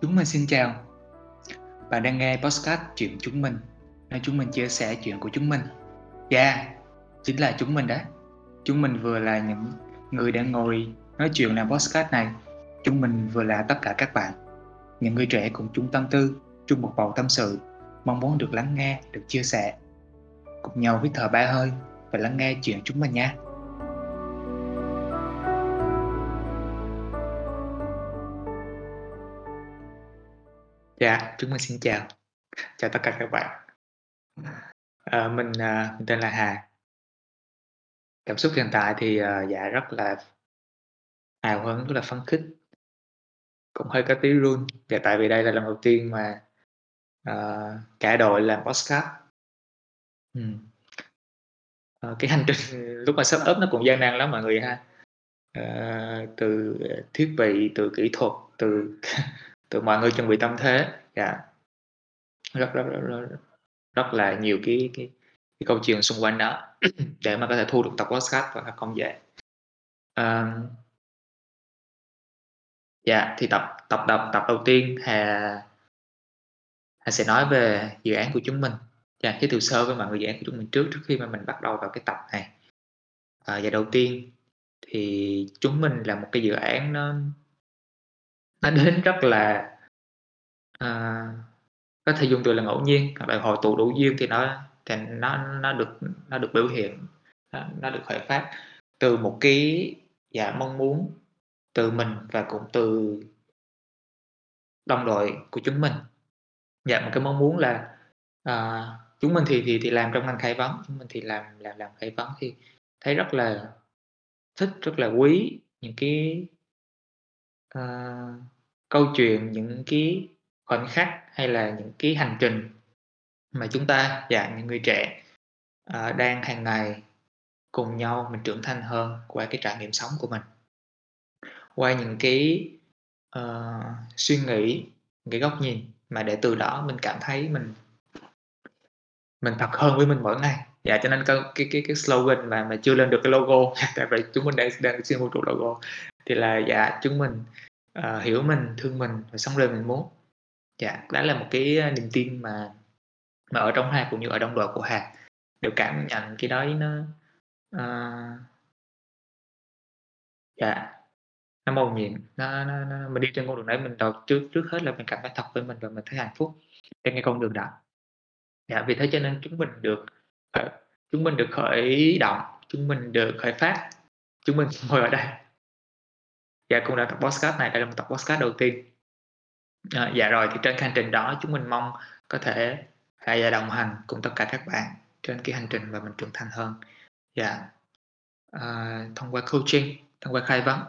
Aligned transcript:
Chúng 0.00 0.16
mình 0.16 0.26
xin 0.26 0.46
chào. 0.46 0.74
Bạn 1.90 2.02
đang 2.02 2.18
nghe 2.18 2.36
podcast 2.36 2.80
Chuyện 2.96 3.16
Chúng 3.20 3.42
Mình, 3.42 3.58
nơi 4.10 4.20
chúng 4.22 4.36
mình 4.36 4.50
chia 4.50 4.68
sẻ 4.68 4.94
chuyện 5.02 5.20
của 5.20 5.28
chúng 5.32 5.48
mình. 5.48 5.60
Yeah, 6.30 6.58
chính 7.22 7.40
là 7.40 7.54
chúng 7.58 7.74
mình 7.74 7.86
đó. 7.86 7.96
Chúng 8.64 8.82
mình 8.82 9.02
vừa 9.02 9.18
là 9.18 9.38
những 9.38 9.64
người 10.10 10.32
đang 10.32 10.52
ngồi 10.52 10.92
nói 11.18 11.30
chuyện 11.32 11.54
làm 11.54 11.70
podcast 11.70 12.12
này. 12.12 12.28
Chúng 12.84 13.00
mình 13.00 13.28
vừa 13.32 13.42
là 13.42 13.62
tất 13.62 13.78
cả 13.82 13.94
các 13.98 14.14
bạn. 14.14 14.32
Những 15.00 15.14
người 15.14 15.26
trẻ 15.26 15.48
cùng 15.48 15.68
chung 15.72 15.88
tâm 15.88 16.06
tư, 16.10 16.36
chung 16.66 16.82
một 16.82 16.92
bầu 16.96 17.12
tâm 17.16 17.28
sự, 17.28 17.58
mong 18.04 18.20
muốn 18.20 18.38
được 18.38 18.52
lắng 18.52 18.74
nghe, 18.74 19.00
được 19.12 19.22
chia 19.28 19.42
sẻ. 19.42 19.74
Cùng 20.62 20.80
nhau 20.80 21.00
hít 21.02 21.12
thở 21.14 21.28
ba 21.28 21.46
hơi 21.52 21.72
và 22.10 22.18
lắng 22.18 22.36
nghe 22.36 22.56
chuyện 22.62 22.80
chúng 22.84 23.00
mình 23.00 23.12
nha. 23.12 23.34
Dạ, 31.00 31.34
chúng 31.38 31.50
mình 31.50 31.58
xin 31.58 31.78
chào. 31.80 32.08
Chào 32.76 32.90
tất 32.90 33.00
cả 33.02 33.16
các 33.18 33.30
bạn. 33.30 33.68
Ờ, 35.04 35.28
mình, 35.28 35.52
à, 35.58 35.94
mình 35.98 36.06
tên 36.06 36.20
là 36.20 36.30
Hà. 36.30 36.68
Cảm 38.26 38.38
xúc 38.38 38.52
hiện 38.56 38.68
tại 38.72 38.94
thì, 38.98 39.18
ờ, 39.18 39.46
dạ 39.50 39.68
rất 39.68 39.84
là 39.90 40.16
hào 41.42 41.66
hứng, 41.66 41.86
rất 41.86 41.92
là 41.94 42.00
phấn 42.00 42.20
khích. 42.26 42.40
Cũng 43.74 43.86
hơi 43.88 44.04
có 44.08 44.14
tí 44.22 44.32
run, 44.32 44.66
dạ 44.88 44.98
tại 45.02 45.18
vì 45.18 45.28
đây 45.28 45.42
là 45.42 45.52
lần 45.52 45.64
đầu 45.64 45.78
tiên 45.82 46.10
mà, 46.10 46.42
ờ, 47.24 47.78
cả 48.00 48.16
đội 48.16 48.42
làm 48.42 48.64
podcast. 48.64 49.06
Ừm. 50.34 50.68
Ờ, 52.00 52.16
cái 52.18 52.30
hành 52.30 52.44
trình 52.46 52.56
lúc 53.06 53.16
mà 53.16 53.24
sắp 53.24 53.40
up 53.50 53.58
nó 53.58 53.68
cũng 53.70 53.86
gian 53.86 54.00
nan 54.00 54.18
lắm 54.18 54.30
mọi 54.30 54.42
người 54.42 54.60
ha. 54.60 54.84
Ờ, 55.52 56.26
từ, 56.36 56.76
ờ, 56.90 57.02
thiết 57.14 57.34
bị, 57.38 57.72
từ 57.74 57.92
kỹ 57.96 58.10
thuật, 58.12 58.32
từ 58.58 58.98
từ 59.68 59.80
mọi 59.80 59.98
người 59.98 60.10
chuẩn 60.10 60.28
bị 60.28 60.36
tâm 60.36 60.56
thế, 60.58 60.92
dạ. 61.16 61.38
Rất 62.52 62.70
rất 62.74 62.82
rất 62.82 63.00
rất 63.00 63.36
rất 63.94 64.14
là 64.14 64.34
nhiều 64.34 64.58
cái 64.64 64.90
cái 64.94 65.10
cái 65.60 65.64
câu 65.66 65.78
chuyện 65.82 66.02
xung 66.02 66.22
quanh 66.22 66.38
đó 66.38 66.76
để 67.24 67.36
mà 67.36 67.46
có 67.46 67.56
thể 67.56 67.64
thu 67.68 67.82
được 67.82 67.90
tập 67.98 68.08
podcast 68.10 68.54
và 68.54 68.72
không 68.76 68.96
dễ. 68.96 69.18
um, 70.16 70.66
Dạ, 73.06 73.36
thì 73.38 73.46
tập 73.46 73.76
tập 73.88 74.04
tập 74.08 74.30
tập 74.32 74.44
đầu 74.48 74.62
tiên 74.64 74.96
Hà 75.02 75.62
Hà 76.98 77.10
sẽ 77.10 77.24
nói 77.24 77.48
về 77.50 77.90
dự 78.02 78.14
án 78.14 78.30
của 78.34 78.40
chúng 78.44 78.60
mình. 78.60 78.72
Dạ, 79.22 79.38
giới 79.40 79.50
thiệu 79.50 79.60
sơ 79.60 79.84
với 79.84 79.96
mọi 79.96 80.08
người 80.08 80.20
dự 80.20 80.26
án 80.26 80.36
của 80.38 80.42
chúng 80.46 80.56
mình 80.58 80.66
trước 80.72 80.88
trước 80.92 81.00
khi 81.04 81.18
mà 81.18 81.26
mình 81.26 81.46
bắt 81.46 81.62
đầu 81.62 81.76
vào 81.76 81.90
cái 81.90 82.02
tập 82.06 82.16
này. 82.32 82.50
à, 83.44 83.58
dạ 83.58 83.70
đầu 83.70 83.84
tiên 83.92 84.32
thì 84.86 85.46
chúng 85.60 85.80
mình 85.80 86.02
là 86.04 86.14
một 86.14 86.28
cái 86.32 86.42
dự 86.42 86.52
án 86.52 86.92
nó 86.92 87.14
nó 88.70 88.84
đến 88.84 89.00
rất 89.00 89.16
là, 89.24 89.76
à, 90.78 91.22
có 92.04 92.12
thể 92.12 92.26
dùng 92.26 92.42
từ 92.44 92.52
là 92.52 92.62
ngẫu 92.62 92.80
nhiên, 92.80 93.14
hoặc 93.18 93.28
là 93.28 93.38
hội 93.38 93.58
tụ 93.62 93.76
đủ 93.76 93.92
duyên 93.98 94.16
thì 94.18 94.26
nó 94.26 94.62
thì 94.84 94.96
nó 94.96 95.36
nó 95.60 95.72
được 95.72 95.98
nó 96.28 96.38
được 96.38 96.50
biểu 96.54 96.68
hiện, 96.68 97.06
nó 97.52 97.66
nó 97.80 97.90
được 97.90 98.00
khởi 98.04 98.18
phát 98.28 98.50
từ 98.98 99.16
một 99.16 99.38
cái, 99.40 99.94
dạ, 100.30 100.56
mong 100.58 100.78
muốn 100.78 101.18
từ 101.72 101.90
mình 101.90 102.16
và 102.32 102.46
cũng 102.48 102.62
từ 102.72 103.20
đồng 104.86 105.06
đội 105.06 105.36
của 105.50 105.60
chúng 105.64 105.80
mình. 105.80 105.92
Dạ, 106.84 107.00
một 107.00 107.10
cái 107.12 107.22
mong 107.22 107.38
muốn 107.38 107.58
là, 107.58 107.96
à, 108.42 108.84
chúng 109.20 109.34
mình 109.34 109.44
thì 109.46 109.62
thì 109.66 109.78
thì 109.82 109.90
làm 109.90 110.10
trong 110.14 110.26
ngành 110.26 110.38
khai 110.38 110.54
vấn, 110.54 110.82
chúng 110.86 110.98
mình 110.98 111.06
thì 111.10 111.20
làm 111.20 111.58
làm 111.58 111.78
làm 111.78 111.90
khai 111.96 112.10
vấn 112.10 112.30
thì 112.38 112.54
thấy 113.00 113.14
rất 113.14 113.34
là 113.34 113.72
thích, 114.56 114.70
rất 114.82 114.98
là 114.98 115.06
quý 115.06 115.60
những 115.80 115.94
cái 115.96 116.46
à, 117.68 117.82
câu 118.88 119.06
chuyện, 119.16 119.52
những 119.52 119.82
cái 119.86 120.28
khoảnh 120.64 120.86
khắc 120.88 121.08
hay 121.32 121.48
là 121.48 121.70
những 121.78 121.92
cái 121.98 122.14
hành 122.14 122.36
trình 122.40 122.70
mà 123.52 123.66
chúng 123.66 123.86
ta, 123.86 124.26
dạ, 124.30 124.54
những 124.56 124.66
người 124.66 124.80
trẻ, 124.84 125.22
ờ, 125.84 126.12
đang 126.12 126.42
hàng 126.42 126.64
ngày 126.64 127.02
cùng 127.72 127.96
nhau 127.96 128.28
mình 128.32 128.40
trưởng 128.44 128.62
thành 128.62 128.82
hơn 128.82 129.18
qua 129.28 129.46
cái 129.46 129.60
trải 129.62 129.78
nghiệm 129.78 129.92
sống 129.92 130.10
của 130.20 130.28
mình. 130.28 130.42
Qua 131.74 131.92
những 131.92 132.16
cái, 132.18 132.70
uh, 133.38 133.84
suy 134.16 134.36
nghĩ, 134.46 134.84
những 135.24 135.30
cái 135.30 135.40
góc 135.40 135.60
nhìn 135.60 135.84
mà 136.08 136.22
để 136.22 136.38
từ 136.42 136.54
đó 136.54 136.84
mình 136.86 136.96
cảm 137.02 137.18
thấy 137.20 137.48
mình 137.48 137.74
mình 139.40 139.54
thật 139.58 139.68
hơn 139.72 139.96
với 139.96 140.06
mình 140.06 140.18
mỗi 140.22 140.40
ngày. 140.40 140.66
Dạ, 140.84 140.98
cho 141.02 141.08
nên 141.08 141.24
cái 141.26 141.36
cái 141.54 141.82
cái 141.86 141.96
slogan 141.96 142.50
mà 142.50 142.64
mà 142.64 142.76
chưa 142.82 142.94
lên 142.94 143.10
được 143.10 143.20
cái 143.24 143.30
logo, 143.30 143.74
tại 143.96 144.06
vì 144.10 144.24
chúng 144.34 144.44
mình 144.44 144.56
đang 144.56 144.70
đang 144.80 145.04
xin 145.04 145.18
một 145.18 145.30
trụ 145.34 145.42
logo, 145.46 145.80
thì 146.26 146.34
là, 146.34 146.58
dạ, 146.68 147.00
chúng 147.02 147.18
mình, 147.18 147.44
ờ, 148.02 148.20
hiểu 148.20 148.42
mình, 148.42 148.74
thương 148.78 148.98
mình 148.98 149.10
và 149.32 149.38
sống 149.38 149.58
đời 149.58 149.68
mình 149.68 149.86
muốn. 149.86 150.08
Dạ, 150.78 151.06
đó 151.12 151.22
là 151.22 151.38
một 151.38 151.46
cái, 151.50 151.78
ờ, 151.78 151.90
niềm 151.90 152.08
tin 152.12 152.42
mà 152.42 152.74
mà 153.52 153.60
ở 153.60 153.72
trong 153.76 153.92
Hà 153.92 154.08
cũng 154.10 154.20
như 154.20 154.28
ở 154.28 154.38
đồng 154.38 154.54
đội 154.54 154.74
của 154.74 154.80
Hà 154.80 155.14
đều 155.60 155.72
cảm 155.76 156.06
nhận 156.06 156.36
cái 156.38 156.48
đấy 156.48 156.74
nó, 156.74 156.98
uh, 157.76 158.40
Dạ, 160.60 160.92
nó 161.66 161.72
màu 161.72 161.94
nhiệm, 161.96 162.12
nó 162.36 162.64
nó 162.64 162.84
nó 162.84 163.08
mình 163.08 163.20
đi 163.22 163.30
trên 163.34 163.46
con 163.46 163.56
đường 163.56 163.66
đấy 163.66 163.78
mình 163.78 163.96
đầu 163.98 164.12
trước 164.26 164.48
trước 164.52 164.64
hết 164.72 164.82
là 164.82 164.92
mình 164.92 165.06
cảm 165.06 165.18
thấy 165.22 165.32
thật 165.34 165.44
với 165.54 165.62
mình 165.62 165.76
và 165.80 165.88
mình 165.88 166.04
thấy 166.06 166.18
hạnh 166.18 166.34
phúc 166.36 166.58
trên 167.04 167.14
cái 167.14 167.22
con 167.22 167.40
đường 167.40 167.52
đó. 167.52 167.70
Dạ, 168.68 168.84
vì 168.88 168.94
thế 168.94 169.08
cho 169.12 169.18
nên 169.18 169.38
chúng 169.42 169.58
mình 169.58 169.68
được, 169.80 170.06
chúng 171.12 171.24
mình 171.24 171.36
được 171.36 171.48
khởi 171.52 172.18
động, 172.20 172.40
chúng 172.68 172.88
mình 172.88 173.12
được 173.12 173.36
khởi 173.38 173.52
phát, 173.52 173.90
chúng 174.44 174.56
mình 174.56 174.68
ngồi 174.90 175.00
ở 175.00 175.08
đây. 175.08 175.26
Dạ, 176.68 176.80
cũng 176.86 176.96
đã 176.96 177.04
tập 177.04 177.18
podcast 177.20 177.58
này, 177.58 177.70
đây 177.70 177.80
là 177.80 177.86
một 177.86 177.92
tập 177.96 178.06
podcast 178.10 178.40
đầu 178.40 178.52
tiên. 178.52 178.84
à, 179.94 180.10
dạ 180.14 180.28
rồi, 180.28 180.48
thì 180.52 180.58
trên 180.62 180.76
hành 180.78 180.92
trình 180.94 181.10
đó 181.10 181.38
chúng 181.42 181.52
mình 181.52 181.66
mong 181.66 181.92
có 182.28 182.38
thể 182.38 182.84
hãy 183.16 183.42
và 183.42 183.50
đồng 183.50 183.70
hành 183.70 183.96
cùng 184.06 184.22
tất 184.22 184.30
cả 184.36 184.44
các 184.44 184.66
bạn 184.66 184.94
trên 185.22 185.40
cái 185.44 185.54
hành 185.54 185.66
trình 185.70 185.92
mà 185.92 186.00
mình 186.00 186.12
trưởng 186.18 186.30
thành 186.34 186.48
hơn. 186.52 186.74
Dạ, 187.34 187.58
à, 188.52 189.00
thông 189.16 189.34
qua 189.34 189.42
coaching, 189.50 189.96
thông 190.20 190.34
qua 190.34 190.42
khai 190.46 190.60
vấn. 190.60 190.80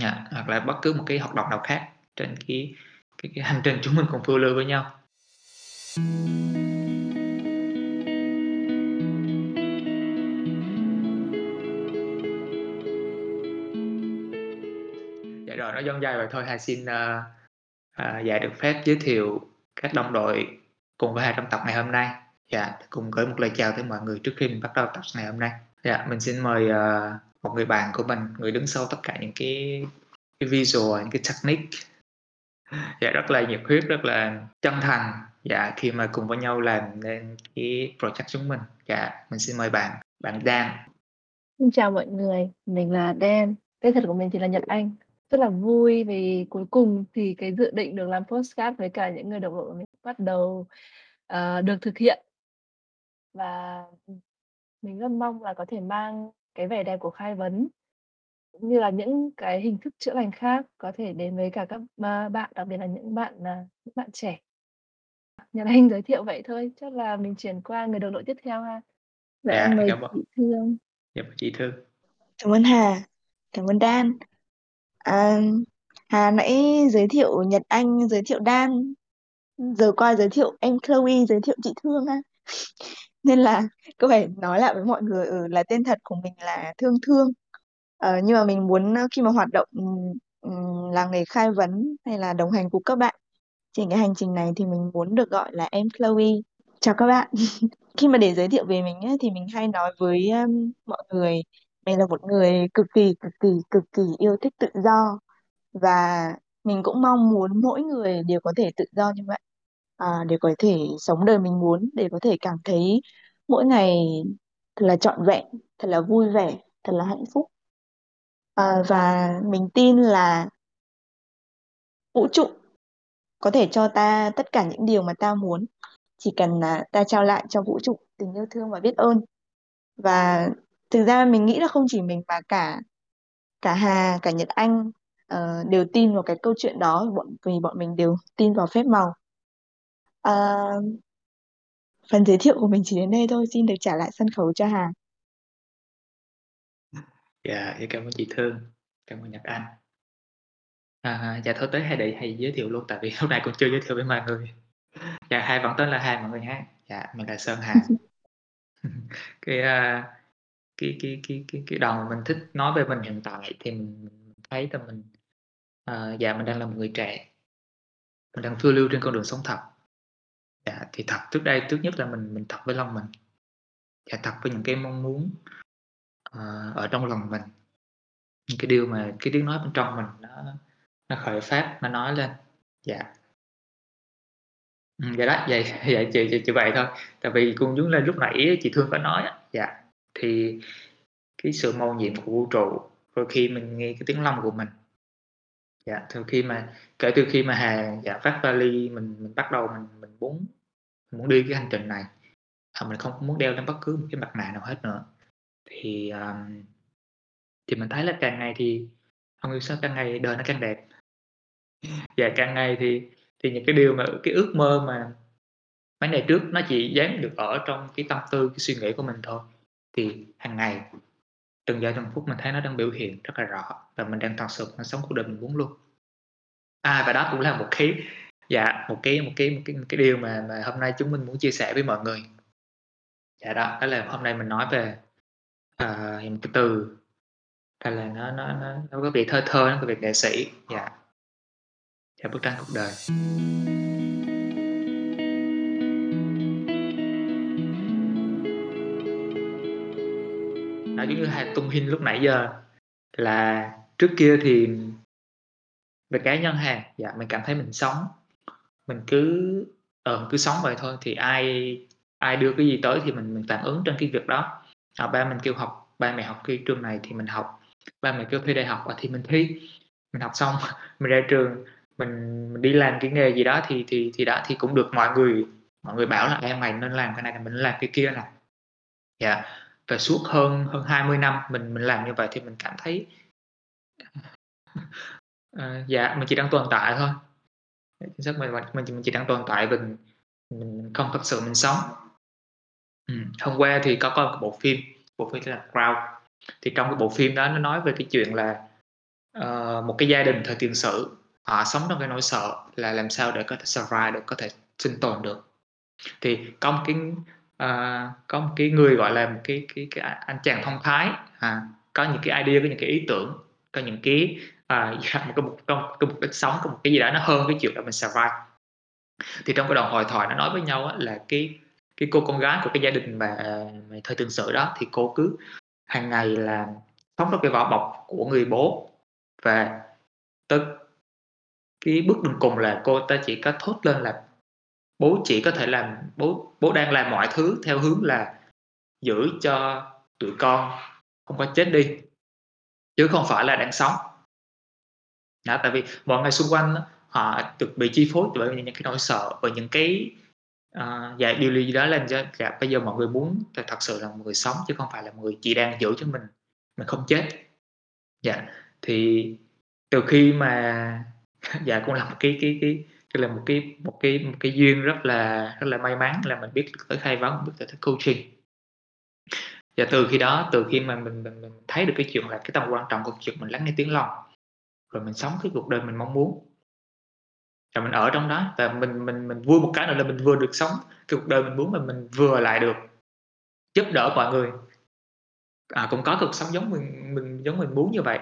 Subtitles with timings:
[0.00, 2.74] Dạ, hoặc là bất cứ một cái hoạt động nào khác trên cái
[3.22, 4.98] cái cái hành trình chúng mình cùng phiêu lưu với nhau.
[5.94, 6.71] thank you
[15.82, 17.24] nói dài vậy thôi, Hà xin, à,
[17.96, 19.40] à, dạ được phép giới thiệu
[19.76, 20.58] các đồng đội
[20.98, 22.10] cùng với Hà trong tập ngày hôm nay.
[22.52, 25.00] Dạ, cùng gửi một lời chào tới mọi người trước khi mình bắt đầu tập
[25.14, 25.50] ngày hôm nay.
[25.84, 29.16] Dạ, mình xin mời, à, một người bạn của mình, người đứng sau tất cả
[29.20, 29.86] những cái
[30.40, 31.78] cái visual, những cái technique.
[33.00, 35.12] Dạ, rất là nhiệt huyết, rất là chân thành,
[35.44, 38.60] dạ, khi mà cùng với nhau làm nên cái project chúng mình.
[38.86, 40.70] Dạ, mình xin mời bạn, bạn Dan.
[41.58, 44.90] Xin chào mọi người, mình là Dan, tên thật của mình thì là Nhật Anh.
[45.32, 49.10] Rất là vui vì cuối cùng thì cái dự định được làm podcast với cả
[49.10, 50.66] những người đồng đội của mình bắt đầu,
[51.26, 52.22] ờ, được thực hiện.
[53.34, 53.84] Và,
[54.82, 57.68] mình rất mong là có thể mang cái vẻ đẹp của khai vấn,
[58.52, 61.66] cũng như là những cái hình thức chữa lành khác có thể đến với cả
[61.68, 64.40] các, a, bạn, đặc biệt là những bạn, à, những bạn trẻ.
[65.52, 68.36] Nhật Anh giới thiệu vậy thôi, chắc là mình chuyển qua người đồng đội tiếp
[68.42, 68.80] theo ha.
[69.42, 70.10] Dạ, Dạ, em mời cảm ơn.
[70.14, 70.76] chị Thương.
[71.14, 71.72] Dạ, chị Thư.
[72.42, 73.02] Cảm ơn Hà,
[73.52, 74.18] cảm ơn Dan.
[75.04, 75.40] À,
[76.08, 78.94] Hà nãy giới thiệu Nhật Anh, giới thiệu Dan,
[79.58, 82.16] giờ qua giới thiệu em Chloe, giới thiệu chị Thương ha.
[83.24, 83.68] Nên là
[83.98, 86.94] cứ phải nói lại với mọi người, ừ, là tên thật của mình là Thương
[87.06, 87.28] Thương.
[87.98, 89.96] Ờ, nhưng mà mình muốn, ờ, khi mà hoạt động, ừm,
[90.40, 93.14] ừm, nghề khai vấn hay là đồng hành cùng các bạn
[93.72, 96.26] trên cái hành trình này thì mình muốn được gọi là em Chloe.
[96.80, 97.30] Chào các bạn.
[97.98, 101.02] Khi mà để giới thiệu về mình ấy, thì mình hay nói với, um, mọi
[101.14, 101.42] người
[101.86, 105.18] mình là một người cực kỳ, cực kỳ, cực kỳ yêu thích tự do
[105.72, 106.32] và
[106.64, 109.38] mình cũng mong muốn mỗi người đều có thể tự do như vậy
[109.96, 113.00] à, để có thể sống đời mình muốn để có thể cảm thấy
[113.48, 113.96] mỗi ngày
[114.76, 115.44] thật là trọn vẹn
[115.78, 117.46] thật là vui vẻ thật là hạnh phúc.
[118.54, 120.48] À, và mình tin là
[122.14, 122.50] vũ trụ
[123.38, 125.66] có thể cho ta tất cả những điều mà ta muốn
[126.18, 129.20] chỉ cần là ta trao lại cho vũ trụ tình yêu thương và biết ơn.
[129.96, 130.48] Và
[130.92, 132.80] thực ra mình nghĩ là không chỉ mình mà cả
[133.60, 134.90] cả Hà cả Nhật Anh
[135.34, 138.66] uh, đều tin vào cái câu chuyện đó bọn vì bọn mình đều tin vào
[138.66, 139.14] phép màu
[140.28, 140.84] uh,
[142.10, 144.52] phần giới thiệu của mình chỉ đến đây thôi xin được trả lại sân khấu
[144.52, 144.92] cho Hà
[147.44, 148.60] Dạ, yeah, cảm ơn chị Thương,
[149.06, 149.62] cảm ơn Nhật Anh.
[151.00, 153.54] À, dạ thôi tới hai để hay giới thiệu luôn tại vì lúc này cũng
[153.58, 154.50] chưa giới thiệu với mọi người.
[155.30, 156.64] Dạ hai vẫn tên là hai mọi người nhé.
[156.88, 157.74] Dạ mình là Sơn Hà.
[159.42, 160.21] cái uh,
[160.82, 163.70] cái cái cái cái cái đoạn mà mình thích nói về mình hiện tại thì
[163.70, 164.08] mình,
[164.50, 165.02] thấy là mình
[165.90, 167.28] uh, dạ mình đang là một người trẻ.
[168.36, 169.58] Mình đang phiêu lưu trên con đường sống thật.
[170.66, 173.04] Dạ thì thật trước đây trước nhất là mình mình thật với lòng mình.
[174.10, 175.30] Dạ thật với những cái mong muốn
[176.36, 177.42] uh, ở trong lòng mình.
[178.48, 180.54] Những cái điều mà cái tiếng nói bên trong mình nó
[181.08, 182.30] nó khởi phát nó nói lên.
[182.82, 183.14] Dạ.
[185.02, 186.86] Ừ, đó vậy vậy chị, chị chị vậy thôi.
[187.20, 189.81] Tại vì cũng giống là lúc nãy chị thương có nói dạ
[190.14, 190.60] thì
[191.42, 192.80] cái sự mầu nhiệm của vũ trụ
[193.14, 194.68] rồi khi mình nghe cái tiếng lòng của mình.
[195.86, 199.52] Dạ từ khi mà kể từ khi mà hà dạ phát vali mình mình bắt
[199.52, 200.46] đầu mình mình muốn
[201.10, 202.04] mình muốn đi cái hành trình này.
[202.72, 205.04] À, mình không muốn đeo lên bất cứ một cái mặt nạ nào hết nữa.
[205.70, 206.62] Thì um,
[207.66, 208.88] thì mình thấy là càng ngày thì
[209.36, 210.86] không hiểu sao càng ngày đời nó càng đẹp.
[212.16, 213.02] Và càng ngày thì
[213.42, 215.12] thì những cái điều mà cái ước mơ mà
[216.00, 218.92] mấy ngày trước nó chỉ dám được ở trong cái tâm tư cái suy nghĩ
[218.92, 219.40] của mình thôi
[219.92, 220.80] thì hàng ngày
[221.64, 224.18] từng giờ từng phút mình thấy nó đang biểu hiện rất là rõ và mình
[224.18, 225.72] đang thật sự mình sống cuộc đời mình muốn luôn.
[226.80, 228.02] À và đó cũng là một cái
[228.48, 231.10] dạ một cái một cái một cái một cái điều mà mà hôm nay chúng
[231.10, 232.24] mình muốn chia sẻ với mọi người.
[233.42, 234.98] Dạ đó đó là hôm nay mình nói về
[235.82, 236.96] uh, một cái từ.
[237.84, 240.50] Hay là nó nó nó nó có việc thơ thơ nó có việc nghệ sĩ.
[240.70, 240.88] Dạ.
[242.22, 242.92] Dạ bức tranh cuộc đời.
[251.02, 252.48] Nó giống như hai tung hình lúc nãy giờ.
[253.16, 254.68] Là trước kia thì
[256.10, 257.96] về cá nhân hàng dạ mình cảm thấy mình sống.
[258.86, 259.64] Mình cứ
[260.02, 261.78] ờ cứ sống vậy thôi thì ai
[262.18, 264.62] ai đưa cái gì tới thì mình mình phản ứng trên cái việc đó.
[264.98, 267.60] À, ba mình kêu học ba mẹ học cái trường này thì mình học.
[268.00, 269.60] Ba mẹ kêu thi đại học ờ, thì mình thi.
[270.12, 270.54] Mình học xong
[270.98, 271.64] mình ra trường
[271.98, 274.90] mình, mình đi làm cái nghề gì đó thì thì thì đã thì cũng được
[274.92, 275.46] mọi người
[275.82, 278.10] mọi người bảo là em mày nên làm cái này là mình làm cái kia
[278.10, 278.30] là
[279.18, 279.42] dạ
[279.92, 283.06] và suốt hơn hơn 20 năm mình mình làm như vậy thì mình cảm thấy
[285.56, 287.08] à, dạ mình chỉ đang tồn tại thôi.
[288.00, 289.96] Dạ, chính xác mình mình mình chỉ đang tồn tại mình
[290.50, 291.76] mình không thật sự mình sống.
[293.08, 293.14] Ừ.
[293.40, 294.80] hôm qua thì có coi một bộ phim
[295.16, 296.16] bộ phim là Crowd
[296.62, 298.68] thì trong cái bộ phim đó nó nói về cái chuyện là
[299.38, 302.92] uh, một cái gia đình thời tiền sử họ sống trong cái nỗi sợ là
[302.92, 304.48] làm sao để có thể survive được có thể
[304.78, 305.48] sinh tồn được.
[306.20, 306.96] Thì có một cái
[307.62, 311.10] à, có một cái người gọi là một cái cái, cái anh chàng thông thái.
[311.38, 311.62] À,
[311.92, 313.38] có những cái idea có những cái ý tưởng
[313.72, 314.40] có những cái
[314.72, 317.20] uh, một cái mục một cái mục đích sống có một cái gì đó nó
[317.22, 318.30] hơn cái chuyện là mình survive.
[319.44, 321.58] Thì trong cái đoạn hội thoại nó nói với nhau á, là cái
[321.96, 323.36] cái cô con gái của cái gia đình mà,
[323.90, 325.36] mà thời tương sự đó thì cô cứ
[325.84, 326.66] hàng ngày là
[327.18, 328.90] sống trong cái vỏ bọc của người bố.
[329.42, 329.80] Và
[330.48, 330.60] tới
[331.84, 334.22] cái bước đường cùng là cô ta chỉ có thốt lên là
[335.02, 338.34] bố chỉ có thể làm bố bố đang làm mọi thứ theo hướng là
[339.00, 339.86] giữ cho
[340.18, 340.78] tụi con
[341.24, 341.96] không có chết đi
[342.96, 343.92] chứ không phải là đang sống.
[345.46, 346.74] Đó, tại vì mọi người xung quanh
[347.08, 350.10] họ được bị chi phối bởi những cái nỗi sợ bởi những cái
[350.78, 354.00] uh, dạ điều gì đó làm cho dạ, bây giờ mọi người muốn thật sự
[354.00, 356.22] là một người sống chứ không phải là một người chỉ đang giữ cho mình
[356.76, 357.28] mình không chết.
[358.22, 358.46] Dạ
[358.82, 359.28] thì
[359.90, 361.04] từ khi mà
[361.64, 364.52] dạ cũng là một cái cái cái cái là một cái một cái một cái
[364.52, 367.68] duyên rất là rất là may mắn là mình biết tới khai vấn biết tới
[367.80, 368.30] coaching.
[369.76, 372.38] Và từ khi đó từ khi mà mình, mình, mình thấy được cái chuyện là
[372.38, 374.10] cái tầm quan trọng của chuyện mình lắng nghe tiếng lòng
[374.92, 376.48] rồi mình sống cái cuộc đời mình mong muốn.
[377.74, 380.16] Và mình ở trong đó và mình mình mình vui một cái nữa là mình
[380.16, 380.70] vừa được sống
[381.08, 382.76] cái cuộc đời mình muốn mà mình vừa lại được
[383.74, 384.50] giúp đỡ mọi người.
[385.68, 388.18] À, cũng có cuộc sống giống mình mình giống mình muốn như vậy.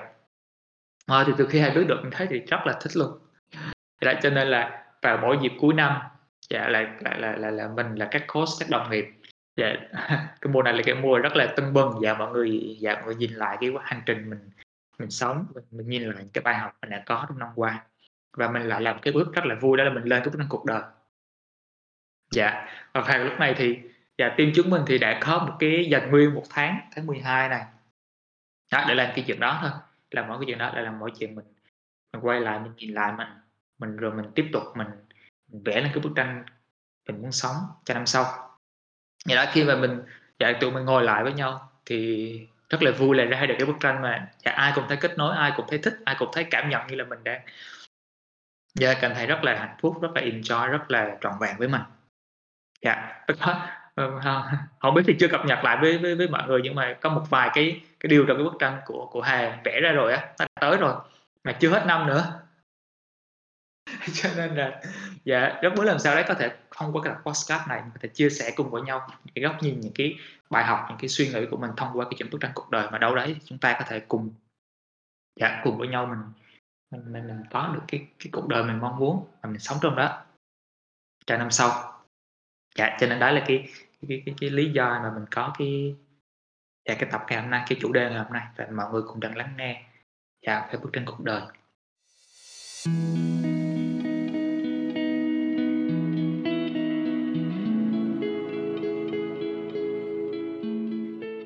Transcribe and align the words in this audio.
À, 1.06 1.24
thì 1.26 1.32
từ 1.38 1.46
khi 1.46 1.60
hai 1.60 1.70
đứa 1.70 1.84
được 1.84 1.98
mình 2.02 2.10
thấy 2.12 2.26
thì 2.30 2.38
rất 2.38 2.60
là 2.64 2.78
thích 2.82 2.96
luôn 2.96 3.18
đó, 4.00 4.12
cho 4.22 4.30
nên 4.30 4.48
là 4.48 4.84
vào 5.02 5.18
mỗi 5.22 5.38
dịp 5.42 5.52
cuối 5.60 5.74
năm 5.74 5.98
dạ 6.50 6.68
là 6.68 6.96
là 7.00 7.16
là 7.16 7.32
là, 7.36 7.50
là 7.50 7.68
mình 7.68 7.94
là 7.94 8.08
các 8.10 8.24
coach 8.28 8.48
các 8.60 8.70
đồng 8.70 8.90
nghiệp 8.90 9.04
dạ 9.56 9.74
cái 10.40 10.52
mùa 10.52 10.62
này 10.62 10.72
là 10.72 10.82
cái 10.86 10.94
mùa 10.94 11.18
rất 11.18 11.36
là 11.36 11.46
tưng 11.56 11.72
bừng 11.72 11.92
và 12.00 12.14
mọi 12.14 12.30
người 12.32 12.76
dạ 12.80 12.94
mọi 12.94 13.04
người 13.04 13.14
nhìn 13.14 13.32
lại 13.32 13.56
cái 13.60 13.70
hành 13.84 14.02
trình 14.06 14.30
mình 14.30 14.50
mình 15.00 15.10
sống 15.10 15.46
mình, 15.54 15.64
mình 15.70 15.88
nhìn 15.88 16.02
lại 16.02 16.24
cái 16.32 16.42
bài 16.42 16.54
học 16.54 16.76
mình 16.82 16.90
đã 16.90 17.02
có 17.06 17.24
trong 17.28 17.38
năm 17.38 17.48
qua. 17.54 17.84
Và 18.36 18.50
mình 18.50 18.62
lại 18.62 18.80
làm 18.80 18.98
cái 19.02 19.12
bước 19.12 19.34
rất 19.34 19.46
là 19.46 19.54
vui 19.54 19.78
đó 19.78 19.84
là 19.84 19.90
mình 19.90 20.04
lên 20.04 20.22
cái 20.24 20.30
bước 20.30 20.44
cuộc 20.48 20.64
đời. 20.64 20.82
Dạ 22.30 22.66
và 22.92 23.00
vào 23.00 23.18
lúc 23.18 23.38
này 23.38 23.54
thì 23.56 23.78
dạ 24.18 24.28
team 24.38 24.50
chúng 24.54 24.70
mình 24.70 24.82
thì 24.86 24.98
đã 24.98 25.20
có 25.22 25.38
một 25.38 25.56
cái 25.58 25.88
dành 25.90 26.10
nguyên 26.10 26.34
một 26.34 26.44
tháng 26.50 26.80
tháng 26.94 27.06
12 27.06 27.48
này. 27.48 27.64
Đó 28.72 28.84
để 28.88 28.94
làm 28.94 29.12
cái 29.14 29.24
chuyện 29.26 29.40
đó 29.40 29.58
thôi. 29.62 29.70
Làm 30.10 30.28
mỗi 30.28 30.38
cái 30.38 30.46
chuyện 30.46 30.58
đó 30.58 30.72
để 30.74 30.82
làm 30.82 30.98
mỗi 30.98 31.12
chuyện 31.18 31.34
mình 31.34 31.44
mình 32.12 32.24
quay 32.24 32.40
lại 32.40 32.58
mình 32.58 32.72
nhìn 32.76 32.94
lại 32.94 33.12
mình 33.16 33.28
mình 33.80 33.96
rồi 33.96 34.12
mình 34.12 34.26
tiếp 34.34 34.48
tục 34.52 34.62
mình, 34.74 34.88
mình 35.52 35.62
vẽ 35.64 35.80
lên 35.80 35.90
cái 35.94 36.02
bức 36.02 36.12
tranh 36.16 36.44
mình 37.08 37.22
muốn 37.22 37.32
sống 37.32 37.54
cho 37.84 37.94
năm 37.94 38.06
sau. 38.06 38.24
Vậy 39.26 39.36
đó 39.36 39.44
khi 39.52 39.64
mà 39.64 39.76
mình 39.76 40.02
dạ 40.38 40.52
tụi 40.60 40.70
mình 40.70 40.84
ngồi 40.84 41.02
lại 41.02 41.24
với 41.24 41.32
nhau 41.32 41.70
thì 41.86 42.40
rất 42.68 42.82
là 42.82 42.90
vui 42.90 43.16
là 43.16 43.24
ra 43.24 43.46
được 43.46 43.54
cái 43.58 43.66
bức 43.66 43.76
tranh 43.80 44.02
mà 44.02 44.28
dạ, 44.44 44.52
ai 44.52 44.72
cũng 44.74 44.84
thấy 44.88 44.96
kết 44.96 45.18
nối 45.18 45.36
ai 45.36 45.52
cũng 45.56 45.66
thấy 45.68 45.78
thích 45.78 45.94
ai 46.04 46.16
cũng 46.18 46.28
thấy 46.32 46.44
cảm 46.44 46.70
nhận 46.70 46.86
như 46.86 46.96
là 46.96 47.04
mình 47.04 47.24
đang 47.24 47.40
dạ 48.74 48.94
cảm 49.00 49.14
thấy 49.14 49.26
rất 49.26 49.44
là 49.44 49.58
hạnh 49.58 49.76
phúc 49.80 50.02
rất 50.02 50.08
là 50.14 50.22
enjoy 50.22 50.70
rất 50.70 50.90
là 50.90 51.16
trọn 51.20 51.32
vẹn 51.40 51.56
với 51.58 51.68
mình. 51.68 51.82
Dạ 52.82 53.22
ờ, 54.24 54.42
không 54.78 54.94
biết 54.94 55.02
thì 55.06 55.16
chưa 55.20 55.28
cập 55.28 55.46
nhật 55.46 55.64
lại 55.64 55.78
với 55.80 55.98
với, 55.98 56.14
với 56.14 56.28
mọi 56.28 56.48
người 56.48 56.60
nhưng 56.64 56.74
mà 56.74 56.96
có 57.00 57.10
một 57.10 57.22
vài 57.30 57.50
cái 57.54 57.80
cái 58.00 58.08
điều 58.08 58.24
trong 58.26 58.36
cái 58.36 58.44
bức 58.44 58.54
tranh 58.58 58.80
của 58.86 59.08
của 59.10 59.20
Hà 59.20 59.60
vẽ 59.64 59.80
ra 59.80 59.92
rồi 59.92 60.12
á 60.12 60.28
nó 60.38 60.46
tới 60.60 60.76
rồi 60.76 60.94
mà 61.44 61.52
chưa 61.52 61.70
hết 61.70 61.86
năm 61.86 62.06
nữa. 62.06 62.40
cho 64.12 64.30
nên 64.36 64.54
là 64.54 64.82
dạ 65.24 65.58
rất 65.62 65.72
muốn 65.76 65.86
làm 65.86 65.98
sao 65.98 66.14
đấy 66.14 66.24
có 66.28 66.34
thể 66.34 66.56
thông 66.76 66.92
qua 66.92 67.02
cái 67.04 67.14
podcast 67.24 67.68
này 67.68 67.82
có 67.84 67.98
thể 68.00 68.08
chia 68.08 68.30
sẻ 68.30 68.52
cùng 68.56 68.70
với 68.70 68.82
nhau 68.82 69.08
những 69.24 69.34
cái 69.34 69.44
góc 69.44 69.62
nhìn 69.62 69.80
những 69.80 69.92
cái 69.94 70.16
bài 70.50 70.64
học 70.64 70.86
những 70.88 70.98
cái 70.98 71.08
suy 71.08 71.28
nghĩ 71.28 71.46
của 71.50 71.56
mình 71.56 71.70
thông 71.76 71.98
qua 71.98 72.04
cái 72.04 72.14
chuyện 72.18 72.30
bức 72.30 72.38
tranh 72.40 72.52
cuộc 72.54 72.70
đời 72.70 72.88
mà 72.92 72.98
đâu 72.98 73.14
đấy 73.14 73.36
chúng 73.44 73.58
ta 73.58 73.76
có 73.78 73.84
thể 73.88 74.00
cùng 74.00 74.30
dạ 75.40 75.60
cùng 75.64 75.78
với 75.78 75.88
nhau 75.88 76.06
mình 76.06 76.18
mình 76.90 77.12
mình, 77.12 77.26
mình 77.26 77.42
có 77.50 77.70
được 77.74 77.82
cái 77.88 78.06
cái 78.18 78.28
cuộc 78.32 78.48
đời 78.48 78.64
mình 78.64 78.80
mong 78.80 78.98
muốn 78.98 79.26
và 79.42 79.50
mình 79.50 79.58
sống 79.58 79.78
trong 79.82 79.96
đó. 79.96 80.22
Cho 81.26 81.36
năm 81.36 81.50
sau. 81.50 81.92
Dạ 82.76 82.96
cho 83.00 83.06
nên 83.06 83.18
đó 83.18 83.30
là 83.30 83.44
cái 83.46 83.68
cái, 83.72 84.08
cái, 84.08 84.22
cái, 84.26 84.34
cái 84.40 84.50
lý 84.50 84.72
do 84.72 85.00
mà 85.02 85.10
mình 85.14 85.24
có 85.30 85.54
cái 85.58 85.94
dạ, 86.88 86.94
cái 86.94 87.08
tập 87.12 87.24
ngày 87.28 87.40
hôm 87.40 87.50
nay 87.50 87.64
cái 87.68 87.78
chủ 87.80 87.92
đề 87.92 88.10
ngày 88.10 88.18
hôm 88.18 88.32
nay 88.32 88.46
và 88.56 88.66
mọi 88.72 88.92
người 88.92 89.02
cùng 89.02 89.20
đang 89.20 89.36
lắng 89.36 89.54
nghe 89.56 89.84
dạ 90.46 90.66
cái 90.66 90.76
bức 90.76 90.90
tranh 90.92 91.04
cuộc 91.06 91.20
đời. 91.20 91.42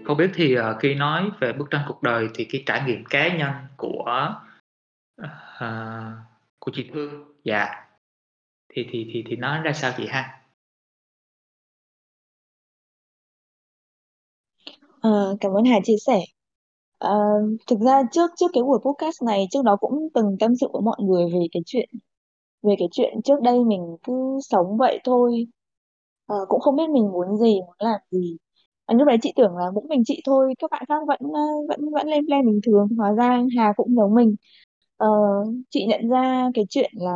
Không 0.05 0.17
biết 0.17 0.31
thì 0.35 0.55
ờ, 0.55 0.71
uh, 0.71 0.77
khi 0.81 0.95
nói 0.95 1.31
về 1.41 1.53
bức 1.53 1.69
tranh 1.71 1.85
cuộc 1.89 2.03
đời 2.03 2.29
thì 2.35 2.45
cái 2.45 2.63
trải 2.67 2.83
nghiệm 2.87 3.05
cá 3.05 3.37
nhân 3.37 3.53
của 3.77 4.29
uh, 5.23 5.27
của 6.59 6.71
chị 6.75 6.91
Thương 6.93 7.25
dạ. 7.45 7.67
Thì 8.69 8.87
thì 8.91 9.11
thì 9.13 9.25
thì 9.27 9.37
nó 9.37 9.63
ra 9.63 9.73
sao 9.73 9.93
chị 9.97 10.07
ha? 10.07 10.41
Ờ, 15.01 15.37
cảm 15.41 15.53
ơn 15.53 15.65
Hà 15.65 15.79
chia 15.85 15.97
sẻ. 16.07 16.21
Ờ, 16.99 17.19
thực 17.67 17.79
ra 17.81 18.03
trước 18.13 18.31
trước 18.37 18.47
cái 18.53 18.63
buổi 18.63 18.79
podcast 18.85 19.23
này 19.23 19.47
trước 19.51 19.65
đó 19.65 19.77
cũng 19.81 20.09
từng 20.15 20.37
tâm 20.41 20.57
sự 20.61 20.69
với 20.73 20.83
mọi 20.83 20.97
người 21.01 21.25
về 21.33 21.47
cái 21.53 21.63
chuyện 21.67 21.89
về 22.63 22.75
cái 22.79 22.89
chuyện 22.93 23.23
trước 23.25 23.41
đây 23.43 23.65
mình 23.65 23.97
cứ 24.03 24.39
sống 24.43 24.77
vậy 24.79 25.01
thôi. 25.05 25.47
Ờ, 26.27 26.37
cũng 26.49 26.61
không 26.61 26.77
biết 26.77 26.91
mình 26.91 27.13
muốn 27.13 27.37
gì 27.37 27.61
muốn 27.67 27.77
làm 27.79 28.01
gì 28.11 28.37
à, 28.87 28.95
lúc 28.95 29.07
đấy 29.09 29.17
chị 29.23 29.33
tưởng 29.37 29.57
là 29.57 29.71
mỗi 29.75 29.85
mình 29.89 30.03
chị 30.07 30.23
thôi 30.27 30.55
các 30.59 30.71
bạn 30.71 30.83
khác 30.89 31.03
vẫn 31.09 31.19
ờ, 31.35 31.41
vẫn 31.69 31.81
vẫn 31.95 32.07
lên 32.09 32.27
plan 32.27 32.47
bình 32.47 32.61
thường. 32.67 32.89
Hóa 32.99 33.13
ra 33.13 33.43
Hà 33.57 33.73
cũng 33.77 33.95
giống 33.97 34.15
mình. 34.15 34.37
Ờ, 34.97 35.09
chị 35.71 35.87
nhận 35.87 36.09
ra 36.11 36.51
cái 36.55 36.65
chuyện 36.71 36.91
là 36.95 37.13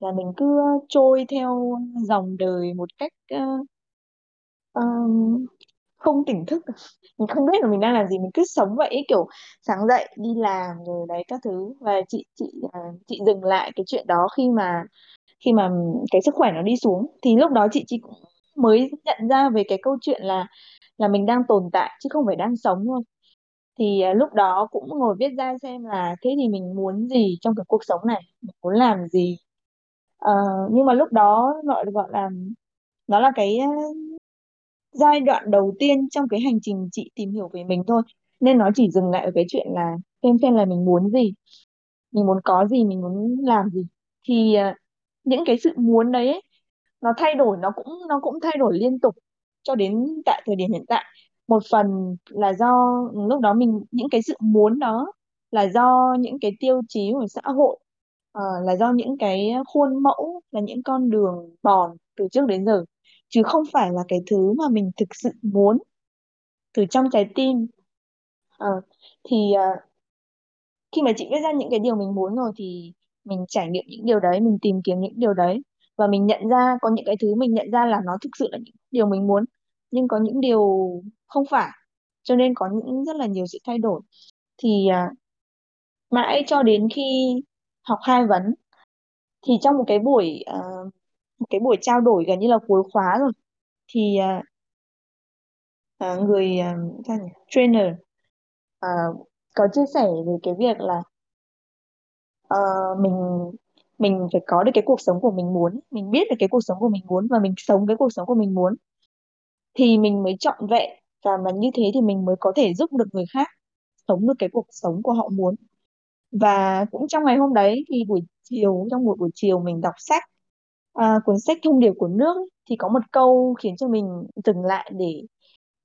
là 0.00 0.12
mình 0.12 0.32
cứ 0.36 0.58
trôi 0.88 1.24
theo 1.30 1.78
dòng 2.08 2.36
đời 2.36 2.74
một 2.74 2.88
cách 2.98 3.12
ờ, 3.30 3.38
ờ, 4.72 4.82
không 5.96 6.22
tỉnh 6.26 6.46
thức. 6.46 6.62
Mình 7.18 7.28
không 7.28 7.46
biết 7.46 7.58
là 7.62 7.68
mình 7.68 7.80
đang 7.80 7.94
làm 7.94 8.08
gì 8.08 8.18
mình 8.18 8.30
cứ 8.34 8.42
sống 8.46 8.76
vậy 8.76 8.88
ấy, 8.88 9.04
kiểu 9.08 9.26
sáng 9.62 9.86
dậy 9.88 10.08
đi 10.16 10.30
làm 10.36 10.76
rồi 10.86 11.06
đấy 11.08 11.24
các 11.28 11.40
thứ. 11.44 11.74
Và 11.80 11.92
chị 12.08 12.24
chị 12.34 12.44
à, 12.72 12.80
chị 13.08 13.20
dừng 13.26 13.44
lại 13.44 13.70
cái 13.76 13.84
chuyện 13.86 14.06
đó 14.06 14.28
khi 14.36 14.48
mà 14.50 14.82
khi 15.44 15.52
mà 15.52 15.70
cái 16.12 16.22
sức 16.26 16.34
khỏe 16.34 16.52
nó 16.54 16.62
đi 16.62 16.72
xuống. 16.82 17.06
Thì 17.22 17.36
lúc 17.36 17.52
đó 17.52 17.68
chị 17.72 17.84
chị 17.88 17.98
cũng 18.02 18.14
mới 18.56 18.90
nhận 19.04 19.28
ra 19.30 19.50
về 19.50 19.64
cái 19.68 19.78
câu 19.82 19.96
chuyện 20.00 20.22
là 20.22 20.46
là 20.98 21.08
mình 21.08 21.26
đang 21.26 21.42
tồn 21.48 21.70
tại 21.72 21.90
chứ 22.00 22.08
không 22.12 22.26
phải 22.26 22.36
đang 22.36 22.56
sống 22.56 22.84
thôi. 22.86 23.02
Thì 23.78 24.00
à, 24.02 24.14
lúc 24.14 24.34
đó 24.34 24.68
cũng 24.70 24.88
ngồi 24.88 25.16
viết 25.18 25.28
ra 25.38 25.54
xem 25.62 25.84
là 25.84 26.16
thế 26.24 26.30
thì 26.38 26.48
mình 26.48 26.76
muốn 26.76 27.08
gì 27.08 27.38
trong 27.40 27.54
cái 27.56 27.64
cuộc 27.68 27.84
sống 27.84 28.00
này 28.06 28.22
mình 28.42 28.56
muốn 28.62 28.74
làm 28.74 29.08
gì. 29.08 29.38
À, 30.18 30.32
nhưng 30.72 30.86
mà 30.86 30.92
lúc 30.94 31.12
đó 31.12 31.54
gọi 31.64 31.84
gọi 31.94 32.08
là 32.12 32.30
nó 33.08 33.20
là 33.20 33.32
cái 33.36 33.58
giai 34.92 35.20
đoạn 35.20 35.50
đầu 35.50 35.74
tiên 35.78 36.08
trong 36.10 36.28
cái 36.28 36.40
hành 36.40 36.58
trình 36.62 36.88
chị 36.92 37.10
tìm 37.14 37.30
hiểu 37.32 37.48
về 37.52 37.64
mình 37.64 37.82
thôi. 37.86 38.02
Nên 38.40 38.58
nó 38.58 38.70
chỉ 38.74 38.90
dừng 38.90 39.10
lại 39.10 39.24
ở 39.24 39.30
cái 39.34 39.44
chuyện 39.48 39.66
là 39.70 39.96
xem 40.22 40.36
xem 40.42 40.54
là 40.54 40.64
mình 40.64 40.84
muốn 40.84 41.10
gì 41.10 41.32
mình 42.12 42.26
muốn 42.26 42.38
có 42.44 42.66
gì 42.66 42.84
mình 42.84 43.00
muốn 43.00 43.36
làm 43.44 43.70
gì. 43.70 43.86
Thì 44.28 44.54
à, 44.54 44.76
những 45.24 45.44
cái 45.46 45.58
sự 45.58 45.70
muốn 45.76 46.12
đấy 46.12 46.28
ấy, 46.28 46.42
nó 47.04 47.12
thay 47.16 47.34
đổi 47.34 47.56
nó 47.60 47.70
cũng 47.76 47.98
nó 48.08 48.20
cũng 48.22 48.40
thay 48.42 48.56
đổi 48.58 48.78
liên 48.78 49.00
tục 49.00 49.14
cho 49.62 49.74
đến 49.74 50.06
tại 50.26 50.42
thời 50.46 50.56
điểm 50.56 50.72
hiện 50.72 50.84
tại. 50.88 51.04
Một 51.48 51.62
phần 51.70 52.16
là 52.28 52.52
do 52.52 53.02
lúc 53.28 53.40
đó 53.40 53.54
mình 53.54 53.84
những 53.90 54.08
cái 54.10 54.22
sự 54.26 54.34
muốn 54.40 54.78
đó 54.78 55.12
là 55.50 55.68
do 55.68 56.16
những 56.20 56.38
cái 56.40 56.52
tiêu 56.60 56.80
chí 56.88 57.10
của 57.12 57.26
xã 57.28 57.42
hội 57.44 57.78
uh, 58.38 58.66
là 58.66 58.76
do 58.76 58.92
những 58.92 59.18
cái 59.18 59.52
khuôn 59.66 60.02
mẫu 60.02 60.40
là 60.50 60.60
những 60.60 60.82
con 60.82 61.10
đường 61.10 61.54
bòn 61.62 61.96
từ 62.16 62.28
trước 62.32 62.46
đến 62.46 62.66
giờ. 62.66 62.84
Chứ 63.28 63.42
không 63.42 63.62
phải 63.72 63.90
là 63.92 64.02
cái 64.08 64.18
thứ 64.30 64.52
mà 64.52 64.64
mình 64.70 64.90
thực 64.96 65.08
sự 65.14 65.30
muốn 65.42 65.78
từ 66.74 66.84
trong 66.90 67.10
trái 67.12 67.30
tim. 67.34 67.66
Uh, 68.64 68.84
thì 69.24 69.36
uh, 69.54 69.78
khi 70.96 71.02
mà 71.02 71.12
chị 71.16 71.28
viết 71.30 71.40
ra 71.42 71.52
những 71.52 71.70
cái 71.70 71.78
điều 71.78 71.96
mình 71.96 72.14
muốn 72.14 72.34
rồi 72.34 72.52
thì 72.56 72.92
mình 73.24 73.44
trải 73.48 73.68
nghiệm 73.70 73.84
những 73.88 74.06
điều 74.06 74.20
đấy 74.20 74.40
mình 74.40 74.58
tìm 74.62 74.80
kiếm 74.84 75.00
những 75.00 75.14
điều 75.16 75.34
đấy 75.34 75.62
và 75.96 76.06
mình 76.06 76.26
nhận 76.26 76.48
ra 76.48 76.78
có 76.82 76.90
những 76.94 77.04
cái 77.06 77.16
thứ 77.20 77.34
mình 77.34 77.54
nhận 77.54 77.70
ra 77.70 77.86
là 77.86 78.00
nó 78.04 78.12
thực 78.22 78.30
sự 78.38 78.48
là 78.52 78.58
những 78.64 78.74
điều 78.90 79.06
mình 79.06 79.26
muốn 79.26 79.44
nhưng 79.90 80.08
có 80.08 80.18
những 80.22 80.40
điều 80.40 80.62
không 81.26 81.44
phải 81.50 81.70
cho 82.22 82.36
nên 82.36 82.54
có 82.54 82.68
những 82.72 83.04
rất 83.04 83.16
là 83.16 83.26
nhiều 83.26 83.46
sự 83.46 83.58
thay 83.66 83.78
đổi 83.78 84.00
thì 84.58 84.88
à, 84.88 85.10
mãi 86.10 86.44
cho 86.46 86.62
đến 86.62 86.88
khi 86.94 87.34
học 87.82 87.98
hai 88.02 88.26
vấn 88.26 88.54
thì 89.46 89.54
trong 89.62 89.76
một 89.76 89.84
cái 89.86 89.98
buổi 89.98 90.42
à, 90.46 90.58
một 91.38 91.46
cái 91.50 91.60
buổi 91.60 91.76
trao 91.80 92.00
đổi 92.00 92.24
gần 92.28 92.38
như 92.38 92.48
là 92.48 92.58
cuối 92.68 92.82
khóa 92.92 93.18
rồi 93.20 93.32
thì 93.88 94.16
à, 94.16 94.42
à, 95.98 96.16
người 96.16 96.58
à, 96.58 96.76
sao 97.06 97.16
nhỉ? 97.16 97.30
trainer 97.48 97.86
à, 98.80 98.88
có 99.54 99.68
chia 99.72 99.84
sẻ 99.94 100.02
về 100.26 100.32
cái 100.42 100.54
việc 100.58 100.80
là 100.80 101.02
ờ, 102.48 102.58
mình 103.00 103.12
mình 104.04 104.28
phải 104.32 104.40
có 104.46 104.64
được 104.64 104.72
cái 104.74 104.84
cuộc 104.86 105.00
sống 105.00 105.20
của 105.20 105.30
mình 105.30 105.54
muốn 105.54 105.80
mình 105.90 106.10
biết 106.10 106.28
được 106.30 106.36
cái 106.38 106.48
cuộc 106.48 106.60
sống 106.60 106.78
của 106.80 106.88
mình 106.88 107.02
muốn 107.08 107.26
và 107.30 107.38
mình 107.42 107.54
sống 107.56 107.86
cái 107.86 107.96
cuộc 107.96 108.12
sống 108.12 108.26
của 108.26 108.34
mình 108.34 108.54
muốn 108.54 108.74
thì 109.74 109.98
mình 109.98 110.22
mới 110.22 110.36
trọn 110.40 110.66
vẹn. 110.70 110.90
Và 111.24 111.30
mà 111.44 111.50
như 111.54 111.70
thế 111.74 111.82
thì 111.94 112.00
mình 112.00 112.24
mới 112.24 112.36
có 112.40 112.52
thể 112.56 112.74
giúp 112.74 112.92
được 112.92 113.04
người 113.12 113.24
khác 113.34 113.48
sống 114.08 114.26
được 114.28 114.34
cái 114.38 114.48
cuộc 114.52 114.66
sống 114.70 115.02
của 115.02 115.12
họ 115.12 115.28
muốn. 115.32 115.54
Và 116.32 116.84
cũng 116.92 117.08
trong 117.08 117.24
ngày 117.24 117.36
hôm 117.36 117.54
đấy 117.54 117.84
thì 117.88 118.04
buổi 118.08 118.20
chiều 118.42 118.86
trong 118.90 119.04
một 119.04 119.18
buổi 119.18 119.30
chiều 119.34 119.60
mình 119.60 119.80
đọc 119.80 119.94
sách 119.98 120.22
à, 120.92 121.20
cuốn 121.24 121.40
sách 121.40 121.58
thông 121.64 121.80
điệp 121.80 121.92
của 121.98 122.08
nước 122.08 122.36
ấy, 122.36 122.48
thì 122.70 122.76
có 122.76 122.88
một 122.88 123.02
câu 123.12 123.54
khiến 123.62 123.76
cho 123.76 123.88
mình 123.88 124.24
dừng 124.44 124.64
lại 124.64 124.90
để 124.94 125.22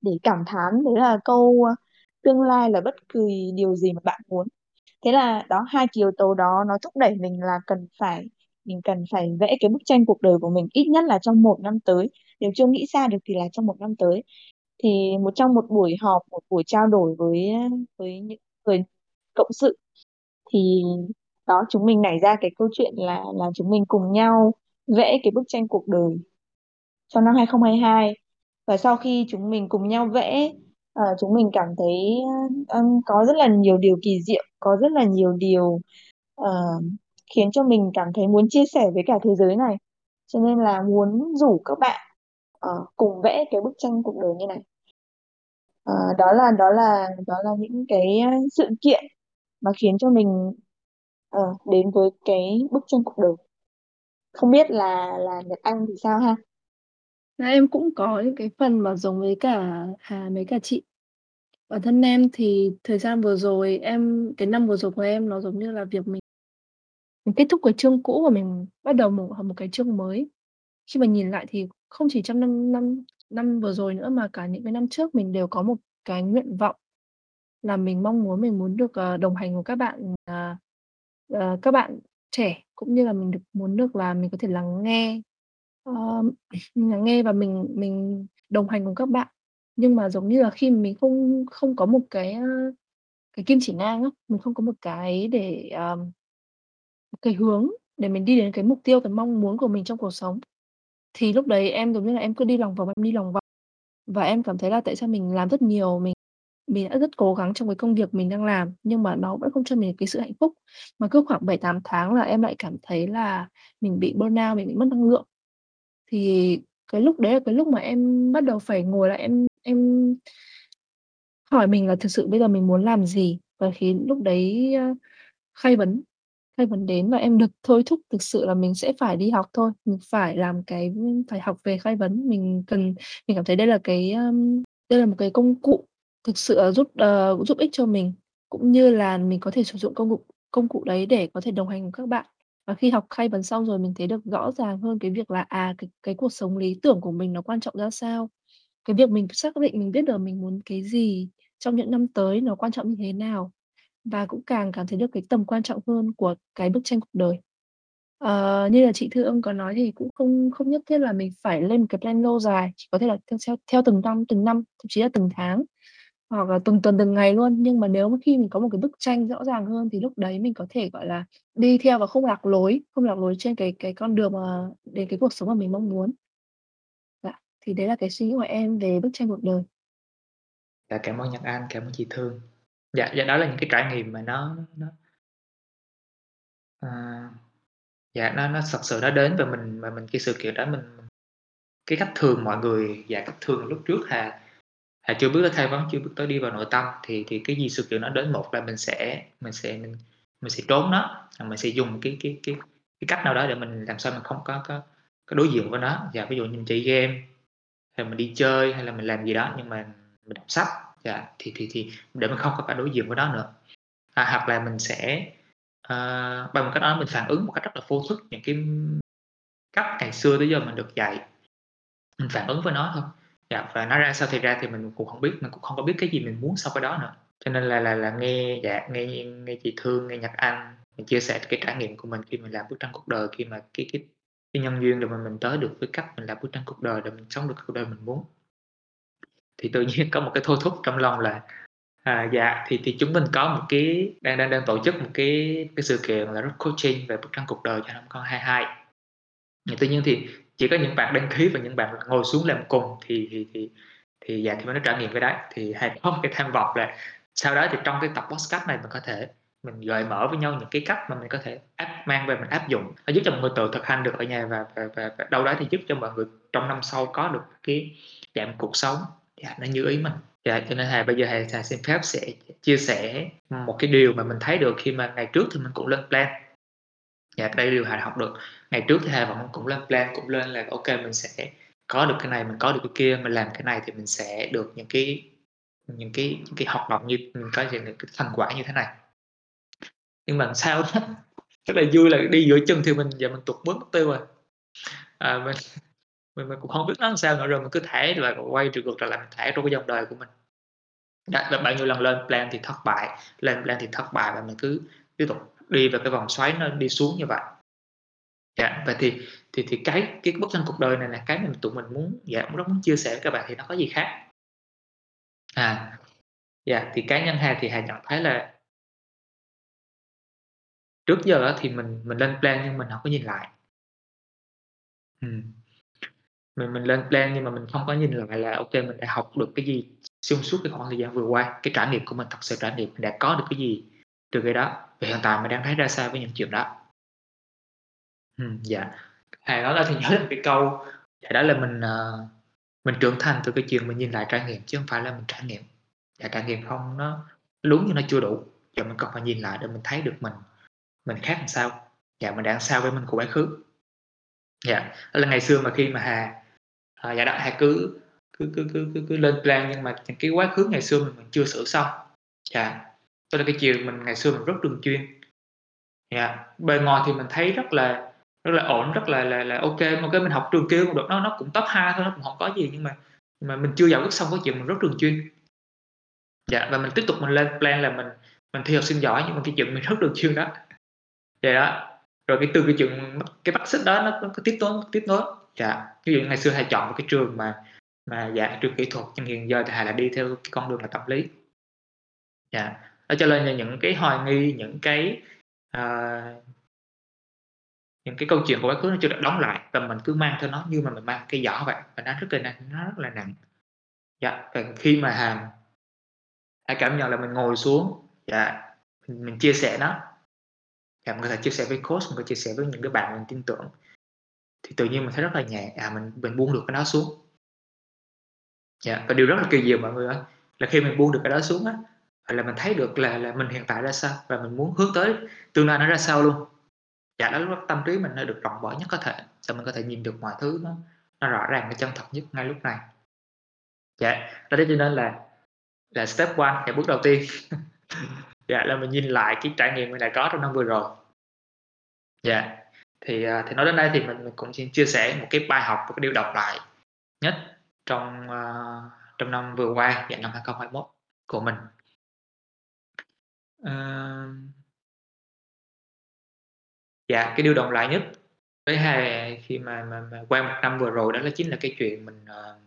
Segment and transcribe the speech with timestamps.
[0.01, 1.65] để cảm thán đấy là câu
[2.23, 4.47] tương lai là bất kỳ điều gì mà bạn muốn
[5.05, 8.25] thế là đó, hai cái yếu tố đó nó thúc đẩy mình là cần phải,
[8.65, 11.41] mình cần phải vẽ cái bức tranh cuộc đời của mình ít nhất là trong
[11.41, 12.09] một năm tới.
[12.39, 14.23] Nếu chưa nghĩ ra được thì là trong một năm tới.
[14.83, 17.49] Thì một trong một buổi họp, một buổi trao đổi với
[17.97, 18.83] với những người
[19.35, 19.77] cộng sự
[20.53, 20.83] thì
[21.47, 24.53] đó, chúng mình nảy ra cái câu chuyện là là chúng mình cùng nhau
[24.87, 26.17] vẽ cái bức tranh cuộc đời
[27.07, 28.13] cho năm 2022
[28.67, 30.53] và sau khi chúng mình cùng nhau vẽ
[30.99, 32.19] ờ, chúng mình cảm thấy
[32.67, 35.79] ờ, có rất là nhiều điều kỳ diệu có rất là nhiều điều
[36.35, 36.51] ờ,
[37.35, 39.75] khiến cho mình cảm thấy muốn chia sẻ với cả thế giới này.
[40.27, 41.99] Cho nên là muốn rủ các bạn
[42.59, 44.59] ờ, cùng vẽ cái bức tranh cuộc đời như này.
[45.83, 49.03] Ờ, đó là đó là đó là những cái ờ, sự kiện
[49.61, 50.53] mà khiến cho mình
[51.29, 51.41] ờ,
[51.71, 53.33] đến với cái bức tranh cuộc đời.
[54.33, 56.35] Không biết là là Nhật Anh thì sao ha?
[57.37, 60.81] Dạ, em cũng có những cái phần mà giống với cả Hà mấy cả chị.
[61.69, 65.29] Bản thân em thì thời gian vừa rồi em cái năm vừa rồi của em
[65.29, 66.19] nó giống như là việc mình
[67.25, 70.29] mình kết thúc cái chương cũ và mình bắt đầu một một cái chương mới.
[70.93, 74.27] Khi mà nhìn lại thì không chỉ trong năm năm năm vừa rồi nữa mà
[74.33, 76.75] cả những cái năm trước mình đều có một cái nguyện vọng
[77.61, 80.57] là mình mong muốn mình muốn được, ờ, đồng hành cùng các bạn, à,
[81.33, 81.99] ờ, các bạn
[82.31, 85.21] trẻ, cũng như là mình được muốn được là mình có thể lắng nghe,
[85.83, 85.93] ờ,
[86.75, 89.27] lắng nghe và mình mình đồng hành cùng các bạn.
[89.79, 92.37] Nhưng mà giống như là khi mình không không có một cái,
[93.37, 95.99] cái kim chỉ nam á, mình không có một cái để, ờm,
[97.11, 97.67] một cái hướng
[97.97, 100.39] để mình đi đến cái mục tiêu, cái mong muốn của mình trong cuộc sống,
[101.13, 103.33] thì lúc đấy em giống như là em cứ đi lòng vòng, em đi lòng
[103.33, 103.43] vòng.
[104.07, 106.13] Và em cảm thấy là tại sao mình làm rất nhiều, mình
[106.67, 109.37] mình đã rất cố gắng trong cái công việc mình đang làm, nhưng mà nó
[109.37, 110.53] vẫn không cho mình cái sự hạnh phúc.
[110.99, 113.49] Mà cứ khoảng 7-8 tháng là em lại cảm thấy là
[113.81, 115.25] mình bị burnout, mình bị mất năng lượng.
[116.11, 116.59] Thì
[116.93, 120.15] cái lúc đấy là cái lúc mà em bắt đầu phải ngồi lại em em
[121.51, 123.39] hỏi mình là thực sự bây giờ mình muốn làm gì?
[123.59, 124.83] Và khi lúc đấy, ờ,
[125.59, 126.03] khai vấn
[126.57, 129.29] khai vấn đến và em được thôi thúc thực sự là mình sẽ phải đi
[129.31, 130.93] học thôi, mình phải làm cái
[131.29, 132.29] phải học về khai vấn.
[132.29, 132.95] Mình cần
[133.27, 134.23] mình cảm thấy đây là cái, ờ,
[134.89, 135.87] đây là một cái công cụ
[136.23, 138.13] thực sự là giúp, ờ, giúp ích cho mình,
[138.49, 141.41] cũng như là mình có thể sử dụng công cụ công cụ đấy để có
[141.41, 142.25] thể đồng hành cùng các bạn.
[142.67, 145.31] Và khi học khai vấn xong rồi mình thấy được rõ ràng hơn cái việc
[145.31, 148.29] là, à, cái cái cuộc sống lý tưởng của mình nó quan trọng ra sao.
[148.85, 152.07] Cái việc mình xác định mình biết được mình muốn cái gì trong những năm
[152.07, 153.51] tới nó quan trọng như thế nào,
[154.05, 156.99] và cũng càng cảm thấy được cái tầm quan trọng hơn của cái bức tranh
[156.99, 157.37] cuộc đời.
[158.19, 161.31] Ờ, như là chị Thương có nói thì cũng không không nhất thiết là mình
[161.43, 164.01] phải lên một cái plan lâu dài, chỉ có thể là theo theo theo từng
[164.05, 165.63] năm, từng năm, thậm chí là từng tháng,
[166.29, 167.55] hoặc là từng tuần, từng ngày luôn.
[167.63, 169.99] Nhưng mà nếu mà khi mình có một cái bức tranh rõ ràng hơn thì
[170.01, 173.19] lúc đấy mình có thể, gọi là, đi theo và không lạc lối, không lạc
[173.19, 176.11] lối trên cái cái con đường mà đến cái cuộc sống mà mình mong muốn.
[177.61, 179.63] Thì đấy là cái suy nghĩ của em về bức tranh cuộc đời.
[180.89, 182.41] Dạ, cảm ơn Nhật Anh, cảm ơn chị Thương.
[182.93, 184.87] Dạ, dạ đó là những cái trải nghiệm mà nó nó
[186.79, 186.89] à,
[188.13, 190.65] dạ nó nó thật sự nó đến và mình mà mình cái sự kiện đó
[190.65, 190.81] mình
[191.85, 194.41] cái cách thường mọi người dạ cách thường lúc trước Hà
[195.01, 197.41] Hà chưa bước tới khai vấn, chưa bước tới đi vào nội tâm thì thì
[197.45, 199.95] cái gì sự kiện nó đến một là mình sẽ mình sẽ mình
[200.41, 202.55] mình sẽ trốn nó, mình sẽ dùng cái cái cái
[202.99, 204.81] cái cách nào đó để mình làm sao mình không có có
[205.25, 206.09] có đối diện với nó.
[206.13, 207.21] Dạ, ví dụ như mình chơi game,
[207.99, 209.85] là mình đi chơi hay là mình làm gì đó nhưng mà
[210.25, 210.67] mình đọc sách,
[211.03, 213.53] dạ, thì thì thì để mình không có phải đối diện với đó nữa.
[214.13, 215.31] À, hoặc là mình sẽ,
[215.85, 218.41] uh, bằng một cách đó mình phản ứng một cách rất là vô thức những
[218.43, 218.57] cái
[219.73, 221.19] cách ngày xưa tới giờ mình được dạy.
[222.17, 223.03] Mình phản ứng với nó thôi.
[223.49, 225.77] Dạ, và nó ra sao thì ra thì mình cũng không biết, mình cũng không
[225.77, 227.13] có biết cái gì mình muốn sau cái đó nữa.
[227.45, 231.05] Cho nên là là là nghe dạ, nghe nghe chị Thương, nghe Nhật Anh, mình
[231.05, 233.45] chia sẻ cái trải nghiệm của mình khi mình làm bức tranh cuộc đời, khi
[233.45, 234.03] mà cái cái
[234.53, 236.81] cái nhân duyên để mà mình tới được với cách mình làm bức tranh cuộc
[236.81, 238.25] đời để mình sống được cuộc đời mình muốn.
[239.57, 241.41] Thì tự nhiên có một cái thôi thúc trong lòng là,
[242.03, 245.09] à, dạ, thì thì chúng mình có một cái đang đang đang tổ chức một
[245.13, 248.23] cái cái sự kiện là rất coaching về bức tranh cuộc đời cho năm con
[248.23, 248.65] 22.
[249.65, 252.47] Nhưng tuy nhiên thì chỉ có những bạn đăng ký và những bạn ngồi xuống
[252.47, 253.69] làm cùng thì thì thì
[254.21, 256.51] thì dạ thì mới nó trải nghiệm cái đấy thì hay có một cái tham
[256.51, 256.97] vọng là
[257.35, 259.27] sau đó thì trong cái tập podcast này mình có thể
[259.63, 262.35] mình gợi mở với nhau những cái cách mà mình có thể áp mang về
[262.35, 262.93] mình áp dụng.
[263.07, 265.27] Nó giúp cho mọi người tự thực hành được ở nhà và và, và, và
[265.31, 267.97] đâu đó thì giúp cho mọi người trong năm sau có được cái
[268.35, 268.97] dạng cuộc sống.
[269.43, 270.13] Dạ, nó như ý mình.
[270.45, 272.19] Dạ cho nên hà bây giờ hà, hà xin phép sẽ
[272.61, 275.71] chia sẻ một cái điều mà mình thấy được khi mà ngày trước thì mình
[275.73, 276.27] cũng lên plan.
[277.37, 278.37] Dạ đây điều hà học được.
[278.71, 281.51] Ngày trước thì hà vẫn cũng lên plan cũng lên là ok mình sẽ
[281.87, 284.07] có được cái này mình có được cái kia mình làm cái này thì mình
[284.07, 285.29] sẽ được những cái
[285.87, 288.73] những cái những cái hoạt động như mình có những cái thành quả như thế
[288.73, 288.87] này
[290.29, 291.01] nhưng mà sao đó?
[291.65, 294.07] Rất là vui là đi giữa chừng thì mình giờ mình tụt bước mất tiêu
[294.07, 294.19] rồi.
[295.17, 295.55] À, mình,
[296.35, 298.69] mình mình cũng không biết nó làm sao nữa rồi mình cứ thả và quay
[298.75, 300.29] ngược trở lại mình thả trong cái dòng đời của mình.
[301.27, 304.41] Đã, bao nhiêu lần lên plan thì thất bại lên plan thì thất bại và
[304.41, 304.81] mình cứ
[305.17, 307.41] tiếp tục đi vào cái vòng xoáy nó đi xuống như vậy.
[308.57, 311.49] Dạ và thì thì thì cái cái bức tranh cuộc đời này là cái mà
[311.61, 313.87] tụi mình muốn dạ muốn muốn chia sẻ với các bạn thì nó có gì
[313.87, 314.27] khác?
[315.55, 315.97] À
[316.65, 318.53] dạ thì cá nhân hà thì hà nhận thấy là
[321.09, 323.49] trước giờ thì mình mình lên plan nhưng mình không có nhìn lại.
[325.21, 325.43] Ừm.
[326.55, 329.07] mình mình lên plan nhưng mà mình không có nhìn lại là ok mình đã
[329.09, 329.87] học được cái gì
[330.21, 332.55] xuyên suốt cái khoảng thời gian vừa qua cái trải nghiệm của mình thật sự
[332.59, 333.83] trải nghiệm mình đã có được cái gì
[334.31, 334.87] từ cái đó.
[335.01, 336.75] Và hiện tại mình đang thấy ra sao với những chuyện đó.
[338.37, 338.91] Ừm, dạ.
[339.41, 340.85] Hay nói là thì nhớ đến cái câu
[341.21, 342.29] dạ đó là mình uh,
[342.83, 345.11] mình trưởng thành từ cái chuyện mình nhìn lại trải nghiệm chứ không phải là
[345.11, 345.61] mình trải nghiệm.
[346.19, 347.25] Dạ trải nghiệm không nó
[347.63, 348.43] đúng như nó chưa đủ.
[348.75, 350.33] Giờ mình cần phải nhìn lại để mình thấy được mình
[351.05, 351.91] mình khác làm sao?
[352.19, 353.63] Dạ mình đang sao với mình của quá khứ.
[354.65, 354.79] Dạ
[355.13, 356.43] đó là ngày xưa mà khi mà hà
[356.95, 357.99] à, dạ đó hà cứ
[358.39, 361.03] cứ cứ cứ cứ, cứ lên plan nhưng mà những cái quá khứ ngày xưa
[361.03, 361.87] mình, mình chưa sửa xong.
[362.53, 362.85] Dạ
[363.33, 365.21] đó là cái chiều mình ngày xưa mình rất đường chuyên.
[366.15, 368.11] Dạ bề ngoài thì mình thấy rất là
[368.43, 369.79] rất là ổn rất là là, là ok.
[369.79, 372.11] Mà cái mình học trường kia cũng được nó nó cũng top 2 thôi nó
[372.15, 372.95] cũng không có gì nhưng mà
[373.45, 375.29] mà mình chưa giải quyết xong cái chuyện mình rất trường chuyên.
[376.51, 378.07] Dạ và mình tiếp tục mình lên plan là mình
[378.53, 380.51] mình thi học sinh giỏi nhưng mà cái chuyện mình rất đường chuyên đó
[381.41, 381.85] vậy đó
[382.27, 385.21] rồi cái từ cái chuyện cái bắt xích đó nó có tiếp nối tiếp nối.
[385.55, 385.87] Dạ.
[386.05, 387.63] Ví dụ ngày xưa thầy chọn một cái trường mà
[388.05, 390.69] mà dạ trường kỹ thuật nhưng hiện giờ thì thầy lại đi theo cái con
[390.69, 391.29] đường là tâm lý.
[392.51, 392.75] Dạ.
[393.09, 395.21] Đó cho nên là những cái hoài nghi những cái
[395.77, 396.43] uh,
[398.05, 400.13] những cái câu chuyện của quá khứ nó chưa được đóng lại và mình cứ
[400.13, 401.75] mang theo nó như mà mình mang cái giỏ vậy.
[401.95, 403.33] Và nó rất là nặng nó rất là nặng.
[404.21, 404.49] Dạ.
[404.53, 405.37] Và khi mà hàm
[406.67, 408.61] hãy cảm nhận là mình ngồi xuống dạ
[409.07, 409.99] mình, mình chia sẻ nó
[411.05, 412.91] dạ, mình có thể chia sẻ với coach mình có chia sẻ với những cái
[412.91, 413.69] bạn mình tin tưởng.
[414.63, 415.73] Thì tự nhiên mình thấy rất là nhẹ.
[415.77, 417.25] À mình mình buông được cái đó xuống.
[418.83, 420.17] Dạ và điều rất là kỳ diệu mọi người ơi
[420.59, 421.73] là khi mình buông được cái đó xuống á
[422.33, 424.91] là mình thấy được là là mình hiện tại ra sao và mình muốn hướng
[424.95, 425.15] tới
[425.53, 426.45] tương lai nó ra sao luôn.
[427.19, 429.13] Dạ đó lúc tâm trí mình nó được rộng mở nhất có thể.
[429.41, 430.75] Cho mình có thể nhìn được mọi thứ nó
[431.19, 432.79] nó rõ ràng nó chân thật nhất ngay lúc này.
[433.97, 435.19] Dạ đó cho nên là
[435.89, 437.23] là step one là bước đầu tiên.
[438.49, 440.95] dạ là mình nhìn lại cái trải nghiệm mình đã có trong năm vừa rồi.
[442.23, 442.57] Dạ
[443.01, 445.45] thì à, thì nói đến đây thì mình, mình cũng xin chia sẻ một cái
[445.49, 446.59] bài học một cái điều đọc lại
[447.21, 450.85] nhất trong uh, trong năm vừa qua dạ năm 2021
[451.27, 451.55] của mình.
[453.61, 454.51] Uh,
[457.07, 458.03] dạ cái điều động lại nhất
[458.65, 461.57] với hai khi mà, mà, mà qua một năm vừa rồi đó là chính là
[461.61, 462.61] cái chuyện mình uh,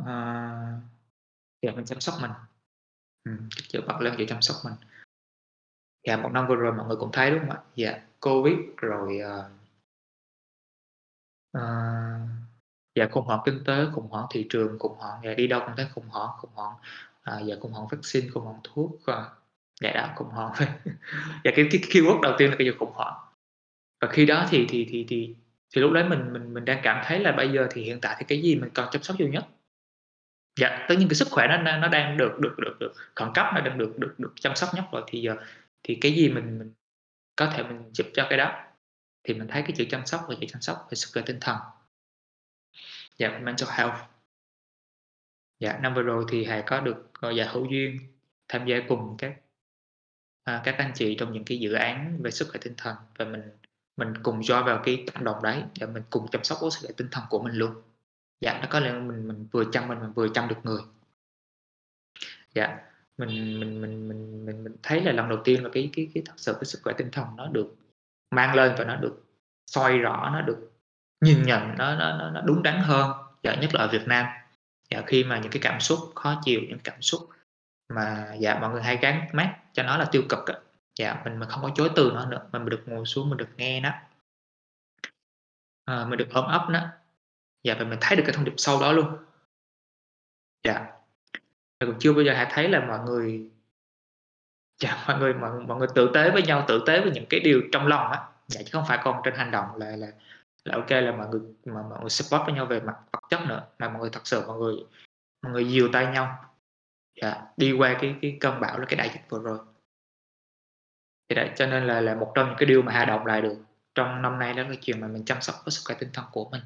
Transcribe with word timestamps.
uh, 0.00 0.82
dạ 1.62 1.72
mình 1.76 1.84
chăm 1.84 2.00
sóc 2.00 2.14
mình 2.20 2.30
ừ, 3.24 3.32
chữa 3.68 3.80
bật 3.80 4.00
lên 4.00 4.14
chịu 4.16 4.26
chăm 4.26 4.42
sóc 4.42 4.56
mình. 4.64 4.74
Dạ 6.06 6.16
một 6.16 6.32
năm 6.32 6.46
vừa 6.48 6.54
rồi 6.54 6.72
mọi 6.72 6.86
người 6.86 6.96
cũng 6.96 7.12
thấy 7.12 7.30
đúng 7.30 7.40
không 7.40 7.50
ạ? 7.50 7.58
Dạ 7.74 8.00
covid 8.20 8.56
rồi 8.76 9.18
uh, 9.18 9.44
uh, 11.58 12.28
dạ 12.94 13.08
khủng 13.10 13.24
hoảng 13.24 13.40
kinh 13.44 13.64
tế 13.64 13.86
khủng 13.92 14.08
hoảng 14.08 14.26
thị 14.30 14.46
trường 14.50 14.78
khủng 14.78 14.98
hoảng 14.98 15.20
dạ 15.24 15.34
đi 15.34 15.46
đâu 15.46 15.60
cũng 15.66 15.76
thấy 15.76 15.86
khủng 15.94 16.08
hoảng 16.08 16.30
khủng 16.38 16.50
hoảng 16.54 16.74
uh, 17.36 17.46
dạ 17.46 17.54
khủng 17.60 17.72
hoảng 17.72 17.86
vaccine 17.90 18.28
khủng 18.28 18.44
hoảng 18.44 18.60
thuốc 18.64 18.90
uh, 18.92 19.40
dạ 19.80 19.92
đó 19.92 20.08
khủng 20.16 20.28
hoảng. 20.28 20.52
Dạ 21.44 21.50
cái, 21.56 21.68
cái 21.70 21.80
keyword 21.90 22.20
đầu 22.20 22.34
tiên 22.38 22.50
là 22.50 22.56
cái 22.58 22.66
gì 22.66 22.72
khủng 22.78 22.92
hoảng. 22.94 23.14
Và 24.00 24.08
khi 24.08 24.26
đó 24.26 24.46
thì 24.50 24.66
thì 24.68 24.86
thì 24.90 25.06
thì 25.08 25.34
thì 25.74 25.80
lúc 25.80 25.92
đấy 25.92 26.08
mình 26.08 26.32
mình 26.32 26.54
mình 26.54 26.64
đang 26.64 26.80
cảm 26.82 27.04
thấy 27.06 27.20
là 27.20 27.32
bây 27.32 27.52
giờ 27.52 27.68
thì 27.70 27.82
hiện 27.82 27.98
tại 28.00 28.16
thì 28.18 28.24
cái 28.28 28.42
gì 28.42 28.54
mình 28.54 28.70
cần 28.74 28.88
chăm 28.92 29.02
sóc 29.02 29.16
nhiều 29.18 29.28
nhất? 29.28 29.46
Dạ 30.56 30.86
tất 30.88 30.94
nhiên 30.98 31.08
cái 31.08 31.14
sức 31.14 31.28
khỏe 31.30 31.46
nó 31.46 31.56
nó 31.56 31.88
đang 31.88 32.16
được 32.16 32.38
được 32.40 32.54
được 32.58 32.76
được 32.80 32.92
khẩn 33.14 33.28
cấp 33.34 33.46
nó 33.54 33.60
đang 33.60 33.78
được 33.78 33.98
được 33.98 34.14
được 34.18 34.32
chăm 34.40 34.56
sóc 34.56 34.70
nhất 34.74 34.84
rồi 34.92 35.02
thì 35.06 35.20
giờ 35.20 35.36
thì 35.82 35.98
cái 36.00 36.12
gì 36.12 36.28
mình 36.28 36.58
mình 36.58 36.72
có 37.40 37.50
thể 37.54 37.62
mình 37.62 37.90
giúp 37.92 38.06
cho 38.14 38.26
cái 38.28 38.38
đó. 38.38 38.64
Thì 39.24 39.34
mình 39.34 39.48
thấy 39.48 39.62
cái 39.62 39.72
chữ 39.76 39.84
chăm 39.90 40.06
sóc 40.06 40.24
và 40.28 40.34
chữ 40.40 40.46
chăm 40.48 40.62
sóc 40.62 40.86
về 40.90 40.94
sức 40.94 41.10
khỏe 41.12 41.22
tinh 41.26 41.38
thần. 41.40 41.56
Dạ 43.16 43.38
mental 43.38 43.68
health. 43.72 43.94
Dạ 45.58 45.78
năm 45.82 45.94
vừa 45.94 46.02
rồi 46.02 46.24
thì 46.28 46.44
hà 46.44 46.64
có 46.66 46.80
được 46.80 47.14
gọi 47.14 47.36
dạ 47.36 47.44
hữu 47.44 47.70
duyên 47.70 47.98
tham 48.48 48.66
gia 48.66 48.76
cùng 48.88 49.16
các 49.18 49.40
à, 50.44 50.60
các 50.64 50.74
anh 50.78 50.92
chị 50.94 51.16
trong 51.18 51.32
những 51.32 51.44
cái 51.44 51.58
dự 51.58 51.72
án 51.72 52.22
về 52.22 52.30
sức 52.30 52.48
khỏe 52.50 52.60
tinh 52.62 52.74
thần 52.76 52.96
và 53.16 53.24
mình 53.24 53.42
mình 53.96 54.12
cùng 54.22 54.40
cho 54.42 54.62
vào 54.62 54.82
cái 54.84 55.04
cộng 55.14 55.24
đồng 55.24 55.42
đấy 55.42 55.62
để 55.80 55.86
mình 55.86 56.02
cùng 56.10 56.28
chăm 56.30 56.44
sóc 56.44 56.58
sức 56.60 56.86
khỏe 56.86 56.90
tinh 56.96 57.08
thần 57.10 57.24
của 57.30 57.42
mình 57.42 57.54
luôn 57.54 57.82
dạ 58.40 58.58
nó 58.62 58.66
có 58.70 58.80
lẽ 58.80 58.92
mình 58.92 59.28
mình 59.28 59.46
vừa 59.52 59.64
chăm 59.72 59.88
mình 59.88 59.98
mình 60.00 60.12
vừa 60.12 60.28
chăm 60.28 60.48
được 60.48 60.58
người. 60.62 60.80
Dạ 62.54 62.78
mình 63.18 63.60
mình 63.60 63.80
mình 63.80 64.08
mình 64.08 64.46
mình, 64.46 64.64
mình 64.64 64.76
thấy 64.82 65.00
là 65.00 65.12
lần 65.12 65.28
đầu 65.28 65.38
tiên 65.44 65.64
là 65.64 65.70
cái 65.72 65.90
cái 65.92 66.10
cái 66.14 66.22
thật 66.26 66.34
sự 66.36 66.52
cái 66.52 66.64
sức 66.64 66.80
khỏe 66.84 66.94
tinh 66.98 67.10
thần 67.10 67.36
nó 67.36 67.46
được 67.46 67.76
mang 68.30 68.54
lên 68.54 68.74
và 68.78 68.84
nó 68.84 68.96
được 68.96 69.24
soi 69.66 69.98
rõ 69.98 70.30
nó 70.32 70.40
được 70.40 70.72
nhìn 71.20 71.42
nhận 71.42 71.74
nó 71.78 71.94
nó 71.94 72.30
nó 72.30 72.40
đúng 72.40 72.62
đắn 72.62 72.80
hơn 72.80 73.12
dạ 73.42 73.54
nhất 73.54 73.74
là 73.74 73.80
ở 73.80 73.88
Việt 73.88 74.06
Nam. 74.06 74.26
Dạ 74.90 75.02
khi 75.06 75.24
mà 75.24 75.38
những 75.38 75.52
cái 75.52 75.60
cảm 75.62 75.80
xúc 75.80 75.98
khó 76.14 76.40
chịu 76.44 76.60
những 76.68 76.78
cảm 76.84 77.02
xúc 77.02 77.28
mà 77.88 78.34
dạ 78.38 78.58
mọi 78.58 78.70
người 78.70 78.82
hay 78.82 78.96
gắn 78.96 79.28
mát 79.32 79.58
cho 79.72 79.82
nó 79.82 79.96
là 79.96 80.08
tiêu 80.12 80.22
cực 80.28 80.46
á 80.46 80.54
dạ 80.98 81.22
mình 81.24 81.38
mình 81.38 81.48
không 81.48 81.62
có 81.62 81.70
chối 81.74 81.90
từ 81.96 82.12
nó 82.14 82.26
nữa 82.26 82.48
mình 82.52 82.68
được 82.68 82.82
ngồi 82.86 83.06
xuống 83.06 83.28
mình 83.28 83.36
được 83.36 83.48
nghe 83.56 83.80
nó 83.80 83.92
à, 85.84 86.04
mình 86.04 86.18
được 86.18 86.28
ôm 86.32 86.44
ấp 86.44 86.66
nó 86.70 86.88
dạ 87.62 87.74
và 87.78 87.84
mình 87.84 87.98
thấy 88.00 88.16
được 88.16 88.22
cái 88.26 88.34
thông 88.34 88.44
điệp 88.44 88.54
sâu 88.56 88.80
đó 88.80 88.92
luôn. 88.92 89.16
Dạ. 90.64 90.92
Mình 91.80 91.90
cũng 91.90 91.98
chưa 91.98 92.12
bao 92.12 92.22
giờ 92.22 92.34
hãy 92.34 92.46
thấy 92.50 92.68
là 92.68 92.86
mọi 92.86 92.98
người 92.98 93.50
dạ 94.80 95.04
mọi 95.08 95.18
người 95.18 95.34
mọi, 95.34 95.60
mọi 95.60 95.78
người 95.78 95.88
tử 95.94 96.10
tế 96.14 96.30
với 96.30 96.42
nhau 96.42 96.64
tử 96.68 96.82
tế 96.86 97.00
với 97.00 97.10
những 97.10 97.26
cái 97.30 97.40
điều 97.40 97.62
trong 97.72 97.86
lòng 97.86 98.12
á. 98.12 98.26
Dạ 98.46 98.60
chứ 98.62 98.70
không 98.72 98.84
phải 98.88 98.98
còn 99.02 99.20
trên 99.24 99.34
hành 99.34 99.50
động 99.50 99.76
là 99.76 99.96
là 99.96 100.12
là 100.64 100.74
ok 100.74 100.90
là 100.90 101.12
mọi 101.12 101.28
người 101.28 101.40
mà 101.64 101.82
mọi 101.82 102.00
người 102.00 102.10
support 102.10 102.42
với 102.46 102.54
nhau 102.54 102.66
về 102.66 102.80
mặt 102.80 102.96
vật 103.12 103.20
chất 103.30 103.40
nữa 103.48 103.66
mà 103.78 103.88
mọi 103.88 104.00
người 104.00 104.10
thật 104.12 104.26
sự 104.26 104.46
mọi 104.46 104.58
người 104.58 104.74
mọi 105.42 105.52
người 105.52 105.68
dìu 105.68 105.88
tay 105.92 106.06
nhau. 106.06 106.44
Dạ, 107.22 107.42
đi 107.56 107.72
qua 107.72 107.98
cái 108.00 108.14
cái 108.22 108.36
cơn 108.40 108.60
bão 108.60 108.78
là 108.78 108.86
cái 108.86 108.96
đại 108.96 109.08
dịch 109.08 109.22
vừa 109.28 109.38
rồi. 109.38 109.58
Thì 111.28 111.36
đấy, 111.36 111.50
cho 111.56 111.66
nên 111.66 111.86
là 111.86 112.00
là 112.00 112.14
một 112.14 112.32
trong 112.34 112.46
những 112.46 112.56
cái 112.58 112.66
điều 112.66 112.82
mà 112.82 112.92
Hà 112.92 113.04
động 113.04 113.26
lại 113.26 113.42
được 113.42 113.56
trong 113.94 114.22
năm 114.22 114.38
nay 114.38 114.54
đó 114.54 114.62
là 114.62 114.74
chuyện 114.80 115.00
mà 115.00 115.06
mình 115.06 115.24
chăm 115.24 115.40
sóc 115.40 115.56
với 115.64 115.72
sức 115.72 115.82
khỏe 115.84 115.96
tinh 116.00 116.10
thần 116.12 116.24
của 116.32 116.48
mình 116.50 116.62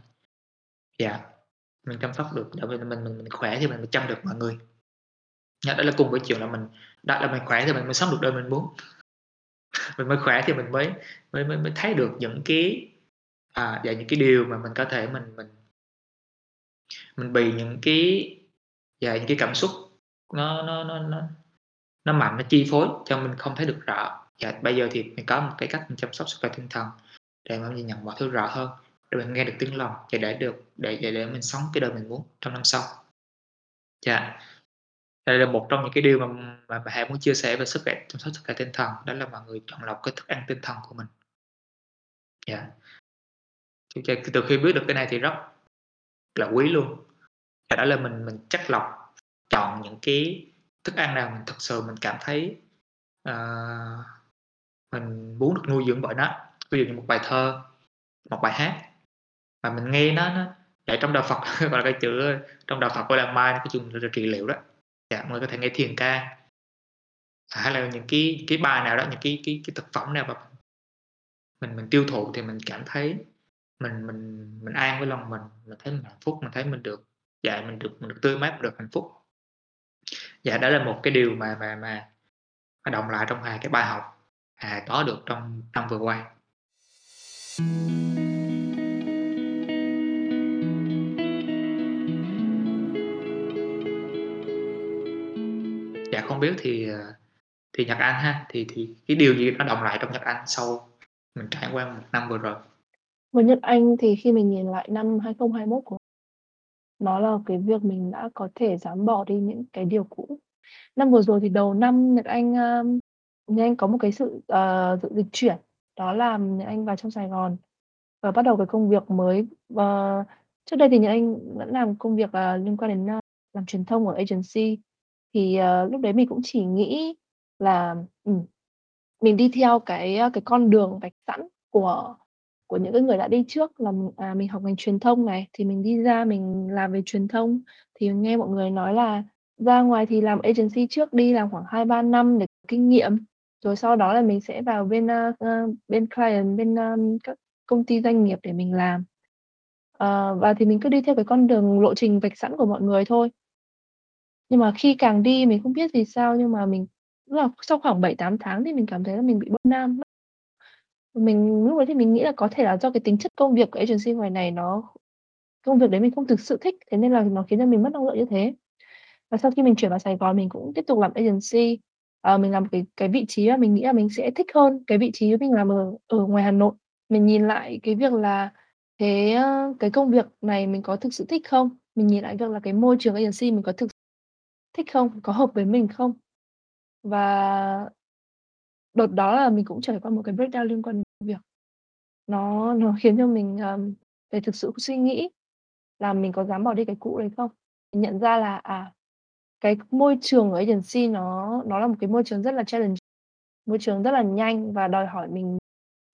dạ. 0.98 1.20
Mình 1.86 1.98
chăm 2.00 2.14
sóc 2.14 2.30
được 2.34 2.50
để 2.54 2.66
mình 2.66 2.88
mình 2.88 3.04
mình, 3.04 3.18
mình 3.18 3.30
khỏe 3.30 3.58
thì 3.60 3.66
mình 3.66 3.78
mới 3.78 3.86
chăm 3.86 4.08
được 4.08 4.24
mọi 4.24 4.34
người. 4.34 4.58
Dạ, 5.66 5.74
đó 5.74 5.84
là 5.84 5.92
cùng 5.96 6.10
với 6.10 6.20
chuyện 6.20 6.40
là 6.40 6.46
mình 6.46 6.68
đã 7.02 7.20
là 7.20 7.32
mình 7.32 7.42
khỏe 7.46 7.66
thì 7.66 7.72
mình 7.72 7.84
mới 7.84 7.94
sống 7.94 8.10
được 8.10 8.18
đời 8.20 8.32
mình 8.32 8.50
muốn. 8.50 8.74
Mình 9.98 10.08
mới 10.08 10.18
khỏe 10.24 10.42
thì 10.46 10.52
mình 10.52 10.72
mới 10.72 10.92
mới 11.32 11.44
mới, 11.44 11.56
mới 11.56 11.72
thấy 11.76 11.94
được 11.94 12.10
những 12.18 12.42
cái 12.44 12.92
à, 13.52 13.80
và 13.84 13.92
những 13.92 14.08
cái 14.08 14.18
điều 14.18 14.44
mà 14.44 14.58
mình 14.58 14.72
có 14.74 14.84
thể 14.84 15.06
mình 15.06 15.36
mình 15.36 15.46
mình 17.16 17.32
bị 17.32 17.52
những 17.52 17.78
cái 17.82 18.30
và 19.00 19.16
những 19.16 19.26
cái 19.28 19.36
cảm 19.40 19.54
xúc 19.54 19.70
nó 20.34 20.62
nó 20.62 20.84
nó 20.84 20.98
nó 20.98 21.22
nó 22.04 22.12
mạnh 22.12 22.36
nó 22.36 22.42
chi 22.48 22.66
phối 22.70 22.88
cho 23.04 23.18
mình 23.18 23.34
không 23.38 23.56
thấy 23.56 23.66
được 23.66 23.78
rõ. 23.86 24.26
Và 24.40 24.60
bây 24.62 24.76
giờ 24.76 24.88
thì 24.90 25.02
mình 25.02 25.26
có 25.26 25.40
một 25.40 25.54
cái 25.58 25.68
cách 25.68 25.84
mình 25.88 25.96
chăm 25.96 26.12
sóc 26.12 26.28
sức 26.28 26.36
khỏe 26.40 26.50
tinh 26.56 26.68
thần 26.70 26.86
để 27.48 27.58
mà 27.58 27.68
nhìn 27.68 27.86
nhận 27.86 28.04
mọi 28.04 28.14
thứ 28.18 28.30
rõ 28.30 28.46
hơn 28.46 28.70
để 29.10 29.18
mình 29.18 29.32
nghe 29.32 29.44
được 29.44 29.52
tiếng 29.58 29.76
lòng 29.76 29.94
và 30.12 30.18
để 30.18 30.34
được 30.34 30.64
để 30.76 30.98
để, 31.02 31.10
để 31.10 31.26
mình 31.26 31.42
sống 31.42 31.62
cái 31.72 31.80
đời 31.80 31.92
mình 31.92 32.08
muốn 32.08 32.26
trong 32.40 32.52
năm 32.52 32.64
sau. 32.64 32.82
Dạ. 34.06 34.40
Đây 35.26 35.38
là 35.38 35.46
một 35.46 35.66
trong 35.70 35.82
những 35.82 35.92
cái 35.94 36.02
điều 36.02 36.18
mà 36.18 36.26
mà, 36.68 36.78
bà 36.78 36.92
Hà 36.92 37.04
muốn 37.04 37.20
chia 37.20 37.34
sẻ 37.34 37.56
về 37.56 37.66
sức 37.66 37.82
khỏe 37.84 38.06
chăm 38.08 38.20
sóc 38.20 38.32
sức 38.34 38.40
khỏe 38.44 38.54
tinh 38.58 38.70
thần. 38.72 38.92
Đó 39.06 39.14
là 39.14 39.28
mọi 39.28 39.42
người 39.46 39.62
chọn 39.66 39.82
lọc 39.82 40.00
cái 40.02 40.14
thức 40.16 40.28
ăn 40.28 40.44
tinh 40.48 40.58
thần 40.62 40.76
của 40.88 40.94
mình. 40.94 41.06
Dạ. 42.46 42.66
Từ 44.32 44.44
khi 44.48 44.58
biết 44.58 44.72
được 44.72 44.84
cái 44.86 44.94
này 44.94 45.06
thì 45.10 45.18
rất 45.18 45.48
là 46.34 46.46
quý 46.46 46.68
luôn. 46.68 47.04
Và 47.70 47.76
đó 47.76 47.84
là 47.84 47.96
mình 47.96 48.26
mình 48.26 48.38
chắc 48.48 48.70
lọc 48.70 49.14
chọn 49.50 49.82
những 49.82 49.98
cái 50.02 50.46
thức 50.84 50.96
ăn 50.96 51.14
nào 51.14 51.30
mình 51.30 51.42
thật 51.46 51.56
sự 51.58 51.82
mình 51.82 51.96
cảm 52.00 52.16
thấy 52.20 52.56
uh, 53.28 54.06
mình 54.92 55.38
muốn 55.38 55.54
được 55.54 55.62
nuôi 55.68 55.84
dưỡng 55.86 56.00
bởi 56.00 56.14
nó. 56.14 56.46
Ví 56.70 56.78
dụ 56.78 56.84
như 56.84 56.92
một 56.92 57.04
bài 57.06 57.20
thơ 57.22 57.62
một 58.30 58.40
bài 58.42 58.52
hát 58.52 58.90
mà 59.64 59.74
mình 59.74 59.90
nghe 59.90 60.12
nó, 60.12 60.34
nó 60.34 60.46
vậy 60.86 60.98
trong 61.00 61.12
đạo 61.12 61.24
Phật 61.28 61.40
gọi 61.70 61.70
là 61.70 61.82
cái 61.82 61.94
chữ 62.00 62.38
trong 62.66 62.80
đạo 62.80 62.90
Phật 62.94 63.08
gọi 63.08 63.18
là 63.18 63.32
mai 63.32 63.52
cái 63.52 63.66
dùng 63.70 63.94
là 63.94 64.08
trị 64.12 64.26
liệu 64.26 64.46
đó 64.46 64.54
dạ 65.10 65.22
mọi 65.22 65.30
người 65.30 65.40
có 65.40 65.46
thể 65.46 65.58
nghe 65.58 65.68
thiền 65.68 65.96
ca 65.96 66.36
à, 67.48 67.62
hay 67.62 67.72
là 67.74 67.88
những 67.88 68.04
cái 68.08 68.44
cái 68.48 68.58
bài 68.58 68.84
nào 68.84 68.96
đó, 68.96 69.06
những 69.10 69.20
cái 69.22 69.42
cái 69.44 69.62
cái 69.64 69.74
thực 69.74 69.92
phẩm 69.92 70.12
nào 70.12 70.24
mà 70.28 70.34
mình 71.60 71.76
mình 71.76 71.90
tiêu 71.90 72.04
thụ 72.08 72.32
thì 72.34 72.42
mình 72.42 72.58
cảm 72.66 72.82
thấy 72.86 73.16
mình 73.80 74.06
mình 74.06 74.50
mình 74.64 74.74
an 74.74 74.98
với 74.98 75.08
lòng 75.08 75.30
mình, 75.30 75.42
mình 75.66 75.78
thấy 75.78 75.92
mình 75.92 76.04
hạnh 76.04 76.20
phúc, 76.20 76.38
mình 76.42 76.50
thấy 76.52 76.64
mình 76.64 76.82
được 76.82 77.04
dạ, 77.42 77.60
mình 77.60 77.78
được 77.78 77.96
mình 78.00 78.08
được 78.08 78.18
tươi 78.22 78.38
mát, 78.38 78.50
mình 78.52 78.62
được 78.62 78.78
hạnh 78.78 78.88
phúc. 78.92 79.12
Dạ, 80.42 80.58
đó 80.58 80.68
là 80.68 80.84
một 80.84 81.00
cái 81.02 81.12
điều 81.12 81.30
mà 81.36 81.56
mà 81.60 81.76
mà 81.76 82.08
mà 82.84 83.08
lại 83.10 83.26
trong 83.28 83.42
hai 83.42 83.58
cái 83.62 83.68
bài 83.68 83.86
học 83.86 84.28
à 84.54 84.84
có 84.88 85.02
được 85.02 85.18
trong 85.26 85.62
năm 85.72 85.88
vừa 85.88 85.98
qua. 85.98 86.30
Dạ, 87.58 88.33
không 96.34 96.40
biết 96.40 96.54
thì, 96.58 96.88
ờ, 96.88 97.14
thì 97.72 97.84
Nhật 97.84 97.98
Anh 97.98 98.14
ha, 98.14 98.46
thì 98.48 98.66
thì 98.68 98.94
cái 99.08 99.16
điều 99.16 99.34
gì 99.34 99.50
nó 99.50 99.64
động 99.64 99.82
lại 99.82 99.98
trong 100.00 100.12
Nhật 100.12 100.22
Anh 100.22 100.44
sau 100.46 100.88
mình 101.34 101.46
trải 101.50 101.70
qua 101.72 101.94
một 101.94 102.02
năm 102.12 102.28
vừa 102.28 102.38
rồi? 102.38 102.56
Với 103.32 103.44
Nhật 103.44 103.58
Anh 103.62 103.96
thì 103.96 104.16
khi 104.16 104.32
mình 104.32 104.50
nhìn 104.50 104.66
lại 104.66 104.88
năm 104.90 105.18
2021 105.18 105.82
của 105.84 105.98
nó 106.98 107.18
là 107.18 107.38
cái 107.46 107.58
việc 107.58 107.84
mình 107.84 108.10
đã 108.10 108.28
có 108.34 108.48
thể 108.54 108.76
dám 108.76 109.04
bỏ 109.04 109.24
đi 109.24 109.34
những 109.34 109.64
cái 109.72 109.84
điều 109.84 110.04
cũ. 110.04 110.38
Năm 110.96 111.10
vừa 111.10 111.22
rồi 111.22 111.40
thì 111.40 111.48
đầu 111.48 111.74
năm 111.74 112.14
Nhật 112.14 112.24
Anh, 112.24 112.54
ờ, 112.54 112.84
Nhật 113.46 113.64
Anh 113.64 113.76
có 113.76 113.86
một 113.86 113.98
cái 114.00 114.12
sự, 114.12 114.24
uh, 114.52 115.02
sự 115.02 115.10
dịch 115.14 115.26
chuyển, 115.32 115.56
đó 115.96 116.12
là 116.12 116.36
Nhật 116.36 116.66
Anh 116.66 116.84
vào 116.84 116.96
trong 116.96 117.10
Sài 117.10 117.28
Gòn 117.28 117.56
và 118.22 118.30
bắt 118.30 118.42
đầu 118.42 118.56
cái 118.56 118.66
công 118.66 118.88
việc 118.88 119.10
mới. 119.10 119.46
Ờ, 119.74 120.24
trước 120.64 120.76
đây 120.76 120.88
thì 120.88 120.98
Nhật 120.98 121.08
Anh 121.08 121.56
vẫn 121.58 121.72
làm 121.72 121.96
công 121.96 122.16
việc, 122.16 122.28
uh, 122.28 122.64
liên 122.64 122.76
quan 122.76 122.90
đến, 122.90 123.16
uh, 123.16 123.22
làm 123.52 123.66
truyền 123.66 123.84
thông 123.84 124.08
ở 124.08 124.14
agency. 124.14 124.78
Thì, 125.34 125.56
ờ, 125.56 125.88
lúc 125.88 126.00
đấy 126.00 126.12
mình 126.12 126.28
cũng 126.28 126.40
chỉ 126.44 126.64
nghĩ 126.64 127.14
là, 127.58 127.94
ừm, 128.24 128.42
mình 129.22 129.36
đi 129.36 129.50
theo 129.54 129.78
cái, 129.80 130.16
a, 130.18 130.30
cái 130.30 130.42
con 130.44 130.70
đường 130.70 130.98
vạch 131.02 131.12
sẵn 131.26 131.40
của 131.70 132.16
của 132.68 132.76
những 132.78 132.92
cái 132.92 133.02
người 133.02 133.18
đã 133.18 133.28
đi 133.28 133.44
trước 133.48 133.80
là 133.80 133.92
mình, 133.92 134.10
à, 134.16 134.34
mình 134.34 134.48
học 134.48 134.62
ngành 134.62 134.76
truyền 134.76 134.98
thông 135.00 135.26
này, 135.26 135.48
thì 135.52 135.64
mình 135.64 135.82
đi 135.82 135.98
ra 136.02 136.24
mình 136.24 136.68
làm 136.72 136.92
về 136.92 137.02
truyền 137.06 137.28
thông. 137.28 137.60
Thì 137.94 138.08
nghe 138.12 138.36
mọi 138.36 138.48
người 138.48 138.70
nói 138.70 138.94
là 138.94 139.24
ra 139.58 139.82
ngoài 139.82 140.06
thì 140.06 140.20
làm 140.20 140.40
agency 140.42 140.86
trước 140.90 141.12
đi, 141.12 141.32
làm 141.32 141.50
khoảng 141.50 141.64
2-3 141.68 142.02
năm 142.02 142.38
để 142.38 142.46
kinh 142.68 142.88
nghiệm, 142.88 143.18
rồi 143.64 143.76
sau 143.76 143.96
đó 143.96 144.14
là 144.14 144.22
mình 144.22 144.40
sẽ 144.40 144.62
vào 144.62 144.84
bên, 144.84 145.08
a, 145.10 145.32
a, 145.40 145.62
bên 145.88 146.06
client, 146.16 146.56
bên, 146.58 146.74
a, 146.78 146.96
các 147.24 147.36
công 147.66 147.84
ty 147.84 148.00
doanh 148.02 148.24
nghiệp 148.24 148.38
để 148.42 148.52
mình 148.52 148.74
làm. 148.74 149.04
Ờ, 149.98 150.34
và 150.40 150.54
thì 150.54 150.66
mình 150.66 150.80
cứ 150.80 150.88
đi 150.88 151.02
theo 151.02 151.14
cái 151.14 151.24
con 151.24 151.46
đường 151.46 151.80
lộ 151.80 151.94
trình 151.94 152.20
vạch 152.20 152.38
sẵn 152.38 152.56
của 152.58 152.66
mọi 152.66 152.82
người 152.82 153.04
thôi. 153.04 153.30
Nhưng 154.54 154.60
mà 154.60 154.72
khi 154.78 154.94
càng 154.94 155.22
đi 155.22 155.46
mình 155.46 155.62
không 155.62 155.72
biết 155.72 155.90
vì 155.94 156.04
sao 156.04 156.36
nhưng 156.36 156.52
mà 156.52 156.66
mình 156.66 156.86
tức 157.30 157.36
là 157.36 157.48
sau 157.62 157.78
khoảng 157.78 158.00
7-8 158.00 158.38
tháng 158.38 158.64
thì 158.64 158.72
mình 158.72 158.86
cảm 158.86 159.04
thấy 159.04 159.16
là 159.16 159.22
mình 159.22 159.38
bị 159.38 159.48
burnout 159.50 159.90
mất. 159.90 160.02
Mình 161.14 161.64
lúc 161.68 161.78
đấy 161.78 161.86
thì 161.86 161.94
mình 161.94 162.12
nghĩ 162.14 162.22
là 162.22 162.32
có 162.36 162.48
thể 162.50 162.64
là 162.64 162.76
do 162.76 162.90
cái 162.90 163.00
tính 163.00 163.18
chất 163.18 163.32
công 163.36 163.54
việc 163.54 163.70
của 163.70 163.78
agency 163.78 164.12
ngoài 164.12 164.30
này 164.30 164.50
nó 164.50 164.82
công 165.66 165.78
việc 165.78 165.90
đấy 165.90 166.00
mình 166.00 166.10
không 166.14 166.26
thực 166.26 166.40
sự 166.40 166.58
thích, 166.60 166.74
thế 166.90 166.98
nên 166.98 167.12
là 167.12 167.22
nó 167.22 167.42
khiến 167.48 167.58
cho 167.58 167.66
mình 167.66 167.82
mất 167.82 167.90
năng 167.92 168.04
lượng 168.06 168.18
như 168.18 168.24
thế. 168.30 168.54
Và 169.30 169.38
sau 169.38 169.50
khi 169.50 169.62
mình 169.62 169.76
chuyển 169.76 169.90
vào 169.90 169.98
Sài 170.00 170.16
Gòn 170.16 170.36
mình 170.36 170.48
cũng 170.50 170.74
tiếp 170.74 170.84
tục 170.88 170.98
làm 171.00 171.12
agency, 171.14 171.78
ờ, 172.20 172.38
mình 172.38 172.52
làm 172.52 172.68
cái 172.68 172.86
cái 172.96 173.08
vị 173.08 173.24
trí 173.28 173.50
mà 173.50 173.56
mình 173.56 173.74
nghĩ 173.74 173.82
là 173.82 173.92
mình 173.92 174.08
sẽ 174.16 174.30
thích 174.30 174.46
hơn 174.54 174.84
cái 174.86 174.98
vị 174.98 175.10
trí 175.14 175.36
mình 175.36 175.52
làm 175.52 175.72
ở 175.72 175.92
ở 176.08 176.26
ngoài 176.26 176.44
Hà 176.44 176.50
Nội. 176.52 176.72
Mình 177.10 177.26
nhìn 177.26 177.48
lại 177.48 177.80
cái 177.82 177.94
việc 177.94 178.12
là 178.14 178.50
thế, 179.00 179.32
ơ, 179.34 179.42
ờ, 179.44 179.74
cái 179.80 179.90
công 179.90 180.10
việc 180.10 180.26
này 180.42 180.66
mình 180.66 180.82
có 180.82 180.96
thực 180.96 181.14
sự 181.14 181.26
thích 181.28 181.42
không? 181.48 181.70
Mình 181.96 182.06
nhìn 182.06 182.22
lại 182.22 182.36
việc 182.36 182.50
là 182.50 182.60
cái 182.60 182.72
môi 182.72 182.96
trường 183.00 183.14
agency 183.14 183.50
mình 183.52 183.62
có 183.62 183.72
thực 183.72 183.88
thích 184.74 184.92
không? 184.92 185.20
Có 185.22 185.32
hợp 185.32 185.50
với 185.54 185.64
mình 185.64 185.88
không? 185.88 186.12
Và 187.02 187.90
đợt 188.94 189.06
đó 189.06 189.34
là 189.36 189.50
mình 189.50 189.64
cũng 189.64 189.80
trải 189.80 190.00
qua 190.02 190.10
một 190.10 190.22
cái 190.24 190.34
breakdown 190.34 190.64
liên 190.64 190.82
quan 190.82 190.96
đến 190.96 191.28
việc. 191.28 191.40
Nó 192.26 192.74
nó 192.74 192.94
khiến 193.00 193.18
cho 193.18 193.26
mình, 193.26 193.58
um, 193.58 193.94
phải 194.32 194.40
thực 194.40 194.54
sự 194.54 194.72
suy 194.78 194.96
nghĩ 194.96 195.28
là 195.98 196.12
mình 196.12 196.32
có 196.32 196.44
dám 196.44 196.64
bỏ 196.64 196.74
đi 196.74 196.84
cái 196.84 196.96
cũ 197.00 197.18
đấy 197.18 197.30
không? 197.36 197.50
Mình 197.92 198.02
nhận 198.02 198.18
ra 198.18 198.38
là, 198.38 198.56
à, 198.56 198.92
cái 199.60 199.76
môi 199.90 200.18
trường 200.20 200.50
ở 200.52 200.58
agency 200.58 201.08
nó 201.08 201.62
nó 201.66 201.78
là 201.78 201.86
một 201.86 201.94
cái 202.00 202.10
môi 202.10 202.24
trường 202.24 202.42
rất 202.42 202.52
là 202.54 202.64
challenge, 202.64 202.96
môi 203.66 203.78
trường 203.80 204.02
rất 204.02 204.10
là 204.10 204.22
nhanh 204.22 204.72
và 204.72 204.88
đòi 204.88 205.06
hỏi 205.06 205.28
mình 205.28 205.58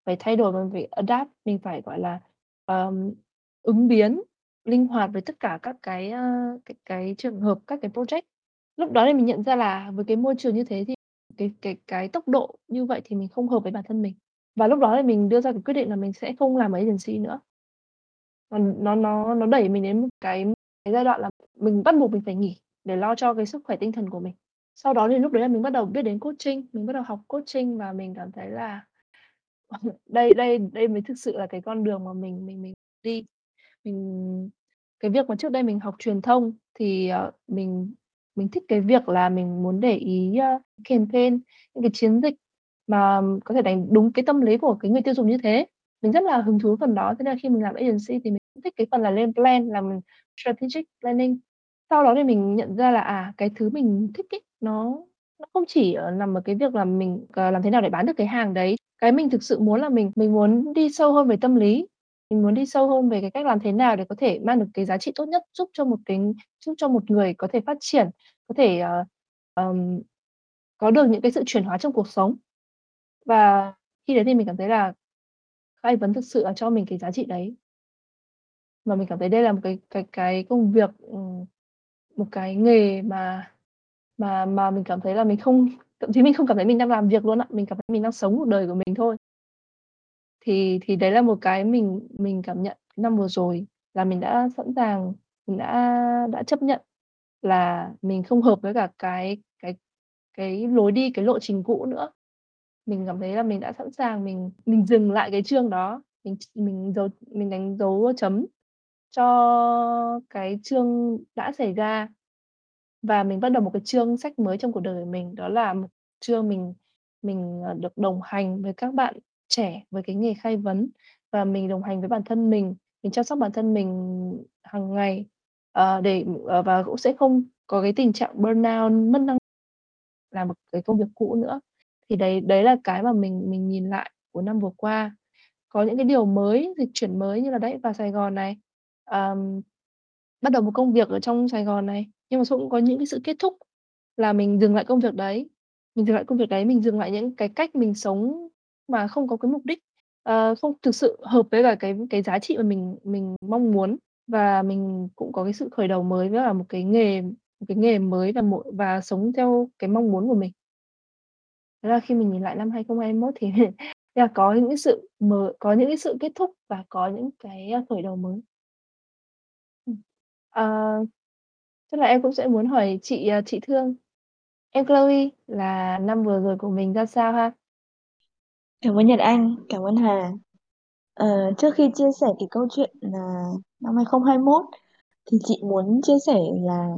phải 0.07 0.17
thay 0.21 0.37
đổi, 0.37 0.53
mình 0.53 0.71
phải 0.73 0.85
adapt, 0.91 1.31
mình 1.45 1.59
phải, 1.59 1.83
gọi 1.83 1.99
là, 2.01 2.21
um, 2.67 3.15
ứng 3.63 3.89
biến, 3.89 4.23
linh 4.65 4.87
hoạt 4.87 5.11
với 5.13 5.23
tất 5.23 5.41
cả 5.41 5.59
các 5.63 5.77
cái, 5.83 6.13
uh, 6.13 6.61
cái 6.65 6.75
cái 6.85 7.15
trường 7.19 7.41
hợp, 7.41 7.59
các 7.67 7.79
cái 7.83 7.91
project. 7.91 8.23
Lúc 8.81 8.93
đó 8.93 9.05
thì 9.07 9.15
mình 9.15 9.27
nhận 9.27 9.43
ra 9.43 9.57
là 9.57 9.91
với 9.95 10.05
cái 10.05 10.17
môi 10.17 10.35
trường 10.39 10.55
như 10.55 10.65
thế 10.65 10.85
thì 10.89 10.95
cái 11.37 11.53
cái 11.63 11.77
cái 11.87 12.09
tốc 12.09 12.29
độ 12.29 12.59
như 12.69 12.85
vậy 12.85 13.01
thì 13.05 13.17
mình 13.17 13.29
không 13.29 13.49
hợp 13.49 13.63
với 13.63 13.73
bản 13.73 13.85
thân 13.89 14.03
mình. 14.03 14.15
Và 14.57 14.67
lúc 14.69 14.79
đó 14.79 14.95
thì 14.97 15.03
mình 15.03 15.29
đưa 15.29 15.41
ra 15.41 15.53
cái 15.53 15.63
quyết 15.65 15.75
định 15.75 15.91
là 15.91 15.97
mình 15.97 16.13
sẽ 16.13 16.35
không 16.39 16.57
làm 16.57 16.73
ở 16.73 16.79
agency 16.79 17.19
nữa. 17.19 17.41
Nó 18.51 18.59
nó 18.59 18.95
nó 18.95 19.35
nó 19.35 19.47
đẩy 19.47 19.69
mình 19.69 19.83
đến 19.83 20.01
một 20.01 20.09
cái 20.21 20.47
cái 20.85 20.93
giai 20.95 21.05
đoạn 21.05 21.21
là 21.21 21.31
mình 21.57 21.83
bắt 21.83 21.95
buộc 21.99 22.11
mình 22.11 22.23
phải 22.23 22.35
nghỉ 22.35 22.57
để 22.85 22.97
lo 22.97 23.15
cho 23.15 23.35
cái 23.35 23.47
sức 23.47 23.63
khỏe 23.65 23.77
tinh 23.77 23.93
thần 23.93 24.11
của 24.11 24.21
mình. 24.21 24.35
Sau 24.75 24.95
đó 24.95 25.09
thì 25.09 25.19
lúc 25.19 25.33
đấy 25.33 25.43
là 25.43 25.49
mình 25.49 25.63
bắt 25.63 25.71
đầu 25.71 25.85
biết 25.85 26.03
đến 26.03 26.19
coaching, 26.19 26.67
mình 26.73 26.87
bắt 26.87 26.93
đầu 26.93 27.03
học 27.03 27.21
coaching 27.29 27.79
và 27.79 27.93
mình 27.93 28.15
cảm 28.17 28.33
thấy 28.33 28.51
là 28.51 28.87
đây 30.07 30.35
đây 30.35 30.59
đây 30.59 30.89
mới 30.89 31.03
thực 31.03 31.15
sự 31.19 31.37
là 31.37 31.47
cái 31.47 31.61
con 31.61 31.85
đường 31.85 32.05
mà 32.05 32.13
mình 32.13 32.47
mình 32.47 32.63
mình 32.63 32.75
đi. 33.03 33.25
Mình 33.85 34.51
cái 35.01 35.11
việc 35.11 35.29
mà 35.29 35.37
trước 35.37 35.53
đây 35.53 35.63
mình 35.63 35.81
học 35.81 35.95
truyền 35.99 36.23
thông 36.23 36.53
thì, 36.75 37.11
uh, 37.29 37.35
mình 37.49 37.95
mình 38.37 38.49
thích 38.49 38.63
cái 38.69 38.81
việc 38.81 39.09
là 39.09 39.29
mình 39.29 39.63
muốn 39.63 39.81
để 39.81 39.95
ý, 39.97 40.39
uh, 40.57 40.63
campaign, 40.89 41.41
những 41.75 41.83
cái 41.83 41.91
chiến 41.95 42.21
dịch 42.23 42.35
mà 42.87 43.21
có 43.45 43.55
thể 43.55 43.63
đánh 43.63 43.87
đúng 43.91 44.13
cái 44.13 44.25
tâm 44.27 44.41
lý 44.41 44.57
của 44.59 44.75
cái 44.75 44.91
người 44.91 45.03
tiêu 45.03 45.15
dùng 45.15 45.27
như 45.29 45.39
thế. 45.43 45.67
Mình 46.03 46.13
rất 46.13 46.23
là 46.23 46.39
hứng 46.43 46.59
thú 46.59 46.77
phần 46.81 46.95
đó, 46.95 47.15
thế 47.19 47.23
nên 47.25 47.33
là 47.35 47.39
khi 47.43 47.49
mình 47.49 47.63
làm 47.63 47.75
agency 47.75 48.21
thì 48.25 48.31
mình 48.31 48.39
cũng 48.55 48.63
thích 48.63 48.75
cái 48.77 48.87
phần 48.91 49.03
là 49.03 49.11
lên 49.11 49.35
plan, 49.35 49.69
làm 49.69 50.01
strategic 50.43 50.83
planning. 51.01 51.39
Sau 51.91 52.05
đó 52.05 52.15
thì 52.17 52.25
mình 52.25 52.57
nhận 52.57 52.77
ra 52.77 52.91
là, 52.91 53.01
à, 53.01 53.33
cái 53.37 53.51
thứ 53.57 53.71
mình 53.71 54.11
thích 54.15 54.27
ấy, 54.31 54.43
nó 54.61 54.97
nó 55.41 55.47
không 55.55 55.65
chỉ 55.69 55.93
ở 55.95 56.11
nằm 56.11 56.35
ở 56.39 56.41
cái 56.45 56.55
việc 56.55 56.75
là 56.75 56.85
mình, 56.85 57.27
ờ, 57.33 57.51
làm 57.51 57.63
thế 57.63 57.71
nào 57.71 57.81
để 57.81 57.89
bán 57.91 58.07
được 58.07 58.13
cái 58.17 58.27
hàng 58.27 58.55
đấy. 58.55 58.77
Cái 58.99 59.13
mình 59.13 59.31
thực 59.31 59.43
sự 59.43 59.59
muốn 59.61 59.81
là 59.81 59.89
mình 59.89 60.13
mình 60.17 60.33
muốn 60.33 60.73
đi 60.73 60.91
sâu 60.91 61.13
hơn 61.13 61.29
về 61.29 61.37
tâm 61.41 61.55
lý, 61.57 61.87
mình 62.31 62.43
muốn 62.43 62.55
đi 62.55 62.67
sâu 62.67 62.89
hơn 62.89 63.09
về 63.09 63.21
cái 63.21 63.31
cách 63.31 63.47
làm 63.47 63.61
thế 63.61 63.73
nào 63.73 63.97
để 63.97 64.05
có 64.09 64.15
thể 64.19 64.39
mang 64.45 64.59
được 64.61 64.67
cái 64.75 64.85
giá 64.85 64.99
trị 64.99 65.13
tốt 65.15 65.25
nhất, 65.29 65.43
giúp 65.59 65.71
cho 65.73 65.85
một 65.85 65.99
cái 66.07 66.19
giúp 66.67 66.75
cho 66.79 66.89
một 66.89 67.11
người 67.11 67.35
có 67.35 67.49
thể 67.53 67.61
phát 67.61 67.77
triển, 67.81 68.11
có 68.49 68.55
thể, 68.59 68.79
ờ, 68.81 69.05
ờm, 69.55 70.01
có 70.79 70.91
được 70.91 71.07
những 71.11 71.21
cái 71.23 71.33
sự 71.33 71.43
chuyển 71.47 71.65
hóa 71.65 71.79
trong 71.79 71.93
cuộc 71.93 72.09
sống. 72.09 72.37
Và 73.27 73.75
khi 74.09 74.15
đấy 74.15 74.25
thì 74.25 74.35
mình 74.35 74.47
cảm 74.47 74.57
thấy 74.59 74.69
là 74.69 74.93
khai 75.85 75.97
vấn 75.97 76.15
thực 76.15 76.23
sự 76.25 76.45
là 76.45 76.53
cho 76.55 76.71
mình 76.71 76.87
cái 76.87 76.99
giá 76.99 77.13
trị 77.13 77.27
đấy. 77.27 77.57
Và 78.85 78.95
mình 78.97 79.07
cảm 79.09 79.19
thấy 79.19 79.29
đây 79.29 79.43
là 79.43 79.53
một 79.53 79.61
cái 79.63 79.79
cái 79.91 80.05
cái 80.13 80.45
công 80.49 80.73
việc, 80.73 80.91
ừm, 80.99 81.45
một 82.17 82.27
cái 82.33 82.57
nghề 82.57 83.03
mà 83.03 83.51
mà 84.19 84.47
mà 84.47 84.71
mình 84.71 84.85
cảm 84.85 85.01
thấy 85.01 85.15
là 85.15 85.25
mình 85.25 85.39
không 85.39 85.69
thậm 86.01 86.13
chí 86.15 86.23
mình 86.23 86.35
không 86.35 86.47
cảm 86.47 86.57
thấy 86.59 86.67
mình 86.67 86.79
đang 86.79 86.89
làm 86.91 87.09
việc 87.09 87.25
luôn 87.25 87.39
á, 87.39 87.47
mình 87.51 87.67
cảm 87.67 87.79
thấy 87.79 87.85
mình 87.95 88.03
đang 88.03 88.13
sống 88.13 88.39
cuộc 88.39 88.49
đời 88.49 88.69
của 88.69 88.75
mình 88.87 88.97
thôi. 88.97 89.17
Thì 90.41 90.79
thì 90.83 90.97
đấy 90.97 91.11
là 91.11 91.23
một 91.23 91.39
cái 91.41 91.65
mình 91.65 92.01
mình 92.19 92.43
cảm 92.43 92.63
nhận 92.63 92.77
năm 92.97 93.17
vừa 93.17 93.29
rồi 93.29 93.67
là 93.95 94.05
mình 94.05 94.21
đã 94.21 94.49
sẵn 94.57 94.67
sàng, 94.77 95.13
mình 95.47 95.59
đã 95.59 95.93
đã 96.33 96.43
chấp 96.43 96.63
nhận 96.63 96.81
là 97.43 97.91
mình 98.03 98.23
không 98.23 98.43
hợp 98.43 98.59
với 98.63 98.75
cả 98.75 98.89
cái 98.99 99.39
cái 99.63 99.77
cái 100.37 100.69
lối 100.69 100.93
đi, 100.93 101.11
cái 101.11 101.25
lộ 101.25 101.39
trình 101.39 101.63
cũ 101.65 101.87
nữa. 101.87 102.11
Mình 102.87 103.05
cảm 103.07 103.21
thấy 103.21 103.35
là 103.37 103.43
mình 103.43 103.61
đã 103.61 103.73
sẵn 103.73 103.93
sàng 103.93 104.25
mình 104.25 104.51
mình 104.67 104.87
dừng 104.87 105.13
lại 105.13 105.31
cái 105.33 105.43
chương 105.43 105.71
đó, 105.71 106.03
mình 106.25 106.37
ch 106.41 106.57
mình 106.59 106.93
dấu 106.97 107.09
mình 107.33 107.51
đánh 107.51 107.77
dấu 107.79 108.13
chấm 108.17 108.47
cho 109.11 110.21
cái 110.31 110.61
chương 110.65 111.19
đã 111.37 111.53
xảy 111.59 111.73
ra. 111.75 112.09
Và 113.03 113.25
mình 113.25 113.41
bắt 113.41 113.49
đầu 113.51 113.63
một 113.65 113.71
cái 113.75 113.83
chương 113.87 114.19
sách 114.19 114.39
mới 114.39 114.59
trong 114.59 114.73
cuộc 114.73 114.81
đời 114.81 115.05
của 115.05 115.11
mình, 115.11 115.35
đó 115.35 115.49
là 115.49 115.75
một 115.75 115.89
chương 116.21 116.49
mình 116.49 116.75
mình, 117.23 117.63
ờ, 117.67 117.75
được 117.81 117.99
đồng 117.99 118.21
hành 118.25 118.63
với 118.63 118.73
các 118.79 118.95
bạn 118.95 119.17
trẻ 119.51 119.83
với 119.93 120.05
cái 120.05 120.17
nghề 120.17 120.35
khai 120.35 120.59
vấn 120.59 120.89
và 121.33 121.45
mình 121.47 121.69
đồng 121.69 121.85
hành 121.85 122.01
với 122.01 122.09
bản 122.11 122.23
thân 122.27 122.51
mình, 122.51 122.77
mình 123.05 123.13
chăm 123.13 123.25
sóc 123.25 123.39
bản 123.41 123.53
thân 123.53 123.75
mình 123.75 123.89
hàng 124.65 124.95
ngày, 124.95 125.27
ờ, 125.73 126.03
để 126.03 126.27
ờ, 126.49 126.63
và 126.63 126.85
cũng 126.85 126.99
sẽ 126.99 127.15
không 127.15 127.45
có 127.69 127.83
cái 127.83 127.95
tình 127.95 128.15
trạng 128.15 128.33
burnout, 128.43 128.93
mất 128.93 129.21
năng 129.23 129.39
làm 130.33 130.49
một 130.49 130.55
cái 130.73 130.83
công 130.83 130.99
việc 130.99 131.07
cũ 131.15 131.35
nữa. 131.37 131.61
Thì 132.11 132.17
đấy 132.17 132.41
đấy 132.41 132.65
là 132.65 132.77
cái 132.85 133.03
mà 133.05 133.13
mình 133.13 133.51
mình 133.51 133.69
nhìn 133.69 133.91
lại 133.91 134.11
của 134.33 134.43
năm 134.43 134.59
vừa 134.61 134.71
qua. 134.77 135.17
Có 135.71 135.83
những 135.85 135.97
cái 135.99 136.05
điều 136.07 136.27
mới, 136.27 136.75
dịch 136.79 136.91
chuyển 136.95 137.19
mới 137.19 137.43
như 137.43 137.51
là 137.53 137.59
đấy, 137.59 137.79
vào 137.85 137.93
Sài 137.95 138.11
Gòn 138.13 138.37
này, 138.37 138.57
ờm, 139.05 139.61
bắt 140.43 140.51
đầu 140.53 140.63
một 140.63 140.73
công 140.75 140.93
việc 140.95 141.09
ở 141.11 141.21
trong 141.21 141.49
Sài 141.51 141.65
Gòn 141.65 141.87
này, 141.87 142.07
nhưng 142.31 142.41
mà 142.41 142.45
cũng 142.51 142.71
có 142.71 142.79
những 142.79 142.99
cái 142.99 143.07
sự 143.07 143.21
kết 143.25 143.37
thúc 143.41 143.59
là 144.19 144.35
mình 144.35 144.61
dừng 144.61 144.77
lại 144.77 144.85
công 144.87 145.01
việc 145.01 145.15
đấy. 145.15 145.51
Mình 145.97 146.07
dừng 146.07 146.17
lại 146.17 146.25
công 146.27 146.39
việc 146.39 146.51
đấy, 146.51 146.67
mình 146.67 146.83
dừng 146.83 147.01
lại 147.01 147.13
những 147.13 147.37
cái 147.37 147.51
cách 147.51 147.77
mình 147.77 147.95
sống 147.95 148.49
mà 148.91 149.07
không 149.09 149.29
có 149.29 149.37
cái 149.37 149.51
mục 149.53 149.63
đích, 149.65 149.79
ờ, 150.23 150.55
không 150.55 150.75
thực 150.83 150.95
sự 150.95 151.17
hợp 151.23 151.47
với 151.51 151.63
cả 151.63 151.75
cái 151.81 151.95
cái 152.11 152.23
giá 152.23 152.39
trị 152.39 152.57
mà 152.57 152.63
mình 152.63 152.97
mình 153.05 153.37
mong 153.41 153.73
muốn. 153.73 153.97
Và 154.27 154.63
mình 154.63 155.09
cũng 155.17 155.33
có 155.33 155.45
cái 155.45 155.53
sự 155.53 155.69
khởi 155.73 155.89
đầu 155.89 156.03
mới 156.03 156.29
với 156.29 156.41
cả 156.41 156.53
một 156.53 156.65
cái 156.69 156.85
nghề 156.85 157.23
một 157.23 157.67
cái 157.69 157.77
nghề 157.77 157.99
mới 157.99 158.33
và 158.33 158.43
một 158.43 158.65
và 158.73 159.01
sống 159.01 159.33
theo 159.33 159.69
cái 159.79 159.89
mong 159.91 160.13
muốn 160.13 160.29
của 160.29 160.35
mình. 160.35 160.53
Thế 161.83 161.89
là 161.89 162.01
khi 162.01 162.15
mình 162.15 162.31
nhìn 162.31 162.43
lại 162.43 162.55
năm 162.57 162.71
2021 162.71 163.35
thì 163.37 163.53
là 164.15 164.27
có 164.35 164.53
những 164.55 164.69
cái 164.69 164.77
sự 164.77 165.09
mở 165.21 165.53
có 165.59 165.73
những 165.73 165.87
cái 165.89 165.97
sự 165.97 166.17
kết 166.21 166.33
thúc 166.35 166.51
và 166.69 166.85
có 166.89 167.09
những 167.09 167.31
cái, 167.39 167.71
à, 167.73 167.83
khởi 167.89 168.03
đầu 168.03 168.17
mới. 168.17 168.41
Ừm. 169.87 169.97
Ờ, 170.51 170.65
chắc 171.93 172.01
là 172.01 172.07
em 172.07 172.23
cũng 172.23 172.33
sẽ 172.33 172.49
muốn 172.49 172.67
hỏi 172.67 172.99
chị, 173.03 173.29
à, 173.29 173.43
chị 173.47 173.61
Thương, 173.63 173.95
em 174.71 174.87
Chloe 174.87 175.29
là 175.47 175.99
năm 175.99 176.25
vừa 176.25 176.41
rồi 176.41 176.59
của 176.59 176.71
mình 176.71 176.93
ra 176.93 177.07
sao 177.07 177.33
ha? 177.33 177.53
Cảm 178.83 178.99
ơn 178.99 179.07
Nhật 179.07 179.19
Anh, 179.21 179.57
cảm 179.69 179.83
ơn 179.83 179.97
Hà. 179.97 180.33
Ờ, 181.15 181.27
trước 181.59 181.75
khi 181.75 181.91
chia 181.95 182.13
sẻ 182.21 182.27
cái 182.39 182.49
câu 182.51 182.67
chuyện 182.71 182.91
là 183.01 183.45
năm 183.81 183.97
2021 183.97 184.65
thì 185.31 185.39
chị 185.45 185.61
muốn 185.63 186.01
chia 186.03 186.19
sẻ 186.27 186.35
là 186.63 186.89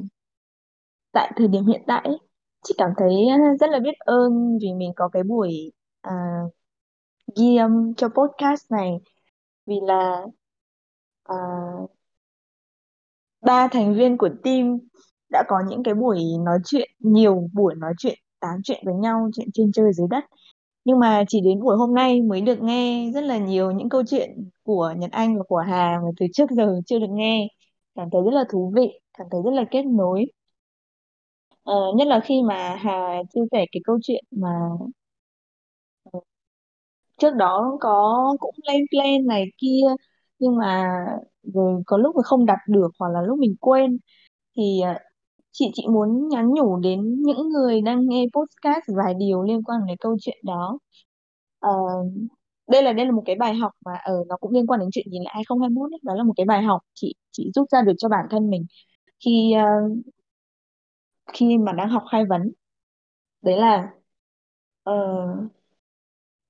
tại 1.12 1.32
thời 1.36 1.48
điểm 1.48 1.66
hiện 1.66 1.82
tại 1.86 2.00
ấy, 2.04 2.18
chị 2.62 2.74
cảm 2.78 2.90
thấy 2.96 3.10
ờ, 3.30 3.56
rất 3.60 3.70
là 3.70 3.78
biết 3.78 3.94
ơn 3.98 4.58
vì 4.62 4.72
mình 4.74 4.92
có 4.96 5.08
cái 5.08 5.22
buổi 5.22 5.72
à, 6.00 6.12
ghi 7.36 7.56
âm 7.56 7.94
cho 7.94 8.08
podcast 8.08 8.70
này 8.72 8.90
vì 9.66 9.76
là 9.86 10.26
à, 11.24 11.36
ba 13.40 13.68
thành 13.68 13.94
viên 13.94 14.18
của 14.18 14.28
team 14.44 14.78
đã 15.30 15.42
có 15.48 15.62
những 15.68 15.82
cái 15.82 15.94
buổi 15.94 16.18
nói 16.44 16.58
chuyện 16.64 16.90
nhiều 16.98 17.48
buổi 17.52 17.74
nói 17.74 17.92
chuyện 17.98 18.18
tám 18.40 18.60
chuyện 18.64 18.80
với 18.84 18.94
nhau 18.94 19.30
chuyện 19.34 19.48
trên 19.54 19.72
trời 19.72 19.92
dưới 19.92 20.06
đất 20.10 20.24
nhưng 20.84 20.98
mà 20.98 21.24
chỉ 21.28 21.40
đến 21.40 21.60
buổi 21.60 21.76
hôm 21.76 21.94
nay 21.94 22.20
mới 22.22 22.40
được 22.40 22.58
nghe 22.62 23.10
rất 23.14 23.20
là 23.24 23.38
nhiều 23.38 23.70
những 23.72 23.88
câu 23.88 24.02
chuyện 24.08 24.50
của 24.64 24.94
Nhật 24.98 25.10
Anh 25.12 25.36
và 25.38 25.42
của 25.48 25.58
Hà 25.58 26.00
mà 26.02 26.08
từ 26.20 26.26
trước 26.34 26.50
giờ 26.50 26.80
chưa 26.86 26.98
được 26.98 27.06
nghe. 27.10 27.48
Cảm 27.94 28.08
thấy 28.12 28.22
rất 28.24 28.30
là 28.34 28.44
thú 28.52 28.72
vị 28.76 29.00
cảm 29.18 29.26
thấy 29.30 29.40
rất 29.44 29.50
là 29.54 29.64
kết 29.70 29.82
nối. 29.86 30.26
Ờ, 31.62 31.74
nhất 31.96 32.06
là 32.08 32.20
khi 32.24 32.42
mà 32.48 32.76
Hà 32.80 33.22
chia 33.34 33.40
sẻ 33.52 33.66
cái 33.72 33.80
câu 33.84 33.98
chuyện 34.02 34.24
mà 34.30 34.48
ờ, 36.12 36.20
trước 37.18 37.30
đó 37.36 37.76
có 37.80 38.18
cũng 38.40 38.54
lên 38.68 38.82
plan 38.90 39.26
này 39.26 39.44
kia 39.58 39.80
nhưng 40.38 40.56
mà 40.56 40.90
rồi 41.42 41.82
có 41.86 41.96
lúc 41.96 42.16
mà 42.16 42.22
không 42.22 42.46
đặt 42.46 42.58
được 42.68 42.88
hoặc 42.98 43.08
là 43.08 43.22
lúc 43.22 43.38
mình 43.38 43.56
quên 43.60 43.98
thì 44.56 44.80
ờ, 44.82 44.94
chị 45.52 45.70
chị 45.74 45.82
muốn 45.90 46.28
nhắn 46.28 46.50
nhủ 46.54 46.76
đến 46.80 47.22
những 47.22 47.48
người 47.48 47.80
đang 47.80 48.08
nghe 48.08 48.26
podcast 48.34 48.84
vài 48.96 49.14
điều 49.14 49.42
liên 49.42 49.62
quan 49.64 49.80
đến 49.86 49.96
câu 50.00 50.16
chuyện 50.20 50.38
đó. 50.44 50.78
Ờ, 51.58 51.70
đây 52.68 52.82
là 52.82 52.92
đây 52.92 53.06
là 53.06 53.12
một 53.12 53.22
cái 53.26 53.36
bài 53.36 53.54
học 53.54 53.72
mà 53.84 53.92
ở 54.04 54.24
nó 54.28 54.36
cũng 54.40 54.52
liên 54.52 54.66
quan 54.66 54.80
đến 54.80 54.88
chuyện 54.92 55.06
nhìn 55.10 55.22
lại 55.22 55.34
2021 55.34 55.92
ấy. 55.92 55.98
Đó 56.02 56.14
là 56.14 56.22
một 56.24 56.32
cái 56.36 56.46
bài 56.46 56.62
học 56.62 56.80
chị 56.94 57.14
chị 57.30 57.50
rút 57.54 57.70
ra 57.70 57.82
được 57.82 57.92
cho 57.98 58.08
bản 58.08 58.26
thân 58.30 58.50
mình 58.50 58.66
khi 59.24 59.54
uh, 59.56 59.98
khi 61.32 61.58
mà 61.58 61.72
đang 61.72 61.88
học 61.88 62.02
khai 62.12 62.24
vấn. 62.26 62.52
Đấy 63.42 63.56
là 63.58 63.92
uh, 64.90 65.52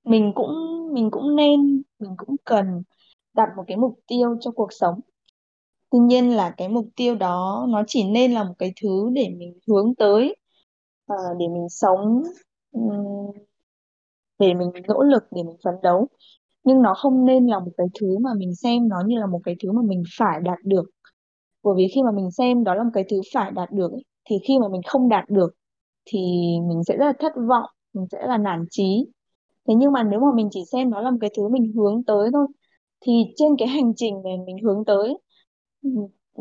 mình 0.04 0.32
cũng 0.34 0.52
mình 0.94 1.10
cũng 1.10 1.36
nên 1.36 1.82
mình 1.98 2.14
cũng 2.16 2.36
cần 2.44 2.82
đặt 3.34 3.48
một 3.56 3.64
cái 3.66 3.76
mục 3.76 4.00
tiêu 4.06 4.36
cho 4.40 4.50
cuộc 4.50 4.68
sống 4.72 5.00
tuy 5.92 5.98
nhiên 5.98 6.37
là 6.37 6.50
cái 6.57 6.68
mục 6.68 6.87
tiêu 6.96 7.14
đó 7.14 7.66
nó 7.70 7.83
chỉ 7.87 8.05
nên 8.11 8.33
là 8.33 8.44
một 8.44 8.55
cái 8.59 8.72
thứ 8.83 9.11
để 9.14 9.28
mình 9.38 9.59
hướng 9.68 9.94
tới 9.94 10.37
ờ, 11.07 11.16
để 11.40 11.48
mình 11.48 11.68
sống 11.70 12.22
ừm, 12.72 12.92
để 14.38 14.55
mình 14.55 14.70
nỗ 14.88 15.02
lực 15.02 15.22
để 15.31 15.42
mình 15.42 15.57
phấn 15.64 15.74
đấu. 15.83 16.09
Nhưng 16.64 16.83
nó 16.83 16.94
không 16.94 17.26
nên 17.26 17.46
là 17.46 17.59
một 17.61 17.72
cái 17.78 17.87
thứ 18.00 18.18
mà 18.18 18.31
mình 18.38 18.55
xem 18.55 18.88
nó 18.88 18.96
như 19.07 19.18
là 19.20 19.26
một 19.26 19.40
cái 19.44 19.57
thứ 19.62 19.72
mà 19.72 19.83
mình 19.83 20.02
phải 20.18 20.40
đạt 20.44 20.59
được. 20.64 20.85
Bởi 21.64 21.74
vì 21.78 21.88
khi 21.94 22.02
mà 22.05 22.11
mình 22.12 22.33
xem 22.33 22.64
đó 22.64 22.74
là 22.74 22.83
một 22.85 22.90
cái 22.94 23.05
thứ 23.11 23.20
phải 23.35 23.52
đạt 23.52 23.72
được 23.72 23.92
ấy, 23.92 24.05
thì 24.31 24.37
khi 24.48 24.59
mà 24.61 24.68
mình 24.68 24.83
không 24.88 25.09
đạt 25.09 25.31
được 25.31 25.50
thì 26.07 26.18
mình 26.68 26.85
sẽ 26.88 26.96
rất 26.98 27.07
là 27.07 27.12
thất 27.20 27.33
vọng 27.48 27.66
mình 27.94 28.07
sẽ 28.12 28.26
là 28.28 28.38
nản 28.38 28.66
chí. 28.70 29.07
Thế 29.68 29.74
nhưng 29.74 29.92
mà 29.92 30.02
nếu 30.05 30.20
mà 30.20 30.28
mình 30.37 30.48
chỉ 30.52 30.61
xem 30.72 30.90
nó 30.90 31.00
là 31.02 31.11
một 31.11 31.18
cái 31.20 31.31
thứ 31.38 31.48
mình 31.48 31.72
hướng 31.76 32.05
tới 32.05 32.31
thôi 32.33 32.46
thì 33.07 33.12
trên 33.37 33.57
cái 33.59 33.68
hành 33.68 33.92
trình 33.96 34.14
mà 34.24 34.31
mình 34.46 34.59
hướng 34.64 34.85
tới 34.87 35.18
ừm, 35.82 35.94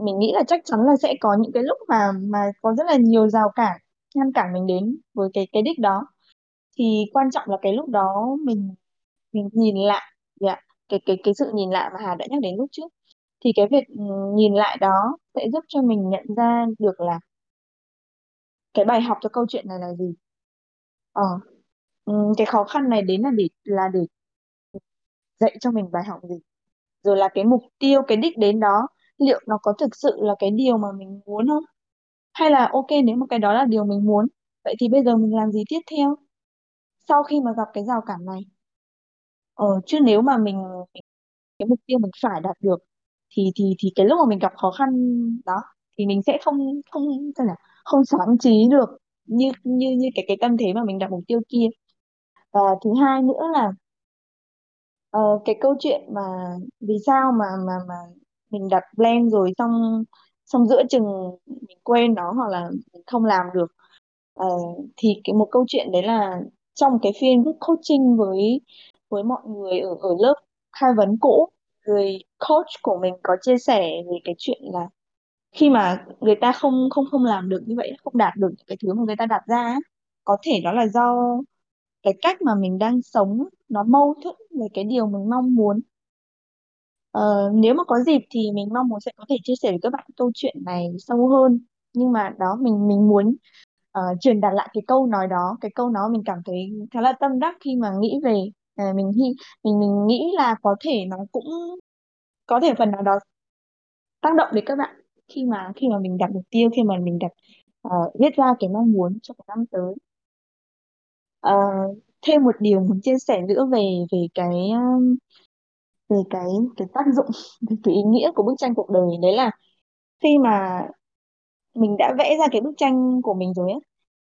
mình 0.06 0.20
nghĩ 0.20 0.32
là 0.36 0.44
chắc 0.48 0.62
chắn 0.66 0.80
là 0.86 0.96
sẽ 1.02 1.14
có 1.22 1.38
những 1.42 1.52
cái 1.52 1.64
lúc 1.64 1.78
mà 1.88 2.12
mà 2.22 2.40
có 2.62 2.74
rất 2.78 2.84
là 2.88 2.96
nhiều 2.98 3.30
rào 3.30 3.50
cản 3.56 3.78
ngăn 4.16 4.32
cản 4.34 4.54
mình 4.54 4.68
đến 4.68 4.98
với 5.14 5.30
cái 5.34 5.48
cái 5.52 5.62
đích 5.62 5.80
đó. 5.80 6.08
Thì 6.80 7.06
quan 7.14 7.32
trọng 7.32 7.50
là 7.52 7.58
cái 7.62 7.74
lúc 7.74 7.90
đó 7.90 8.38
mình 8.46 8.76
mình 9.34 9.50
nhìn 9.54 9.78
lại 9.78 10.04
dạ, 10.42 10.58
cái 10.90 11.02
cái 11.06 11.18
cái 11.26 11.34
sự 11.36 11.52
nhìn 11.56 11.72
lại 11.72 11.92
mà 11.94 12.00
Hà 12.08 12.16
đã 12.16 12.28
nhắc 12.30 12.42
đến 12.44 12.56
lúc 12.58 12.70
trước. 12.74 12.88
Thì 13.46 13.52
cái 13.58 13.68
việc 13.72 13.86
ừ, 13.90 14.04
nhìn 14.36 14.56
lại 14.56 14.78
đó 14.82 15.18
sẽ 15.36 15.48
giúp 15.54 15.66
cho 15.70 15.82
mình 15.84 16.10
nhận 16.10 16.26
ra 16.38 16.66
được 16.80 17.02
là 17.02 17.20
cái 18.74 18.86
bài 18.86 19.02
học 19.02 19.18
cho 19.22 19.30
câu 19.34 19.46
chuyện 19.50 19.68
này 19.68 19.80
là 19.80 19.94
gì. 19.94 20.14
Ờ 21.14 21.24
ừ, 22.06 22.14
cái 22.38 22.46
khó 22.48 22.64
khăn 22.64 22.90
này 22.90 23.02
đến 23.02 23.22
là 23.22 23.30
để 23.38 23.48
là 23.64 23.84
để 23.94 24.00
dạy 25.40 25.58
cho 25.60 25.72
mình 25.72 25.92
bài 25.92 26.04
học 26.04 26.20
gì. 26.30 26.36
Rồi 27.04 27.18
là 27.18 27.30
cái 27.36 27.44
mục 27.46 27.62
tiêu 27.80 28.02
cái 28.08 28.18
đích 28.18 28.38
đến 28.40 28.60
đó 28.60 28.88
liệu 29.22 29.40
nó 29.48 29.58
có 29.64 29.74
thực 29.80 29.96
sự 29.96 30.12
là 30.22 30.36
cái 30.40 30.52
điều 30.52 30.78
mà 30.78 30.88
mình 30.98 31.22
muốn 31.26 31.48
không? 31.48 31.64
Hay 32.34 32.52
là 32.52 32.70
ok 32.74 32.88
nếu 33.06 33.16
mà 33.18 33.26
cái 33.30 33.40
đó 33.40 33.54
là 33.54 33.66
điều 33.66 33.86
mình 33.86 34.06
muốn 34.06 34.28
vậy 34.66 34.76
thì 34.80 34.90
bây 34.90 35.04
giờ 35.04 35.18
mình 35.18 35.36
làm 35.36 35.52
gì 35.54 35.64
tiếp 35.70 35.80
theo? 35.92 36.16
Sau 37.10 37.24
khi 37.24 37.42
mà 37.42 37.54
gặp 37.58 37.68
cái 37.74 37.86
rào 37.86 38.02
cản 38.08 38.26
này 38.26 38.42
ờ 39.54 39.66
chứ 39.86 40.00
nếu 40.04 40.22
mà 40.22 40.38
mình 40.38 40.58
cái 41.60 41.68
mục 41.68 41.80
tiêu 41.88 42.00
mình 42.00 42.12
phải 42.24 42.42
đạt 42.42 42.58
được 42.62 42.78
thì 43.38 43.52
thì 43.56 43.76
thì 43.80 43.90
cái 43.96 44.06
lúc 44.06 44.20
mà 44.20 44.26
mình 44.30 44.40
gặp 44.40 44.54
khó 44.58 44.72
khăn 44.72 44.90
đó 45.46 45.56
thì 45.98 46.06
mình 46.06 46.22
sẽ 46.28 46.40
không 46.46 46.82
không 46.92 47.04
sao 47.38 47.48
nhỉ? 47.48 47.54
Không 47.86 48.06
sáng 48.06 48.38
trí 48.40 48.68
được 48.72 48.90
như 49.26 49.52
như 49.64 49.92
như 49.98 50.08
cái 50.16 50.26
cái 50.28 50.38
tâm 50.42 50.58
thế 50.58 50.74
mà 50.74 50.84
mình 50.86 51.00
đặt 51.00 51.12
mục 51.12 51.22
tiêu 51.28 51.42
kia. 51.50 51.68
Và 52.54 52.62
thứ 52.86 52.92
hai 53.02 53.24
nữa 53.24 53.42
là 53.54 53.72
ờ, 55.10 55.20
cái 55.46 55.56
câu 55.62 55.76
chuyện 55.80 56.02
mà 56.14 56.22
vì 56.80 56.94
sao 57.06 57.32
mà 57.32 57.46
mà 57.68 57.74
mà 57.88 57.96
mình 58.52 58.70
đặt 58.70 58.84
plan 58.96 59.30
rồi 59.30 59.54
xong 59.58 60.04
xong 60.46 60.68
giữa 60.68 60.84
chừng 60.90 61.06
mình 61.48 61.78
quên 61.84 62.14
nó 62.16 62.32
hoặc 62.34 62.50
là 62.50 62.70
mình 62.94 63.04
không 63.08 63.26
làm 63.26 63.46
được. 63.54 63.68
Ờ, 64.34 64.48
thì 64.98 65.10
cái 65.24 65.34
một 65.34 65.48
câu 65.52 65.66
chuyện 65.68 65.92
đấy 65.92 66.04
là 66.04 66.42
trong 66.74 67.00
cái 67.02 67.12
phiên 67.22 67.44
coaching 67.60 68.18
với 68.18 68.62
với 69.10 69.24
mọi 69.24 69.42
người 69.48 69.80
ở 69.80 69.90
ở 70.02 70.10
lớp 70.20 70.36
khai 70.74 70.92
vấn 70.98 71.18
cũ 71.22 71.50
người 71.88 72.20
coach 72.50 72.68
của 72.82 73.00
mình 73.02 73.14
có 73.24 73.34
chia 73.42 73.58
sẻ 73.58 73.82
về 74.12 74.18
cái 74.24 74.36
chuyện 74.38 74.60
là 74.74 74.90
khi 75.52 75.70
mà 75.70 76.06
người 76.22 76.36
ta 76.42 76.52
không 76.52 76.90
không 76.92 77.06
không 77.12 77.26
làm 77.26 77.50
được 77.50 77.64
như 77.68 77.76
vậy 77.78 77.92
không 78.04 78.18
đạt 78.18 78.34
được 78.38 78.52
cái 78.68 78.78
thứ 78.84 78.94
mà 78.94 79.04
người 79.08 79.16
ta 79.16 79.26
đặt 79.26 79.42
ra 79.48 79.78
có 80.24 80.38
thể 80.44 80.62
đó 80.64 80.72
là 80.72 80.88
do 80.88 81.16
cái 82.04 82.14
cách 82.22 82.42
mà 82.42 82.56
mình 82.56 82.80
đang 82.80 83.02
sống 83.02 83.46
nó 83.70 83.84
mâu 83.84 84.16
thuẫn 84.24 84.36
với 84.60 84.70
cái 84.74 84.84
điều 84.84 85.08
mình 85.08 85.30
mong 85.30 85.56
muốn. 85.56 85.82
Ờ, 87.12 87.50
nếu 87.54 87.74
mà 87.74 87.84
có 87.84 88.00
dịp 88.06 88.20
thì 88.30 88.40
mình 88.54 88.70
mong 88.74 88.88
muốn 88.88 89.00
sẽ 89.00 89.12
có 89.18 89.26
thể 89.30 89.36
chia 89.44 89.54
sẻ 89.62 89.70
với 89.72 89.80
các 89.82 89.94
bạn 89.94 90.06
câu 90.18 90.32
chuyện 90.36 90.56
này 90.66 90.88
sâu 91.00 91.28
hơn. 91.28 91.60
Nhưng 91.94 92.12
mà 92.12 92.30
đó 92.40 92.58
mình 92.62 92.88
mình 92.88 93.08
muốn 93.08 93.36
ờ, 93.92 94.02
truyền 94.22 94.42
đạt 94.42 94.54
lại 94.54 94.70
cái 94.74 94.82
câu 94.88 95.08
nói 95.08 95.28
đó. 95.28 95.58
Cái 95.62 95.72
câu 95.76 95.90
nói 95.90 96.10
mình 96.10 96.22
cảm 96.26 96.38
thấy 96.46 96.56
khá 96.92 97.02
là 97.02 97.14
tâm 97.20 97.40
đắc 97.40 97.56
khi 97.66 97.76
mà 97.76 97.92
nghĩ 98.00 98.20
về 98.24 98.36
Ờ, 98.76 98.94
mình 98.94 99.12
hy 99.12 99.24
mình 99.64 99.80
mình 99.80 100.08
nghĩ 100.08 100.32
là 100.38 100.56
có 100.64 100.76
thể 100.86 101.06
nó 101.10 101.18
cũng 101.32 101.46
có 102.46 102.60
thể 102.60 102.74
phần 102.78 102.92
nào 102.92 103.02
đó 103.02 103.20
tác 104.22 104.36
động 104.38 104.50
đến 104.54 104.64
các 104.68 104.76
bạn 104.78 104.96
khi 105.28 105.46
mà 105.46 105.72
khi 105.76 105.88
mà 105.90 106.00
mình 106.00 106.18
đặt 106.18 106.32
mục 106.34 106.44
tiêu 106.50 106.70
khi 106.76 106.84
mà 106.84 106.96
mình 107.04 107.20
đặt 107.20 107.32
ờ, 107.82 107.92
viết 108.20 108.36
ra 108.36 108.46
cái 108.60 108.70
mong 108.70 108.92
muốn 108.92 109.18
cho 109.22 109.34
cái 109.38 109.46
năm 109.58 109.66
tới. 109.72 109.96
Ờ, 111.40 111.54
thêm 112.22 112.44
một 112.44 112.56
điều 112.60 112.80
muốn 112.80 113.02
chia 113.02 113.18
sẻ 113.28 113.42
nữa 113.42 113.66
về 113.72 113.80
về 114.12 114.18
cái 114.34 114.50
um, 114.72 115.16
về 116.12 116.18
cái 116.32 116.46
cái 116.78 116.88
tác 116.96 117.06
dụng 117.16 117.28
về 117.70 117.78
cái 117.86 117.96
ý 117.96 118.02
nghĩa 118.04 118.32
của 118.36 118.44
bức 118.44 118.54
tranh 118.60 118.76
cuộc 118.76 118.92
đời 118.92 119.08
đấy 119.24 119.34
là 119.38 119.52
khi 120.24 120.30
mà 120.44 120.82
mình 121.76 121.96
đã 122.00 122.14
vẽ 122.18 122.38
ra 122.40 122.46
cái 122.52 122.62
bức 122.62 122.74
tranh 122.78 123.22
của 123.24 123.34
mình 123.34 123.54
rồi 123.54 123.72
ấy 123.72 123.80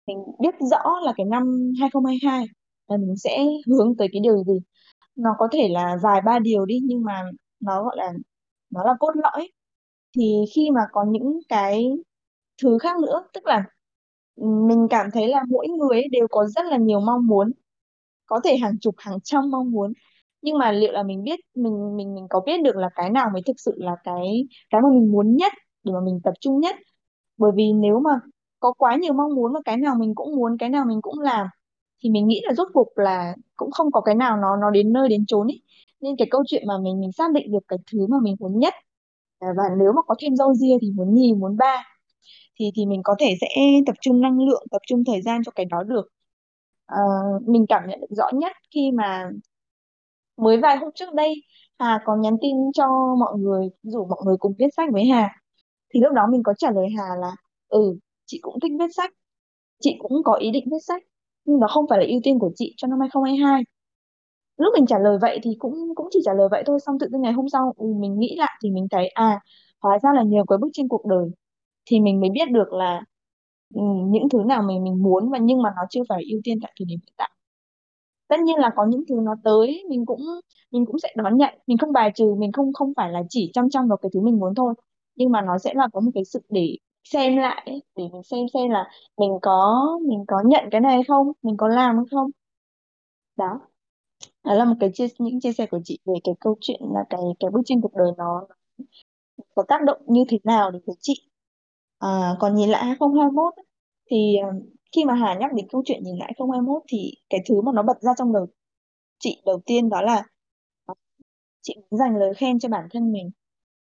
mình 0.07 0.17
biết 0.41 0.55
rõ 0.71 0.99
là 1.03 1.13
cái 1.17 1.25
năm 1.25 1.71
2022 1.81 2.45
là 2.87 2.97
mình 2.97 3.15
sẽ 3.17 3.45
hướng 3.67 3.97
tới 3.97 4.07
cái 4.13 4.21
điều 4.23 4.43
gì. 4.43 4.53
Nó 5.15 5.31
có 5.39 5.49
thể 5.53 5.69
là 5.69 5.97
vài 6.03 6.21
ba 6.25 6.39
điều 6.39 6.65
đi, 6.65 6.79
nhưng 6.83 7.03
mà 7.03 7.23
nó 7.61 7.83
gọi 7.83 7.97
là, 7.97 8.13
nó 8.71 8.83
là 8.85 8.93
cốt 8.99 9.11
lõi. 9.15 9.49
Thì 10.17 10.45
khi 10.55 10.71
mà 10.71 10.81
có 10.91 11.05
những 11.09 11.39
cái 11.49 11.85
thứ 12.63 12.77
khác 12.79 12.97
nữa, 13.01 13.25
tức 13.33 13.45
là 13.47 13.63
ừ, 14.35 14.47
mình 14.69 14.87
cảm 14.89 15.07
thấy 15.13 15.27
là 15.27 15.43
mỗi 15.49 15.67
người 15.67 15.97
ấy 16.01 16.07
đều 16.11 16.27
có 16.31 16.45
rất 16.47 16.65
là 16.65 16.77
nhiều 16.77 16.99
mong 16.99 17.27
muốn, 17.27 17.51
có 18.25 18.41
thể 18.43 18.57
hàng 18.57 18.79
chục, 18.81 18.95
hàng 18.97 19.19
trăm 19.23 19.51
mong 19.51 19.71
muốn 19.71 19.93
nhưng 20.43 20.59
mà 20.59 20.71
liệu 20.71 20.91
là 20.91 21.03
mình 21.03 21.23
biết 21.23 21.41
mình 21.55 21.97
mình 21.97 22.15
mình 22.15 22.27
có 22.29 22.41
biết 22.47 22.63
được 22.63 22.75
là 22.77 22.89
cái 22.95 23.09
nào 23.09 23.29
mới 23.33 23.43
thực 23.47 23.55
sự 23.59 23.73
là 23.77 23.97
cái 24.05 24.47
cái 24.69 24.81
mà 24.81 24.89
mình 24.93 25.11
muốn 25.11 25.37
nhất 25.37 25.53
để 25.83 25.93
mà 25.93 25.99
mình 26.05 26.19
tập 26.23 26.33
trung 26.41 26.59
nhất? 26.59 26.75
Bởi 27.37 27.51
vì 27.55 27.73
nếu 27.73 27.99
mà 27.99 28.11
có 28.59 28.73
quá 28.73 28.95
nhiều 28.97 29.13
mong 29.13 29.35
muốn 29.35 29.53
và 29.53 29.59
cái 29.65 29.77
nào 29.77 29.95
mình 29.99 30.15
cũng 30.15 30.35
muốn 30.35 30.57
cái 30.59 30.69
nào 30.69 30.85
mình 30.85 31.01
cũng 31.01 31.19
làm 31.19 31.47
thì 32.03 32.09
mình 32.09 32.27
nghĩ 32.27 32.41
là 32.45 32.53
rốt 32.53 32.67
cuộc 32.73 32.87
là 32.95 33.35
cũng 33.55 33.71
không 33.71 33.91
có 33.91 34.01
cái 34.01 34.15
nào 34.15 34.37
nó 34.37 34.57
nó 34.57 34.71
đến 34.71 34.93
nơi 34.93 35.09
đến 35.09 35.25
chốn 35.27 35.47
ấy 35.47 35.61
nên 36.01 36.15
cái 36.17 36.27
câu 36.31 36.43
chuyện 36.47 36.67
mà 36.67 36.73
mình 36.83 36.99
mình 37.01 37.11
xác 37.11 37.31
định 37.33 37.51
được 37.51 37.59
cái 37.67 37.79
thứ 37.91 38.07
mà 38.07 38.17
mình 38.23 38.35
muốn 38.39 38.59
nhất 38.59 38.73
à, 39.39 39.47
và 39.57 39.63
nếu 39.79 39.93
mà 39.93 40.01
có 40.07 40.15
thêm 40.21 40.35
râu 40.35 40.53
ria 40.55 40.77
thì 40.81 40.91
muốn 40.91 41.15
nhì 41.15 41.33
muốn 41.33 41.57
ba 41.57 41.83
thì 42.59 42.71
thì 42.75 42.85
mình 42.85 43.01
có 43.03 43.15
thể 43.19 43.35
sẽ 43.41 43.47
tập 43.85 43.95
trung 44.01 44.21
năng 44.21 44.39
lượng 44.39 44.63
tập 44.71 44.81
trung 44.87 45.03
thời 45.05 45.21
gian 45.21 45.43
cho 45.45 45.51
cái 45.55 45.65
đó 45.65 45.83
được. 45.83 46.07
À, 46.85 46.97
mình 47.47 47.65
cảm 47.69 47.83
nhận 47.89 48.01
được 48.01 48.07
rõ 48.11 48.29
nhất 48.33 48.51
khi 48.75 48.91
mà 48.91 49.29
mới 50.37 50.57
vài 50.57 50.77
hôm 50.77 50.89
trước 50.95 51.13
đây 51.13 51.35
Hà 51.79 51.99
có 52.05 52.15
nhắn 52.15 52.37
tin 52.41 52.55
cho 52.73 52.87
mọi 53.19 53.39
người 53.39 53.69
rủ 53.83 54.05
mọi 54.05 54.19
người 54.25 54.35
cùng 54.39 54.53
viết 54.59 54.67
sách 54.77 54.89
với 54.93 55.05
Hà. 55.05 55.29
Thì 55.93 55.99
lúc 55.99 56.13
đó 56.13 56.27
mình 56.31 56.43
có 56.43 56.53
trả 56.57 56.71
lời 56.71 56.87
Hà 56.97 57.03
là 57.21 57.31
ừ 57.67 57.97
chị 58.25 58.39
cũng 58.41 58.59
thích 58.61 58.71
viết 58.79 58.87
sách. 58.97 59.11
Chị 59.81 59.95
cũng 59.99 60.23
có 60.25 60.33
ý 60.35 60.51
định 60.51 60.65
viết 60.71 60.77
sách 60.87 61.03
nhưng 61.45 61.59
nó 61.59 61.67
không 61.67 61.85
phải 61.89 61.99
là 61.99 62.05
ưu 62.09 62.19
tiên 62.23 62.39
của 62.39 62.51
chị 62.55 62.73
cho 62.77 62.87
năm 62.87 62.99
2022 62.99 63.63
lúc 64.57 64.73
mình 64.75 64.85
trả 64.85 64.99
lời 64.99 65.17
vậy 65.21 65.39
thì 65.43 65.51
cũng 65.59 65.75
cũng 65.95 66.07
chỉ 66.11 66.19
trả 66.25 66.33
lời 66.33 66.47
vậy 66.51 66.63
thôi 66.67 66.79
xong 66.85 66.99
tự 66.99 67.07
dưng 67.11 67.21
ngày 67.21 67.33
hôm 67.33 67.49
sau 67.49 67.73
ừ, 67.77 67.85
mình 67.99 68.19
nghĩ 68.19 68.35
lại 68.39 68.51
thì 68.63 68.71
mình 68.71 68.87
thấy 68.91 69.07
à 69.09 69.39
hóa 69.81 69.99
ra 70.03 70.09
là 70.15 70.23
nhờ 70.23 70.43
cái 70.49 70.57
bước 70.61 70.67
trên 70.73 70.87
cuộc 70.87 71.05
đời 71.05 71.29
thì 71.85 71.99
mình 72.01 72.21
mới 72.21 72.29
biết 72.29 72.51
được 72.51 72.73
là 72.73 73.01
ừ, 73.75 73.81
những 74.07 74.29
thứ 74.29 74.39
nào 74.47 74.63
mình 74.63 74.83
mình 74.85 75.03
muốn 75.03 75.31
và 75.31 75.37
nhưng 75.39 75.63
mà 75.63 75.69
nó 75.77 75.83
chưa 75.91 76.01
phải 76.09 76.23
ưu 76.31 76.41
tiên 76.45 76.59
tại 76.63 76.73
thời 76.79 76.85
điểm 76.85 76.99
hiện 77.07 77.15
tại 77.17 77.31
tất 78.27 78.39
nhiên 78.39 78.59
là 78.59 78.71
có 78.75 78.85
những 78.85 79.03
thứ 79.09 79.15
nó 79.23 79.35
tới 79.43 79.83
mình 79.89 80.05
cũng 80.05 80.21
mình 80.71 80.85
cũng 80.85 80.99
sẽ 80.99 81.09
đón 81.17 81.37
nhận. 81.37 81.53
Mình 81.67 81.77
không 81.77 81.91
bài 81.93 82.11
trừ 82.15 82.35
mình 82.37 82.51
không 82.51 82.73
không 82.73 82.93
phải 82.97 83.11
là 83.11 83.23
chỉ 83.29 83.51
chăm 83.53 83.69
chăm 83.69 83.87
vào 83.87 83.97
cái 83.97 84.09
thứ 84.13 84.21
mình 84.21 84.39
muốn 84.39 84.55
thôi. 84.55 84.73
Nhưng 85.15 85.31
mà 85.31 85.41
nó 85.41 85.57
sẽ 85.57 85.73
là 85.75 85.87
có 85.93 85.99
một 85.99 86.11
cái 86.15 86.25
sự 86.25 86.39
để 86.49 86.77
xem 87.03 87.37
lại 87.37 87.63
ấy, 87.65 87.83
để 87.97 88.03
mình 88.13 88.23
xem 88.23 88.45
xem 88.53 88.69
là 88.71 88.89
mình 89.17 89.31
có 89.41 89.85
mình 90.07 90.25
có 90.27 90.41
nhận 90.45 90.63
cái 90.71 90.81
này 90.81 90.93
hay 90.93 91.03
không 91.07 91.31
mình 91.41 91.57
có 91.57 91.67
làm 91.67 91.95
hay 91.97 92.05
không. 92.11 92.31
Đó. 93.37 93.59
Đó 94.43 94.53
là 94.53 94.65
một 94.65 94.75
cái 94.79 94.91
chia 94.93 95.07
những 95.19 95.39
chia 95.41 95.53
sẻ 95.53 95.65
của 95.65 95.79
chị 95.83 95.99
về 96.05 96.13
cái 96.23 96.35
câu 96.39 96.57
chuyện 96.61 96.81
là 96.93 97.05
cái 97.09 97.21
cái 97.39 97.51
bức 97.51 97.61
tranh 97.65 97.81
cuộc 97.81 97.93
đời 97.95 98.11
nó 98.17 98.47
có 99.55 99.63
tác 99.67 99.81
động 99.83 100.01
như 100.07 100.23
thế 100.29 100.37
nào 100.43 100.71
đến 100.71 100.81
với 100.85 100.95
chị. 101.01 101.13
À, 101.99 102.35
còn 102.39 102.55
nhìn 102.55 102.69
lại 102.69 102.85
2021 102.85 103.53
ấy, 103.55 103.65
thì 104.11 104.35
ờ, 104.43 104.49
khi 104.95 105.05
mà 105.05 105.13
Hà 105.13 105.33
nhắc 105.33 105.53
đến 105.53 105.67
câu 105.71 105.83
chuyện 105.85 106.03
nhìn 106.03 106.17
lại 106.17 106.33
2021 106.37 106.81
thì 106.87 107.11
cái 107.29 107.39
thứ 107.49 107.61
mà 107.61 107.71
nó 107.75 107.83
bật 107.83 108.01
ra 108.01 108.11
trong 108.17 108.33
đầu 108.33 108.47
chị 109.19 109.41
đầu 109.45 109.61
tiên 109.65 109.89
đó 109.89 110.01
là 110.01 110.23
chị 111.61 111.75
muốn 111.89 111.99
dành 111.99 112.17
lời 112.17 112.33
khen 112.33 112.59
cho 112.59 112.69
bản 112.69 112.87
thân 112.91 113.11
mình. 113.11 113.31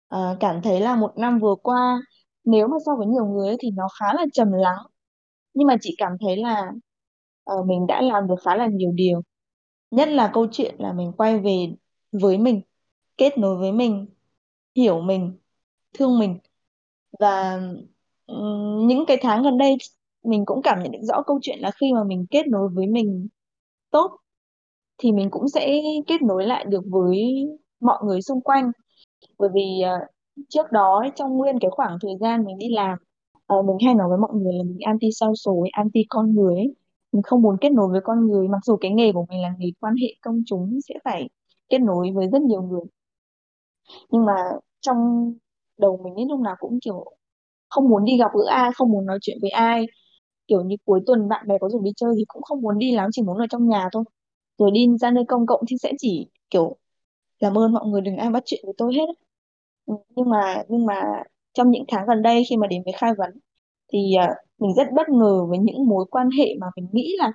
À, 0.08 0.38
cảm 0.40 0.62
thấy 0.62 0.82
là 0.82 0.96
một 0.96 1.14
năm 1.18 1.40
vừa 1.40 1.56
qua 1.56 2.02
nếu 2.44 2.68
mà 2.68 2.78
so 2.86 2.96
với 2.96 3.08
nhiều 3.08 3.26
người 3.26 3.48
ấy, 3.48 3.58
thì 3.60 3.72
nó 3.72 3.88
khá 4.00 4.14
là 4.14 4.26
trầm 4.34 4.52
lắng 4.52 4.78
nhưng 5.54 5.68
mà 5.68 5.76
chị 5.82 5.96
cảm 5.98 6.12
thấy 6.22 6.38
là 6.38 6.72
uh, 7.54 7.66
mình 7.66 7.88
đã 7.88 8.02
làm 8.02 8.28
được 8.28 8.36
khá 8.46 8.56
là 8.56 8.68
nhiều 8.68 8.92
điều. 8.92 9.22
Nhất 9.92 10.10
là 10.10 10.32
câu 10.34 10.48
chuyện 10.52 10.76
là 10.80 10.94
mình 10.94 11.12
quay 11.18 11.40
về 11.40 11.76
với 12.12 12.38
mình 12.38 12.62
kết 13.18 13.38
nối 13.38 13.58
với 13.58 13.72
mình 13.72 14.08
hiểu 14.76 15.02
mình 15.02 15.38
thương 15.94 16.20
mình. 16.20 16.40
Và 17.20 17.62
những 18.88 19.06
cái 19.08 19.18
tháng 19.22 19.44
gần 19.44 19.58
đây 19.58 19.78
mình 20.24 20.46
cũng 20.46 20.62
cảm 20.62 20.84
nhận 20.84 20.92
được 20.92 21.00
rõ 21.02 21.24
câu 21.28 21.40
chuyện 21.42 21.60
là 21.60 21.72
khi 21.72 21.94
mà 21.94 22.04
mình 22.04 22.26
kết 22.32 22.48
nối 22.48 22.70
với 22.74 22.88
mình 22.88 23.28
tốt 23.92 24.12
thì 24.98 25.12
mình 25.12 25.30
cũng 25.32 25.50
sẽ 25.50 25.82
kết 26.08 26.22
nối 26.22 26.46
lại 26.46 26.66
được 26.66 26.84
với 26.90 27.46
mọi 27.80 28.00
người 28.06 28.22
xung 28.22 28.42
quanh. 28.42 28.72
Bởi 29.40 29.50
vì 29.54 29.82
uh, 29.86 30.10
trước 30.50 30.72
đó 30.72 31.06
trong 31.16 31.38
nguyên 31.38 31.60
cái 31.60 31.72
khoảng 31.72 31.98
thời 32.02 32.12
gian 32.22 32.46
mình 32.46 32.58
đi 32.58 32.70
làm 32.70 32.98
uh, 33.60 33.66
mình 33.66 33.78
hay 33.86 33.96
nói 33.96 34.10
với 34.10 34.18
mọi 34.18 34.32
người 34.34 34.54
là 34.54 34.64
mình 34.64 34.80
anti 34.80 35.08
social 35.12 35.70
anti 35.72 36.00
con 36.10 36.36
người 36.36 36.56
ấy. 36.56 36.76
mình 37.12 37.22
không 37.24 37.42
muốn 37.42 37.58
kết 37.62 37.72
nối 37.72 37.88
với 37.92 38.02
con 38.04 38.28
người 38.28 38.48
mặc 38.48 38.60
dù 38.66 38.78
cái 38.78 38.92
nghề 38.92 39.12
của 39.12 39.26
mình 39.30 39.42
là 39.42 39.54
nghề 39.60 39.68
quan 39.80 39.96
hệ 40.02 40.08
công 40.22 40.44
chúng 40.46 40.80
sẽ 40.90 40.96
phải 41.04 41.30
kết 41.70 41.80
nối 41.80 42.12
với 42.16 42.28
rất 42.32 42.42
nhiều 42.42 42.62
người. 42.62 42.84
Nhưng 44.12 44.26
mà 44.26 44.34
trong 44.82 44.98
đầu 45.78 45.98
mình 46.04 46.16
ấy 46.16 46.26
lúc 46.30 46.40
nào 46.40 46.56
cũng 46.60 46.80
kiểu 46.86 47.06
không 47.70 47.90
muốn 47.90 48.06
đi 48.06 48.18
gặp 48.18 48.32
gỡ 48.34 48.46
ai 48.50 48.72
không 48.76 48.92
muốn 48.92 49.06
nói 49.06 49.18
chuyện 49.22 49.38
với 49.42 49.50
ai 49.50 49.86
kiểu 50.52 50.64
như 50.66 50.78
cuối 50.86 51.02
tuần 51.08 51.30
bạn 51.30 51.48
bè 51.50 51.56
có 51.62 51.70
rủ 51.70 51.82
đi 51.84 51.92
chơi 51.98 52.16
thì 52.18 52.26
cũng 52.30 52.44
không 52.44 52.62
muốn 52.62 52.80
đi 52.80 52.96
lắm 52.96 53.10
chỉ 53.14 53.24
muốn 53.24 53.38
ở 53.40 53.48
trong 53.52 53.70
nhà 53.70 53.90
thôi. 53.94 54.06
Rồi 54.60 54.72
đi 54.72 54.88
ra 55.02 55.12
nơi 55.12 55.26
công 55.30 55.48
cộng 55.48 55.62
thì 55.70 55.78
sẽ 55.84 55.94
chỉ 56.00 56.28
kiểu 56.52 56.78
làm 57.40 57.60
ơn 57.60 57.74
mọi 57.74 57.88
người 57.88 58.02
đừng 58.02 58.18
ai 58.18 58.32
bắt 58.32 58.44
chuyện 58.48 58.62
với 58.66 58.76
tôi 58.78 58.94
hết 58.96 59.02
á. 59.10 59.14
Ừ, 59.88 59.96
nhưng 60.18 60.30
mà 60.32 60.64
nhưng 60.70 60.88
mà 60.88 61.24
trong 61.54 61.72
những 61.72 61.86
tháng 61.90 62.08
gần 62.08 62.24
đây 62.24 62.44
khi 62.50 62.58
mà 62.58 62.68
đến 62.68 62.82
với 62.86 62.94
khai 62.98 63.14
vấn 63.20 63.32
thì 63.94 64.16
à, 64.20 64.36
mình 64.60 64.76
rất 64.78 64.88
bất 64.96 65.10
ngờ 65.10 65.46
với 65.50 65.60
những 65.60 65.88
mối 65.88 66.06
quan 66.12 66.30
hệ 66.40 66.46
mà 66.62 66.68
mình 66.78 66.88
nghĩ 66.94 67.16
là 67.20 67.32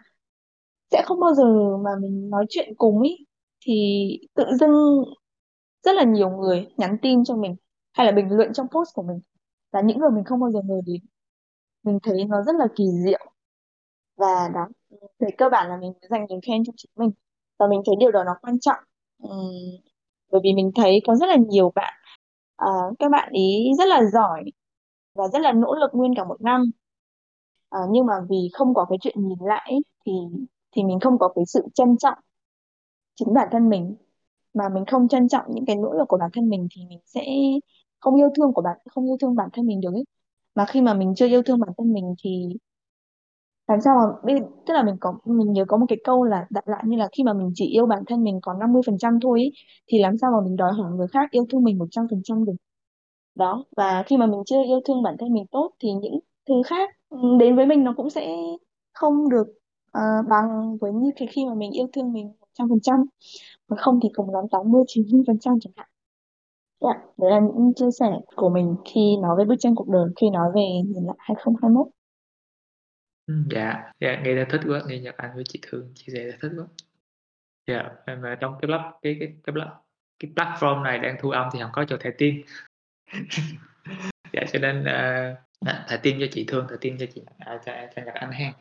sẽ 0.93 1.03
không 1.07 1.21
bao 1.21 1.35
giờ 1.35 1.45
mà 1.85 1.91
mình 2.03 2.31
nói 2.31 2.47
chuyện 2.49 2.75
cùng 2.79 3.03
ý. 3.03 3.17
Thì 3.67 3.73
tự 4.35 4.45
dưng 4.61 4.73
rất 5.85 5.93
là 5.97 6.05
nhiều 6.05 6.31
người 6.31 6.67
nhắn 6.77 6.97
tin 7.03 7.25
cho 7.25 7.37
mình 7.37 7.57
hay 7.93 8.07
là 8.07 8.12
bình 8.12 8.29
luận 8.31 8.53
trong 8.53 8.67
post 8.69 8.95
của 8.95 9.03
mình 9.03 9.21
là 9.73 9.81
những 9.83 9.99
người 9.99 10.11
mình 10.11 10.25
không 10.25 10.41
bao 10.41 10.51
giờ 10.53 10.61
ngờ 10.64 10.81
đến 10.87 11.01
mình 11.87 11.99
thấy 12.03 12.24
nó 12.24 12.43
rất 12.43 12.57
là 12.57 12.66
kỳ 12.76 12.84
diệu. 13.05 13.26
Và 14.16 14.51
đó 14.55 14.68
về 15.20 15.28
cơ 15.39 15.49
bản 15.51 15.68
là 15.68 15.76
mình 15.76 15.93
dành 16.11 16.26
lời 16.30 16.41
khen 16.47 16.64
cho 16.66 16.72
chính 16.76 16.91
mình. 16.97 17.11
Và 17.59 17.66
mình 17.68 17.82
thấy 17.87 17.97
điều 18.01 18.11
đó 18.12 18.24
nó 18.24 18.32
quan 18.43 18.61
trọng. 18.61 18.78
Ừm, 19.22 19.51
bởi 20.32 20.41
vì 20.45 20.55
mình 20.55 20.72
thấy 20.76 21.01
có 21.07 21.16
rất 21.16 21.26
là 21.28 21.37
nhiều 21.51 21.72
bạn 21.74 21.95
à, 22.57 22.68
các 22.99 23.09
bạn 23.11 23.32
ý 23.32 23.70
rất 23.78 23.89
là 23.89 24.05
giỏi 24.12 24.45
và 25.14 25.28
rất 25.28 25.39
là 25.41 25.53
nỗ 25.53 25.74
lực 25.74 25.91
nguyên 25.95 26.14
cả 26.16 26.24
một 26.24 26.43
năm. 26.43 26.70
À, 27.70 27.80
nhưng 27.91 28.07
mà 28.07 28.14
vì 28.30 28.51
không 28.55 28.74
có 28.74 28.87
cái 28.91 28.99
chuyện 29.03 29.28
nhìn 29.28 29.39
lại 29.43 29.66
ấy, 29.70 29.80
thì 30.07 30.12
thì 30.76 30.84
mình 30.84 31.01
không 31.01 31.18
có 31.18 31.32
cái 31.37 31.45
sự 31.47 31.62
trân 31.74 31.97
trọng 31.99 32.18
chính 33.14 33.34
bản 33.34 33.49
thân 33.53 33.68
mình. 33.68 33.97
Mà 34.55 34.68
mình 34.68 34.84
không 34.87 35.09
trân 35.09 35.28
trọng 35.28 35.45
những 35.55 35.66
cái 35.66 35.76
nỗ 35.76 35.93
lực 35.93 36.05
của 36.09 36.18
bản 36.18 36.30
thân 36.34 36.49
mình 36.49 36.68
thì 36.76 36.87
mình 36.89 37.01
sẽ 37.07 37.26
không 38.01 38.16
yêu 38.16 38.28
thương 38.37 38.53
của 38.55 38.62
bạn 38.62 38.78
không 38.91 39.07
yêu 39.07 39.16
thương 39.20 39.34
bản 39.37 39.49
thân 39.53 39.66
mình 39.66 39.80
được 39.80 39.93
ấy 39.95 40.05
mà 40.57 40.67
khi 40.67 40.83
mà 40.83 40.95
mình 40.95 41.15
chưa 41.17 41.29
yêu 41.29 41.43
thương 41.43 41.61
bản 41.61 41.71
thân 41.79 41.95
mình 41.95 42.15
thì 42.25 42.31
làm 43.69 43.81
sao 43.81 43.97
mà 43.97 44.03
bây 44.25 44.41
tức 44.67 44.75
là 44.75 44.83
mình 44.83 44.97
có 45.01 45.19
mình 45.25 45.53
nhớ 45.53 45.65
có 45.69 45.77
một 45.77 45.87
cái 45.89 45.99
câu 46.05 46.25
là 46.25 46.47
đại 46.51 46.65
loại 46.67 46.83
như 46.87 46.97
là 46.97 47.09
khi 47.17 47.25
mà 47.25 47.33
mình 47.33 47.53
chỉ 47.55 47.67
yêu 47.67 47.87
bản 47.87 48.03
thân 48.07 48.25
mình 48.25 48.39
còn 48.43 48.59
50% 48.59 49.21
thôi 49.23 49.41
ý, 49.41 49.53
thì 49.89 49.99
làm 49.99 50.19
sao 50.19 50.31
mà 50.33 50.41
mình 50.45 50.57
đòi 50.57 50.73
hỏi 50.73 50.93
người 50.93 51.07
khác 51.09 51.31
yêu 51.31 51.47
thương 51.53 51.65
mình 51.65 51.79
100% 51.79 52.45
được? 52.45 52.53
Đó 53.35 53.65
và 53.77 54.03
khi 54.07 54.17
mà 54.17 54.27
mình 54.27 54.41
chưa 54.47 54.63
yêu 54.67 54.81
thương 54.87 55.03
bản 55.03 55.17
thân 55.21 55.33
mình 55.35 55.47
tốt 55.51 55.73
thì 55.81 55.89
những 56.03 56.21
thứ 56.49 56.55
khác 56.67 56.91
ừ, 57.11 57.19
đến 57.41 57.57
với 57.57 57.67
mình 57.67 57.85
nó 57.85 57.95
cũng 57.97 58.11
sẽ 58.11 58.37
không 58.95 59.31
được 59.31 59.47
ờ, 59.93 60.03
bằng 60.29 60.79
với 60.81 60.93
như 60.93 61.11
cái 61.17 61.29
khi 61.33 61.47
mà 61.47 61.55
mình 61.55 61.73
yêu 61.73 61.87
thương 61.93 62.13
mình 62.13 62.33
100% 62.41 63.07
mà 63.69 63.77
không 63.77 64.01
thì 64.03 64.09
cùng 64.15 64.31
lắm 64.35 64.45
80 64.51 64.85
90% 64.89 65.61
chẳng 65.61 65.73
hạn. 65.77 65.89
Dạ, 66.81 66.91
đấy 67.16 67.31
là 67.31 67.41
những 67.41 67.72
chia 67.77 67.91
sẻ 67.99 68.07
của 68.37 68.51
mình 68.51 68.77
khi 68.85 69.16
nói 69.22 69.37
về 69.39 69.45
bức 69.45 69.57
tranh 69.59 69.74
cuộc 69.74 69.89
đời 69.89 70.05
khi 70.20 70.31
nói 70.31 70.53
về 70.55 70.62
nhìn 70.87 71.05
lại 71.05 71.16
2021 71.18 71.87
Ừm, 73.27 73.49
dạ, 73.51 73.93
dạ, 74.01 74.20
nghe 74.24 74.35
đã 74.35 74.47
thích 74.51 74.61
quá, 74.66 74.83
nghe 74.89 74.99
Nhật 74.99 75.16
Anh 75.16 75.31
với 75.35 75.45
chị 75.49 75.59
Thương 75.62 75.93
chia 75.95 76.12
sẻ 76.12 76.29
đã 76.31 76.37
thích 76.41 76.53
quá. 76.59 76.66
Dạ, 77.66 77.91
em, 78.07 78.22
à, 78.22 78.37
trong 78.41 78.55
cái 78.61 78.70
lắp 78.70 78.93
cái 79.03 79.16
cái 79.20 79.35
cái 79.45 79.53
plat 79.53 79.68
cái 80.18 80.31
platform 80.37 80.83
này 80.83 80.99
đang 80.99 81.16
thu 81.20 81.31
âm 81.31 81.49
thì 81.53 81.61
hông 81.61 81.72
có 81.72 81.85
cho 81.89 81.97
thẻ 82.01 82.11
tim. 82.18 82.43
Dạ, 84.33 84.43
cho 84.53 84.59
nên, 84.59 84.85
à, 84.85 85.35
à, 85.61 85.87
thẻ 85.89 85.97
tim 86.03 86.16
cho 86.20 86.27
chị 86.31 86.45
Thương, 86.49 86.66
thẻ 86.70 86.77
tim 86.81 86.97
cho 86.99 87.07
chị 87.14 87.22
à, 87.39 87.61
cho 87.66 87.72
cho 87.97 88.03
Nhật 88.03 88.14
Anh 88.14 88.33
ha. 88.33 88.53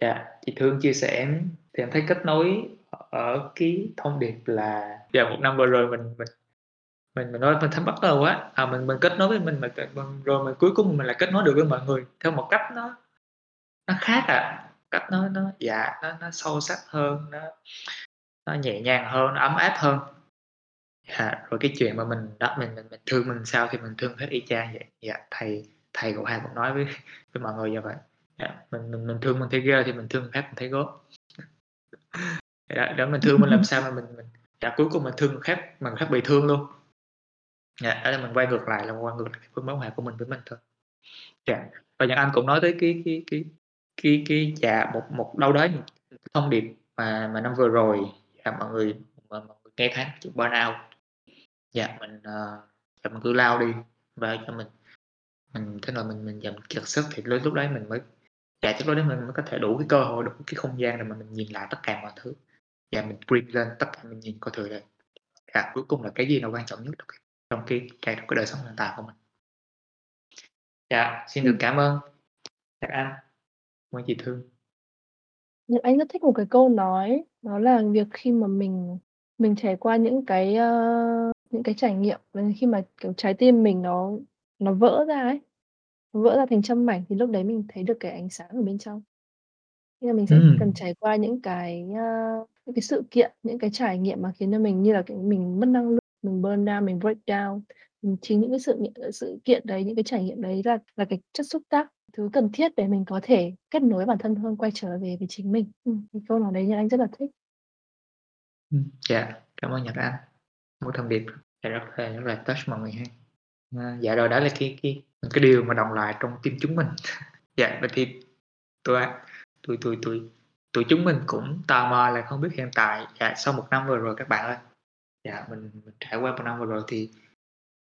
Dạ, 0.00 0.24
chị 0.46 0.52
Thương 0.56 0.78
chia 0.80 0.92
sẻ 0.92 1.28
thì 1.72 1.82
em 1.82 1.90
thấy 1.92 2.04
kết 2.08 2.18
nối 2.24 2.68
ở 3.10 3.50
cái 3.54 3.92
thông 3.96 4.18
điệp 4.18 4.34
là 4.46 4.98
dạ, 5.12 5.24
một 5.30 5.36
năm 5.40 5.56
vừa 5.56 5.66
rồi 5.66 5.86
mình 5.86 6.14
mình 6.18 6.28
mình 7.14 7.32
mình 7.32 7.40
nói 7.40 7.56
mình 7.60 7.70
thấy 7.70 7.84
bất 7.84 7.94
ngờ 8.02 8.18
quá, 8.20 8.50
à, 8.54 8.66
mình 8.66 8.86
mình 8.86 8.98
kết 9.00 9.12
nối 9.18 9.28
với 9.28 9.40
mình 9.40 9.60
mà 9.60 9.68
mình 9.94 10.22
rồi 10.24 10.44
mình 10.44 10.54
cuối 10.58 10.70
cùng 10.74 10.96
mình 10.96 11.06
lại 11.06 11.16
kết 11.18 11.32
nối 11.32 11.44
được 11.44 11.52
với 11.54 11.64
mọi 11.64 11.80
người 11.86 12.04
theo 12.20 12.32
một 12.32 12.48
cách 12.50 12.60
nó 12.74 12.96
nó 13.86 13.94
khác 14.00 14.24
à, 14.28 14.68
cách 14.90 15.02
nó 15.10 15.28
nó 15.28 15.50
dạ, 15.58 15.94
nó 16.02 16.16
nó 16.20 16.30
sâu 16.30 16.60
sắc 16.60 16.78
hơn, 16.86 17.26
nó 17.30 17.40
nó 18.46 18.54
nhẹ 18.54 18.80
nhàng 18.80 19.10
hơn, 19.10 19.34
nó 19.34 19.40
ấm 19.40 19.56
áp 19.56 19.74
hơn. 19.78 19.98
Dạ, 21.08 21.42
rồi 21.50 21.58
cái 21.60 21.72
chuyện 21.78 21.96
mà 21.96 22.04
mình 22.04 22.28
đó, 22.38 22.56
mình 22.58 22.74
mình 22.74 22.86
mình 22.90 23.00
thương 23.06 23.28
mình 23.28 23.44
sao 23.44 23.68
thì 23.70 23.78
mình 23.78 23.94
thương 23.98 24.16
hết 24.18 24.26
y 24.30 24.42
chang 24.46 24.72
vậy. 24.72 24.84
Dạ, 25.00 25.14
thầy 25.30 25.68
thầy 25.92 26.14
của 26.14 26.24
Hà 26.24 26.38
cũng 26.38 26.54
nói 26.54 26.74
với 26.74 26.86
với 27.32 27.42
mọi 27.42 27.54
người 27.54 27.70
như 27.70 27.80
vậy. 27.80 27.94
Dạ, 28.38 28.54
mình 28.70 28.90
mình 28.90 29.06
mình 29.06 29.18
thương 29.20 29.40
mình 29.40 29.48
thấy 29.50 29.60
ghê 29.60 29.82
thì 29.86 29.92
mình 29.92 30.08
thương 30.08 30.30
khác 30.32 30.44
mình 30.46 30.54
thấy 30.56 30.68
gớm. 30.68 30.86
Dạ, 32.68 32.94
để 32.96 33.06
mình 33.06 33.20
thương 33.20 33.40
mình 33.40 33.50
làm 33.50 33.64
sao 33.70 33.82
mà 33.82 33.90
mình 33.90 34.04
mình 34.16 34.26
dạ, 34.60 34.74
cuối 34.76 34.88
cùng 34.92 35.04
mình 35.04 35.14
thương 35.16 35.40
khác 35.40 35.70
mà 35.80 35.90
người 35.90 35.98
khác 35.98 36.08
bị 36.10 36.20
thương 36.20 36.46
luôn. 36.46 36.66
Dạ, 37.82 37.90
ở 37.90 38.10
là 38.10 38.18
mình 38.18 38.32
quay 38.34 38.46
ngược 38.46 38.68
lại 38.68 38.86
là 38.86 38.92
quay 38.92 39.14
ngược 39.16 39.28
lại 39.32 39.40
với 39.54 39.64
mối 39.64 39.74
quan 39.74 39.80
hệ 39.80 39.90
của 39.96 40.02
mình 40.02 40.16
với 40.16 40.28
mình 40.28 40.40
thôi. 40.46 40.58
Dạ, 41.46 41.66
và 41.98 42.06
Nhật 42.06 42.18
Anh 42.18 42.30
cũng 42.34 42.46
nói 42.46 42.58
tới 42.62 42.76
cái 42.80 43.02
cái 43.04 43.24
cái 43.30 43.44
cái 44.02 44.24
cái 44.28 44.54
dạ, 44.56 44.90
một 44.94 45.02
một 45.10 45.38
đâu 45.38 45.52
đó 45.52 45.66
thông 46.34 46.50
điệp 46.50 46.64
mà 46.96 47.30
mà 47.34 47.40
năm 47.40 47.54
vừa 47.56 47.68
rồi, 47.68 48.00
dạ, 48.44 48.56
mọi 48.58 48.70
người 48.70 48.94
mà 49.28 49.40
mọi 49.40 49.56
người 49.64 49.72
nghe 49.76 49.92
thấy 49.94 50.06
chữ 50.20 50.30
burnout. 50.34 50.74
Dạ, 51.72 51.96
mình, 52.00 52.20
ờ, 52.24 52.60
dạ, 53.04 53.10
mình 53.10 53.20
cứ 53.24 53.32
lao 53.32 53.58
đi 53.58 53.72
và 54.16 54.36
cho 54.46 54.52
mình 54.52 54.66
mình 55.54 55.78
thế 55.82 55.92
là 55.92 56.02
mình 56.02 56.24
mình 56.24 56.42
dần 56.42 56.60
kiệt 56.68 56.88
sức 56.88 57.04
thì 57.14 57.22
lúc 57.22 57.40
lúc 57.44 57.54
đấy 57.54 57.68
mình 57.68 57.88
mới 57.88 58.00
dạ, 58.62 58.72
chắc 58.78 58.88
lúc 58.88 58.96
đấy 58.96 59.04
mình 59.04 59.20
mới 59.20 59.32
có 59.34 59.42
thể 59.46 59.58
đủ 59.58 59.78
cái 59.78 59.86
cơ 59.88 60.04
hội, 60.04 60.24
đủ 60.24 60.30
cái 60.46 60.54
không 60.54 60.80
gian 60.80 60.98
để 60.98 61.04
mà 61.04 61.16
mình 61.16 61.32
nhìn 61.32 61.52
lại 61.52 61.66
tất 61.70 61.78
cả 61.82 62.02
mọi 62.02 62.12
thứ. 62.16 62.32
Dạ, 62.90 63.02
mình 63.02 63.16
bring 63.28 63.54
lên 63.54 63.68
tất 63.78 63.86
cả 63.92 64.00
mình 64.04 64.20
nhìn 64.20 64.38
coi 64.40 64.50
thử 64.54 64.68
đây 64.68 64.82
dạ, 65.54 65.70
cuối 65.74 65.84
cùng 65.88 66.02
là 66.02 66.10
cái 66.14 66.28
gì 66.28 66.40
là 66.40 66.48
quan 66.48 66.66
trọng 66.66 66.84
nhất 66.84 66.94
trong 66.98 67.06
cái 67.08 67.18
trong 67.52 67.62
cái 67.66 67.88
trong 68.02 68.16
cái 68.28 68.36
đời 68.36 68.46
sống 68.46 68.60
hiện 68.64 68.74
tại 68.76 68.92
của 68.96 69.02
mình. 69.02 69.16
Dạ, 70.90 71.24
xin 71.28 71.44
được 71.44 71.56
Ừm. 71.56 71.58
cảm 71.60 71.76
ơn 71.76 71.98
Nhật 72.82 72.90
Anh, 72.92 73.12
cảm 73.92 74.00
ơn 74.00 74.04
chị 74.06 74.16
Thương. 74.18 74.42
Nhật 75.68 75.82
Anh 75.82 75.98
rất 75.98 76.08
thích 76.08 76.22
một 76.22 76.32
cái 76.36 76.46
câu 76.50 76.68
nói, 76.68 77.24
đó 77.42 77.58
là 77.58 77.82
việc 77.92 78.06
khi 78.10 78.32
mà 78.32 78.46
mình 78.46 78.98
mình 79.38 79.56
trải 79.56 79.76
qua 79.76 79.96
những 79.96 80.24
cái, 80.26 80.54
ơ, 80.56 81.32
những 81.50 81.62
cái 81.62 81.74
trải 81.78 81.94
nghiệm, 81.94 82.20
khi 82.60 82.66
mà, 82.66 82.82
kiểu, 83.00 83.12
trái 83.16 83.34
tim 83.34 83.62
mình 83.62 83.82
nó 83.82 84.10
nó 84.58 84.72
vỡ 84.74 85.04
ra 85.08 85.20
ấy, 85.22 85.40
nó 86.12 86.20
vỡ 86.22 86.36
ra 86.36 86.46
thành 86.50 86.62
trăm 86.62 86.86
mảnh 86.86 87.04
thì 87.08 87.16
lúc 87.16 87.30
đấy 87.30 87.44
mình 87.44 87.64
thấy 87.68 87.82
được 87.84 87.96
cái 88.00 88.12
ánh 88.12 88.30
sáng 88.30 88.48
ở 88.50 88.62
bên 88.62 88.78
trong. 88.78 89.02
Nghĩa 90.00 90.08
là 90.08 90.14
mình 90.14 90.28
sẽ 90.28 90.40
cần 90.56 90.72
Ừm. 90.72 90.74
trải 90.74 90.94
qua 91.00 91.16
những 91.16 91.42
cái, 91.42 91.88
ơ, 91.96 92.02
những 92.66 92.76
cái 92.76 92.82
sự 92.82 93.04
kiện, 93.12 93.32
những 93.44 93.58
cái 93.60 93.70
trải 93.74 93.98
nghiệm 93.98 94.22
mà 94.22 94.32
khiến 94.36 94.52
cho 94.52 94.60
mình 94.60 94.82
như 94.82 94.94
là, 94.94 95.04
mình 95.08 95.60
mất 95.60 95.66
năng 95.68 95.90
lượng, 95.90 96.00
mình 96.22 96.42
burn 96.42 96.64
down, 96.64 96.84
mình 96.84 96.98
break 96.98 97.16
down. 97.26 97.60
Ừm, 98.02 98.16
chính 98.22 98.40
những 98.40 98.50
cái 98.50 98.60
sự 98.60 98.76
nghiệm 98.80 98.92
ờ, 98.94 99.10
sự 99.10 99.38
kiện 99.44 99.62
đấy, 99.66 99.84
những 99.84 99.96
cái 99.96 100.04
trải 100.04 100.24
nghiệm 100.24 100.42
đấy 100.42 100.62
là 100.64 100.78
là 100.96 101.04
cái 101.04 101.20
chất 101.32 101.46
xúc 101.46 101.62
tác, 101.68 101.88
thứ 102.12 102.30
cần 102.32 102.50
thiết 102.52 102.72
để 102.76 102.88
mình 102.88 103.04
có 103.04 103.20
thể 103.22 103.52
kết 103.70 103.82
nối 103.82 104.06
bản 104.06 104.18
thân 104.18 104.34
hơn, 104.34 104.56
quay 104.56 104.70
trở 104.74 104.98
về 104.98 105.16
với 105.18 105.28
chính 105.30 105.52
mình. 105.52 105.70
Ừm, 105.84 106.06
cái 106.12 106.22
câu 106.28 106.38
nói 106.38 106.52
đấy 106.54 106.66
Nhật 106.66 106.76
Anh 106.76 106.88
rất 106.88 107.00
là 107.00 107.06
thích. 107.18 107.30
Ừm, 108.70 108.90
dạ, 109.08 109.32
cảm 109.62 109.70
ơn 109.70 109.84
Nhật 109.84 109.94
Anh. 109.96 110.14
Một 110.84 110.90
thông 110.94 111.08
điệp 111.08 111.26
rất 111.62 111.70
là 111.70 111.86
rất 111.96 112.20
là 112.24 112.34
touch 112.34 112.58
mọi 112.68 112.80
người 112.80 112.92
ha. 112.92 113.04
À, 113.76 113.96
dạ 114.00 114.14
rồi 114.14 114.28
đó 114.28 114.40
là 114.40 114.48
cái 114.58 114.78
cái 114.82 115.02
cái 115.30 115.42
điều 115.44 115.64
mà 115.64 115.74
đồng 115.74 115.92
lại 115.92 116.14
trong 116.20 116.32
tim 116.42 116.56
chúng 116.60 116.74
mình. 116.76 116.86
Dạ, 117.56 117.78
vậy 117.80 117.90
thì 117.92 118.20
tụi 118.84 119.00
tôi, 119.00 119.06
tụi 119.62 119.76
tụi 119.76 119.98
tụi 120.02 120.22
tụi 120.72 120.84
chúng 120.88 121.04
mình 121.04 121.16
cũng 121.26 121.62
tò 121.68 121.90
mò 121.90 122.10
là 122.10 122.22
không 122.22 122.40
biết 122.40 122.48
hiện 122.54 122.70
tại, 122.74 123.06
dạ, 123.20 123.34
sau 123.36 123.54
một 123.54 123.66
năm 123.70 123.86
vừa 123.88 123.98
rồi 123.98 124.14
các 124.18 124.28
bạn 124.28 124.44
ơi, 124.46 124.56
dạ, 125.24 125.46
mình 125.50 125.70
mình 125.74 125.94
trải 126.00 126.16
qua 126.16 126.30
một 126.30 126.42
năm 126.44 126.58
vừa 126.58 126.66
rồi 126.66 126.82
thì 126.88 127.10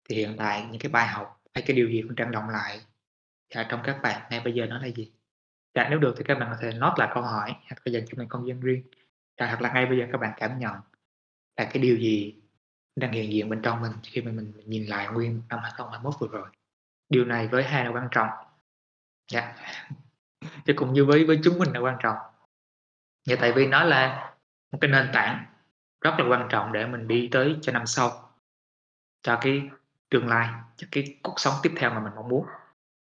thì 0.09 0.17
hiện 0.17 0.35
tại 0.39 0.67
những 0.71 0.81
cái 0.81 0.91
bài 0.93 1.07
học 1.07 1.43
hay 1.55 1.65
cái 1.67 1.77
điều 1.77 1.89
gì 1.89 2.03
cũng 2.03 2.15
đang 2.15 2.33
động 2.33 2.49
lại, 2.49 2.81
dạ, 3.55 3.67
trong 3.71 3.81
các 3.85 4.03
bạn 4.03 4.23
ngay 4.31 4.41
bây 4.41 4.55
giờ 4.55 4.67
nó 4.67 4.79
là 4.79 4.87
gì? 4.87 5.13
Dạ, 5.75 5.89
nếu 5.91 5.99
được 5.99 6.15
thì 6.19 6.25
các 6.25 6.39
bạn 6.39 6.49
có 6.51 6.57
thể 6.61 6.73
note 6.73 6.95
lại 6.99 7.09
câu 7.15 7.23
hỏi 7.23 7.51
hoặc 7.51 7.77
là 7.85 7.91
dành 7.93 8.05
cho 8.07 8.15
mình 8.17 8.29
công 8.29 8.49
dân 8.49 8.61
riêng. 8.61 8.83
Dạ, 9.41 9.47
hoặc 9.47 9.63
là 9.63 9.73
ngay 9.73 9.87
bây 9.87 9.99
giờ 9.99 10.07
các 10.13 10.19
bạn 10.19 10.33
cảm 10.37 10.59
nhận 10.59 10.75
là 11.57 11.65
cái 11.65 11.83
điều 11.83 11.97
gì 11.97 12.35
đang 12.97 13.13
hiện 13.13 13.33
diện 13.33 13.49
bên 13.49 13.63
trong 13.63 13.83
mình 13.83 13.93
khi 14.03 14.23
mà 14.23 14.33
mình 14.33 14.53
mình 14.57 14.71
nhìn 14.71 14.87
lại 14.87 15.09
nguyên 15.13 15.43
năm 15.49 15.59
2021 15.63 16.15
vừa 16.21 16.29
rồi. 16.29 16.49
Điều 17.09 17.25
này 17.25 17.49
với 17.49 17.65
hai 17.65 17.85
là 17.85 17.91
quan 17.91 18.09
trọng. 18.11 18.29
Dạ. 19.33 19.55
Chứ 20.65 20.73
cũng 20.77 20.93
như 20.93 21.05
với 21.05 21.25
với 21.27 21.41
chúng 21.45 21.59
mình 21.59 21.73
là 21.73 21.81
quan 21.81 21.97
trọng. 22.03 22.17
Dạ, 23.27 23.37
tại 23.41 23.53
vì 23.53 23.67
nó 23.67 23.85
là 23.85 24.35
một 24.73 24.79
cái 24.81 24.91
nền 24.91 25.11
tảng 25.13 25.45
rất 26.01 26.15
là 26.19 26.25
quan 26.29 26.49
trọng 26.51 26.73
để 26.73 26.87
mình 26.87 27.09
đi 27.09 27.29
tới 27.33 27.57
cho 27.63 27.73
năm 27.73 27.87
sau, 27.87 28.33
cho 29.23 29.39
cái 29.41 29.63
tương 30.11 30.29
lai, 30.29 30.49
cho 30.77 30.87
cái 30.91 31.19
cuộc 31.23 31.41
sống 31.41 31.55
tiếp 31.63 31.73
theo 31.77 31.91
mà 31.91 32.01
mình 32.01 32.13
mong 32.17 32.29
muốn. 32.29 32.47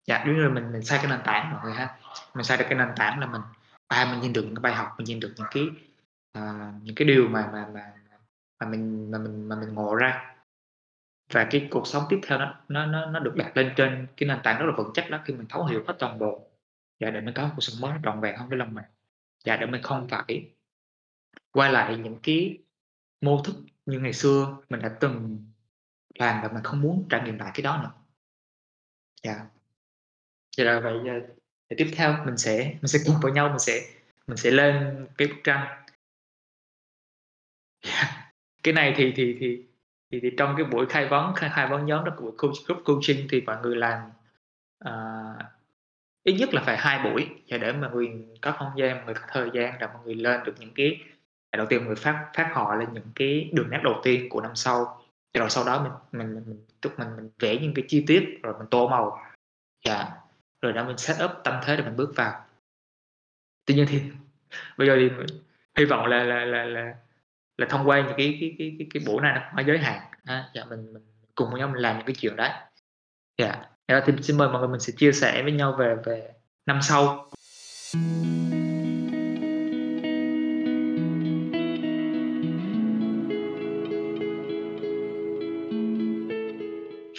Dạ, 0.07 0.24
nếu 0.26 0.34
như 0.34 0.49
mình 0.49 0.72
mình 0.72 0.82
xây 0.82 0.99
cái 0.99 1.11
nền 1.11 1.20
tảng 1.24 1.53
mọi 1.53 1.64
người 1.64 1.72
ha, 1.72 1.99
mình 2.34 2.45
xây 2.45 2.59
được 2.59 2.64
cái 2.68 2.78
nền 2.78 2.88
tảng 2.97 3.20
là 3.20 3.26
mình, 3.26 3.41
à, 3.88 4.09
mình 4.11 4.20
nhìn 4.20 4.32
được 4.32 4.43
những 4.43 4.55
cái 4.55 4.62
bài 4.62 4.74
học, 4.74 4.88
mình 4.99 5.05
nhìn 5.05 5.20
được 5.20 5.34
những 5.36 5.47
cái, 5.51 5.64
ờ, 6.32 6.72
những 6.82 6.95
cái 6.95 7.09
điều 7.09 7.28
mà 7.28 7.49
mà 7.53 7.66
mà 7.74 7.93
mà 8.61 8.66
mình 8.66 9.11
mà 9.11 9.18
mình 9.18 9.49
mà 9.49 9.57
mình 9.57 9.74
ngộ 9.74 9.95
ra. 9.95 10.34
Và 11.32 11.47
cái 11.51 11.68
cuộc 11.70 11.86
sống 11.86 12.05
tiếp 12.09 12.20
theo 12.26 12.38
nó 12.38 12.55
nó 12.68 12.86
nó 12.86 13.07
nó 13.07 13.20
được 13.20 13.36
đặt 13.36 13.57
lên 13.57 13.72
trên 13.76 14.07
cái 14.16 14.28
nền 14.28 14.38
tảng 14.43 14.59
rất 14.59 14.66
là 14.66 14.72
vững 14.76 14.91
chắc 14.95 15.11
đó, 15.11 15.18
khi 15.24 15.34
mình 15.34 15.47
thấu 15.49 15.64
hiểu 15.64 15.84
hết 15.88 15.95
toàn 15.99 16.18
bộ, 16.18 16.51
dạ, 17.01 17.11
để 17.11 17.20
mình 17.20 17.34
có 17.34 17.43
một 17.43 17.51
cuộc 17.57 17.61
sống 17.61 17.80
mới 17.91 18.01
trọn 18.05 18.20
vẹn 18.20 18.36
hơn 18.36 18.49
với 18.49 18.59
lòng 18.59 18.74
mình. 18.74 18.84
Dạ, 19.45 19.57
để 19.57 19.66
mình 19.66 19.82
không 19.82 20.09
phải 20.09 20.51
quay 21.53 21.72
lại 21.72 21.97
những 21.97 22.18
cái 22.22 22.59
mô 23.21 23.43
thức 23.43 23.55
như 23.87 24.01
ngày 24.01 24.12
xưa 24.12 24.57
mình 24.68 24.81
đã 24.81 24.97
từng 25.01 25.45
làm 26.14 26.43
và 26.43 26.49
mình 26.53 26.62
không 26.62 26.81
muốn 26.81 27.07
trải 27.11 27.23
nghiệm 27.25 27.39
lại 27.39 27.51
cái 27.55 27.62
đó 27.62 27.81
nữa. 27.83 27.93
Dạ. 29.23 29.47
Vậy 30.57 30.66
rồi, 30.66 30.81
vậy 30.81 31.21
thì 31.71 31.77
tiếp 31.79 31.91
theo 31.97 32.25
mình 32.25 32.37
sẽ 32.37 32.64
mình 32.64 32.89
sẽ 32.89 32.99
cùng 33.07 33.16
với 33.23 33.33
nhau 33.33 33.49
mình 33.49 33.59
sẽ 33.59 33.81
mình 34.27 34.37
sẽ 34.37 34.51
lên 34.51 35.07
cái 35.18 35.29
bức 35.29 35.37
tranh. 35.45 35.85
yeah. 37.81 38.35
cái 38.62 38.75
này 38.75 38.95
thì 38.97 39.12
thì 39.16 39.37
thì 39.41 39.66
thì 40.11 40.21
thì 40.21 40.31
trong 40.37 40.55
cái 40.57 40.66
buổi 40.66 40.87
khai 40.87 41.09
vấn 41.09 41.35
khai 41.35 41.51
khai 41.53 41.68
vấn 41.71 41.87
nhóm 41.87 42.05
đó 42.05 42.12
của 42.16 42.31
group 42.66 42.85
coaching 42.85 43.27
thì 43.31 43.41
mọi 43.41 43.57
người 43.62 43.77
làm, 43.77 44.11
uh, 44.85 45.43
ít 46.23 46.33
nhất 46.33 46.55
là 46.55 46.62
phải 46.62 46.77
hai 46.77 47.05
buổi 47.05 47.29
và 47.49 47.59
để 47.59 47.73
mà 47.73 47.89
người 47.89 48.09
có 48.41 48.53
không 48.53 48.73
gian, 48.77 48.97
mọi 48.97 49.05
người 49.05 49.14
có 49.14 49.27
thời 49.29 49.51
gian 49.55 49.75
để 49.81 49.87
mọi 49.87 50.05
người 50.05 50.14
lên 50.14 50.41
được 50.45 50.55
những 50.59 50.73
cái 50.75 51.01
đầu 51.57 51.67
tiên 51.67 51.87
người 51.87 51.97
phát 51.97 52.31
phát 52.35 52.51
họ 52.53 52.75
lên 52.75 52.89
những 52.93 53.11
cái 53.15 53.51
đường 53.53 53.71
nét 53.71 53.81
đầu 53.85 54.01
tiên 54.03 54.29
của 54.31 54.41
năm 54.41 54.57
sau, 54.57 55.03
rồi 55.35 55.51
sau 55.51 55.65
đó 55.65 55.83
mình 55.83 55.93
mình 56.13 56.35
mình 56.35 56.45
mình 56.47 56.67
chúc 56.81 56.99
mình 56.99 57.09
mình 57.17 57.31
vẽ 57.39 57.57
những 57.57 57.75
cái 57.75 57.85
chi 57.89 58.05
tiết 58.07 58.39
rồi 58.43 58.55
mình 58.59 58.67
tô 58.71 58.89
màu. 58.89 59.27
Dạ, 59.85 60.09
rồi 60.63 60.73
đó 60.73 60.85
mình 60.85 60.99
set 60.99 61.17
up 61.25 61.31
tâm 61.45 61.61
thế 61.65 61.77
để 61.77 61.83
mình 61.83 61.97
bước 61.97 62.13
vào. 62.17 62.45
Tuy 63.65 63.75
nhiên 63.75 63.87
thì 63.89 64.03
bây 64.77 64.87
giờ 64.87 64.97
thì 64.97 65.11
mình 65.11 65.27
hy 65.79 65.85
vọng 65.85 66.07
là 66.07 66.23
là 66.23 66.45
là 66.45 66.65
là 66.65 66.95
là 67.59 67.67
thông 67.71 67.89
qua 67.89 68.01
những 68.01 68.15
cái 68.17 68.39
cái 68.41 68.55
cái 68.59 68.77
cái 68.79 68.87
cái 68.95 69.03
buổi 69.07 69.23
này 69.23 69.33
nó 69.35 69.41
không 69.41 69.57
có 69.57 69.63
giới 69.63 69.79
hạn, 69.79 70.01
ha 70.25 70.51
dạ, 70.55 70.65
mình 70.65 70.93
mình 70.93 71.03
cùng 71.35 71.51
với 71.51 71.61
nhau 71.61 71.69
mình 71.69 71.83
làm 71.83 71.97
những 71.97 72.07
cái 72.07 72.15
chuyện 72.19 72.37
đấy. 72.37 72.51
Dạ, 73.39 73.65
dạ 73.89 74.01
thì 74.07 74.13
xin 74.23 74.39
mời 74.39 74.49
mọi 74.49 74.59
người 74.59 74.69
mình 74.69 74.81
sẽ 74.81 74.93
chia 74.97 75.13
sẻ 75.13 75.43
với 75.43 75.53
nhau 75.53 75.77
về 75.79 75.95
về 76.05 76.33
năm 76.67 76.79
sau. 76.83 77.31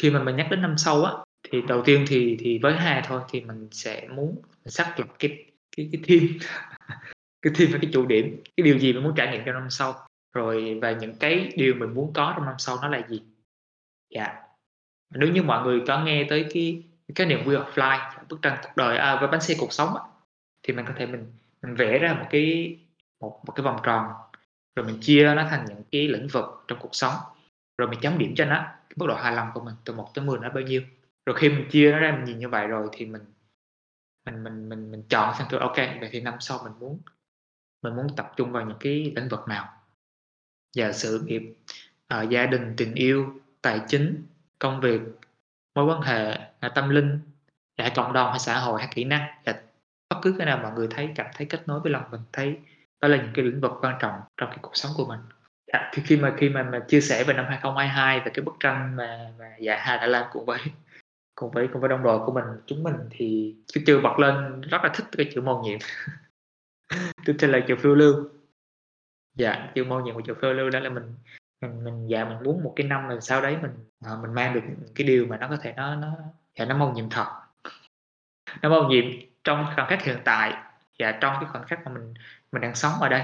Khi 0.02 0.10
mà 0.10 0.24
mình 0.24 0.36
nhắc 0.36 0.48
đến 0.52 0.62
năm 0.62 0.78
sau 0.78 1.04
á, 1.04 1.14
thì 1.52 1.62
đầu 1.68 1.82
tiên 1.86 2.06
thì 2.08 2.38
thì 2.40 2.60
với 2.60 2.74
Hà 2.74 3.04
thôi 3.08 3.22
thì 3.30 3.42
mình 3.42 3.68
sẽ 3.72 4.08
muốn 4.08 4.42
xác 4.66 5.00
lập 5.00 5.08
cái 5.20 5.46
cái 5.78 5.90
cái 5.92 6.02
theme, 6.08 6.28
cái 7.42 7.54
thêm 7.56 7.70
và 7.72 7.80
cái 7.82 7.92
chủ 7.94 8.06
điểm, 8.06 8.44
cái 8.58 8.64
điều 8.64 8.80
gì 8.80 8.94
mình 8.94 9.04
muốn 9.04 9.14
trải 9.16 9.32
nghiệm 9.32 9.42
trong 9.46 9.56
năm 9.56 9.70
sau, 9.70 10.08
rồi 10.34 10.80
và 10.82 10.92
những 10.92 11.16
cái 11.16 11.52
điều 11.56 11.76
mình 11.76 11.94
muốn 11.94 12.14
có 12.14 12.34
trong 12.36 12.46
năm 12.46 12.56
sau 12.58 12.78
nó 12.82 12.88
là 12.88 13.08
gì. 13.10 13.22
Dạ. 14.10 14.34
Nếu 15.14 15.30
như 15.30 15.44
mọi 15.44 15.66
người 15.66 15.82
có 15.88 16.04
nghe 16.04 16.26
tới 16.30 16.46
cái 16.54 16.84
cái 17.16 17.28
niềm 17.28 17.40
niệm 17.40 17.48
Wheel 17.48 17.64
of 17.66 17.72
Life, 17.72 18.12
bức 18.30 18.42
tranh 18.42 18.58
cuộc 18.64 18.72
đời, 18.76 18.98
à, 18.98 19.16
với 19.20 19.28
bánh 19.28 19.42
xe 19.42 19.56
cuộc 19.60 19.74
sống 19.74 19.96
á, 19.96 20.02
thì 20.64 20.74
mình 20.74 20.86
có 20.88 20.94
thể 20.98 21.06
mình 21.06 21.26
mình 21.62 21.76
vẽ 21.76 22.00
ra 22.00 22.14
một 22.14 22.26
cái 22.30 22.78
một 23.20 23.42
một 23.48 23.54
cái 23.56 23.64
vòng 23.64 23.80
tròn, 23.84 24.06
rồi 24.76 24.86
mình 24.86 24.98
chia 25.02 25.34
nó 25.36 25.48
thành 25.50 25.66
những 25.70 25.84
cái 25.92 26.08
lĩnh 26.08 26.28
vực 26.28 26.46
trong 26.68 26.80
cuộc 26.82 26.96
sống, 26.96 27.14
rồi 27.78 27.90
mình 27.90 28.00
chấm 28.02 28.18
điểm 28.18 28.34
cho 28.36 28.46
nó, 28.46 28.66
cái 28.92 28.96
mức 28.98 29.06
độ 29.08 29.16
hài 29.16 29.34
lòng 29.34 29.48
của 29.54 29.62
mình 29.62 29.76
từ 29.86 29.94
1 29.94 30.12
tới 30.14 30.26
10 30.26 30.40
nó 30.40 30.50
bao 30.50 30.64
nhiêu. 30.64 30.82
Rồi 31.26 31.36
khi 31.40 31.50
mình 31.50 31.70
chia 31.72 31.92
nó 31.92 32.00
ra 32.00 32.12
mình 32.12 32.26
nhìn 32.26 32.40
như 32.40 32.50
vậy 32.50 32.68
rồi 32.68 32.88
thì 32.92 33.06
mình 33.06 33.22
mình 34.26 34.44
mình 34.44 34.70
mình 34.70 34.92
mình 34.92 35.04
chọn 35.10 35.36
xem 35.38 35.48
thử, 35.50 35.58
ok 35.58 35.76
vậy 35.76 36.10
thì 36.12 36.22
năm 36.22 36.34
sau 36.40 36.60
mình 36.64 36.74
muốn 36.80 37.00
mình 37.82 37.96
muốn 37.96 38.08
tập 38.16 38.34
trung 38.38 38.52
vào 38.52 38.66
những 38.66 38.78
cái 38.80 39.14
lĩnh 39.16 39.30
vực 39.30 39.48
nào. 39.48 39.74
Và 40.76 40.92
sự 40.92 41.24
nghiệp, 41.26 41.42
ờ, 42.08 42.22
gia 42.24 42.46
đình, 42.46 42.74
tình 42.78 42.94
yêu, 42.94 43.42
tài 43.62 43.82
chính, 43.88 44.26
công 44.60 44.82
việc, 44.82 45.02
mối 45.76 45.86
quan 45.86 46.02
hệ, 46.02 46.40
là 46.62 46.70
tâm 46.76 46.90
linh, 46.90 47.20
là 47.78 47.92
cộng 47.96 48.14
đồng 48.14 48.30
hay 48.30 48.40
xã 48.40 48.60
hội 48.60 48.82
hay 48.82 48.92
kỹ 48.96 49.04
năng, 49.04 49.42
là 49.46 49.62
bất 50.10 50.18
cứ 50.22 50.36
cái 50.38 50.46
nào 50.46 50.60
mọi 50.64 50.72
người 50.74 50.88
thấy 50.92 51.10
cảm 51.16 51.28
thấy 51.36 51.48
kết 51.50 51.68
nối 51.68 51.80
với 51.80 51.92
lòng 51.92 52.04
mình, 52.12 52.22
thấy 52.34 52.60
đó 53.02 53.08
là 53.08 53.18
những 53.18 53.32
cái 53.34 53.46
lĩnh 53.46 53.62
vực 53.62 53.72
quan 53.82 53.98
trọng 54.02 54.22
trong 54.38 54.50
cái 54.50 54.60
cuộc 54.62 54.76
sống 54.78 54.92
của 54.98 55.06
mình. 55.06 55.20
À, 55.72 55.90
khi 55.94 56.02
khi 56.06 56.18
mà 56.18 56.34
khi 56.38 56.50
mà 56.50 56.64
mà 56.64 56.80
chia 56.80 57.02
sẻ 57.02 57.24
về 57.24 57.34
năm 57.34 57.46
2022 57.50 58.20
và 58.20 58.32
cái 58.34 58.46
bức 58.46 58.56
tranh 58.60 58.96
mà 58.96 59.32
mà 59.40 59.56
dạ 59.60 59.78
Hà 59.80 59.98
đã 59.98 60.08
làm 60.08 60.26
cùng 60.32 60.46
với 60.46 60.60
cùng 61.36 61.52
với 61.52 61.68
cùng 61.74 61.82
với 61.82 61.90
đồng 61.90 62.04
đội 62.04 62.20
của 62.26 62.32
mình, 62.32 62.44
chúng 62.66 62.84
mình 62.84 62.96
thì 63.12 63.56
cái 63.74 63.84
chữ 63.88 64.00
bật 64.04 64.20
lên 64.20 64.62
rất 64.62 64.84
là 64.84 64.90
thích 64.94 65.06
cái 65.18 65.32
chữ 65.34 65.42
mầu 65.42 65.64
nhiệm. 65.64 65.80
Tiếp 67.26 67.36
theo 67.40 67.50
là 67.50 67.60
chữ 67.68 67.76
phiêu 67.76 67.96
lưu. 67.96 68.30
Dạ, 69.36 69.72
chữ 69.76 69.84
mầu 69.84 70.00
nhiệm 70.00 70.16
của 70.16 70.22
chữ 70.22 70.34
phiêu 70.42 70.54
lưu 70.54 70.70
đó 70.70 70.80
là 70.80 70.90
mình 70.90 71.16
mình 71.62 71.84
mình 71.84 72.08
dạ 72.08 72.26
mình 72.26 72.44
muốn 72.44 72.64
một 72.64 72.74
cái 72.76 72.88
năm 72.88 73.10
làm 73.10 73.22
sau 73.22 73.42
đấy 73.42 73.58
mình, 73.62 73.72
à, 74.06 74.12
mình 74.22 74.34
mang 74.34 74.54
được 74.54 74.62
cái 74.96 75.08
điều 75.08 75.26
mà 75.26 75.38
nó 75.38 75.48
có 75.48 75.58
thể 75.62 75.74
nó 75.78 75.96
nó 75.96 76.18
dạ 76.60 76.66
nó 76.66 76.78
mầu 76.78 76.92
nhiệm 76.94 77.10
thật. 77.10 77.28
Nó 78.62 78.70
mầu 78.70 78.90
nhiệm 78.90 79.06
trong 79.44 79.66
khoảnh 79.76 79.88
khắc 79.90 80.04
hiện 80.04 80.18
tại, 80.24 80.54
dạ 81.00 81.12
trong 81.12 81.34
cái 81.40 81.50
khoảnh 81.50 81.64
khắc 81.68 81.86
mà 81.86 81.92
mình 81.92 82.14
mình 82.52 82.62
đang 82.62 82.76
sống 82.76 82.94
ở 83.02 83.10
đây, 83.10 83.24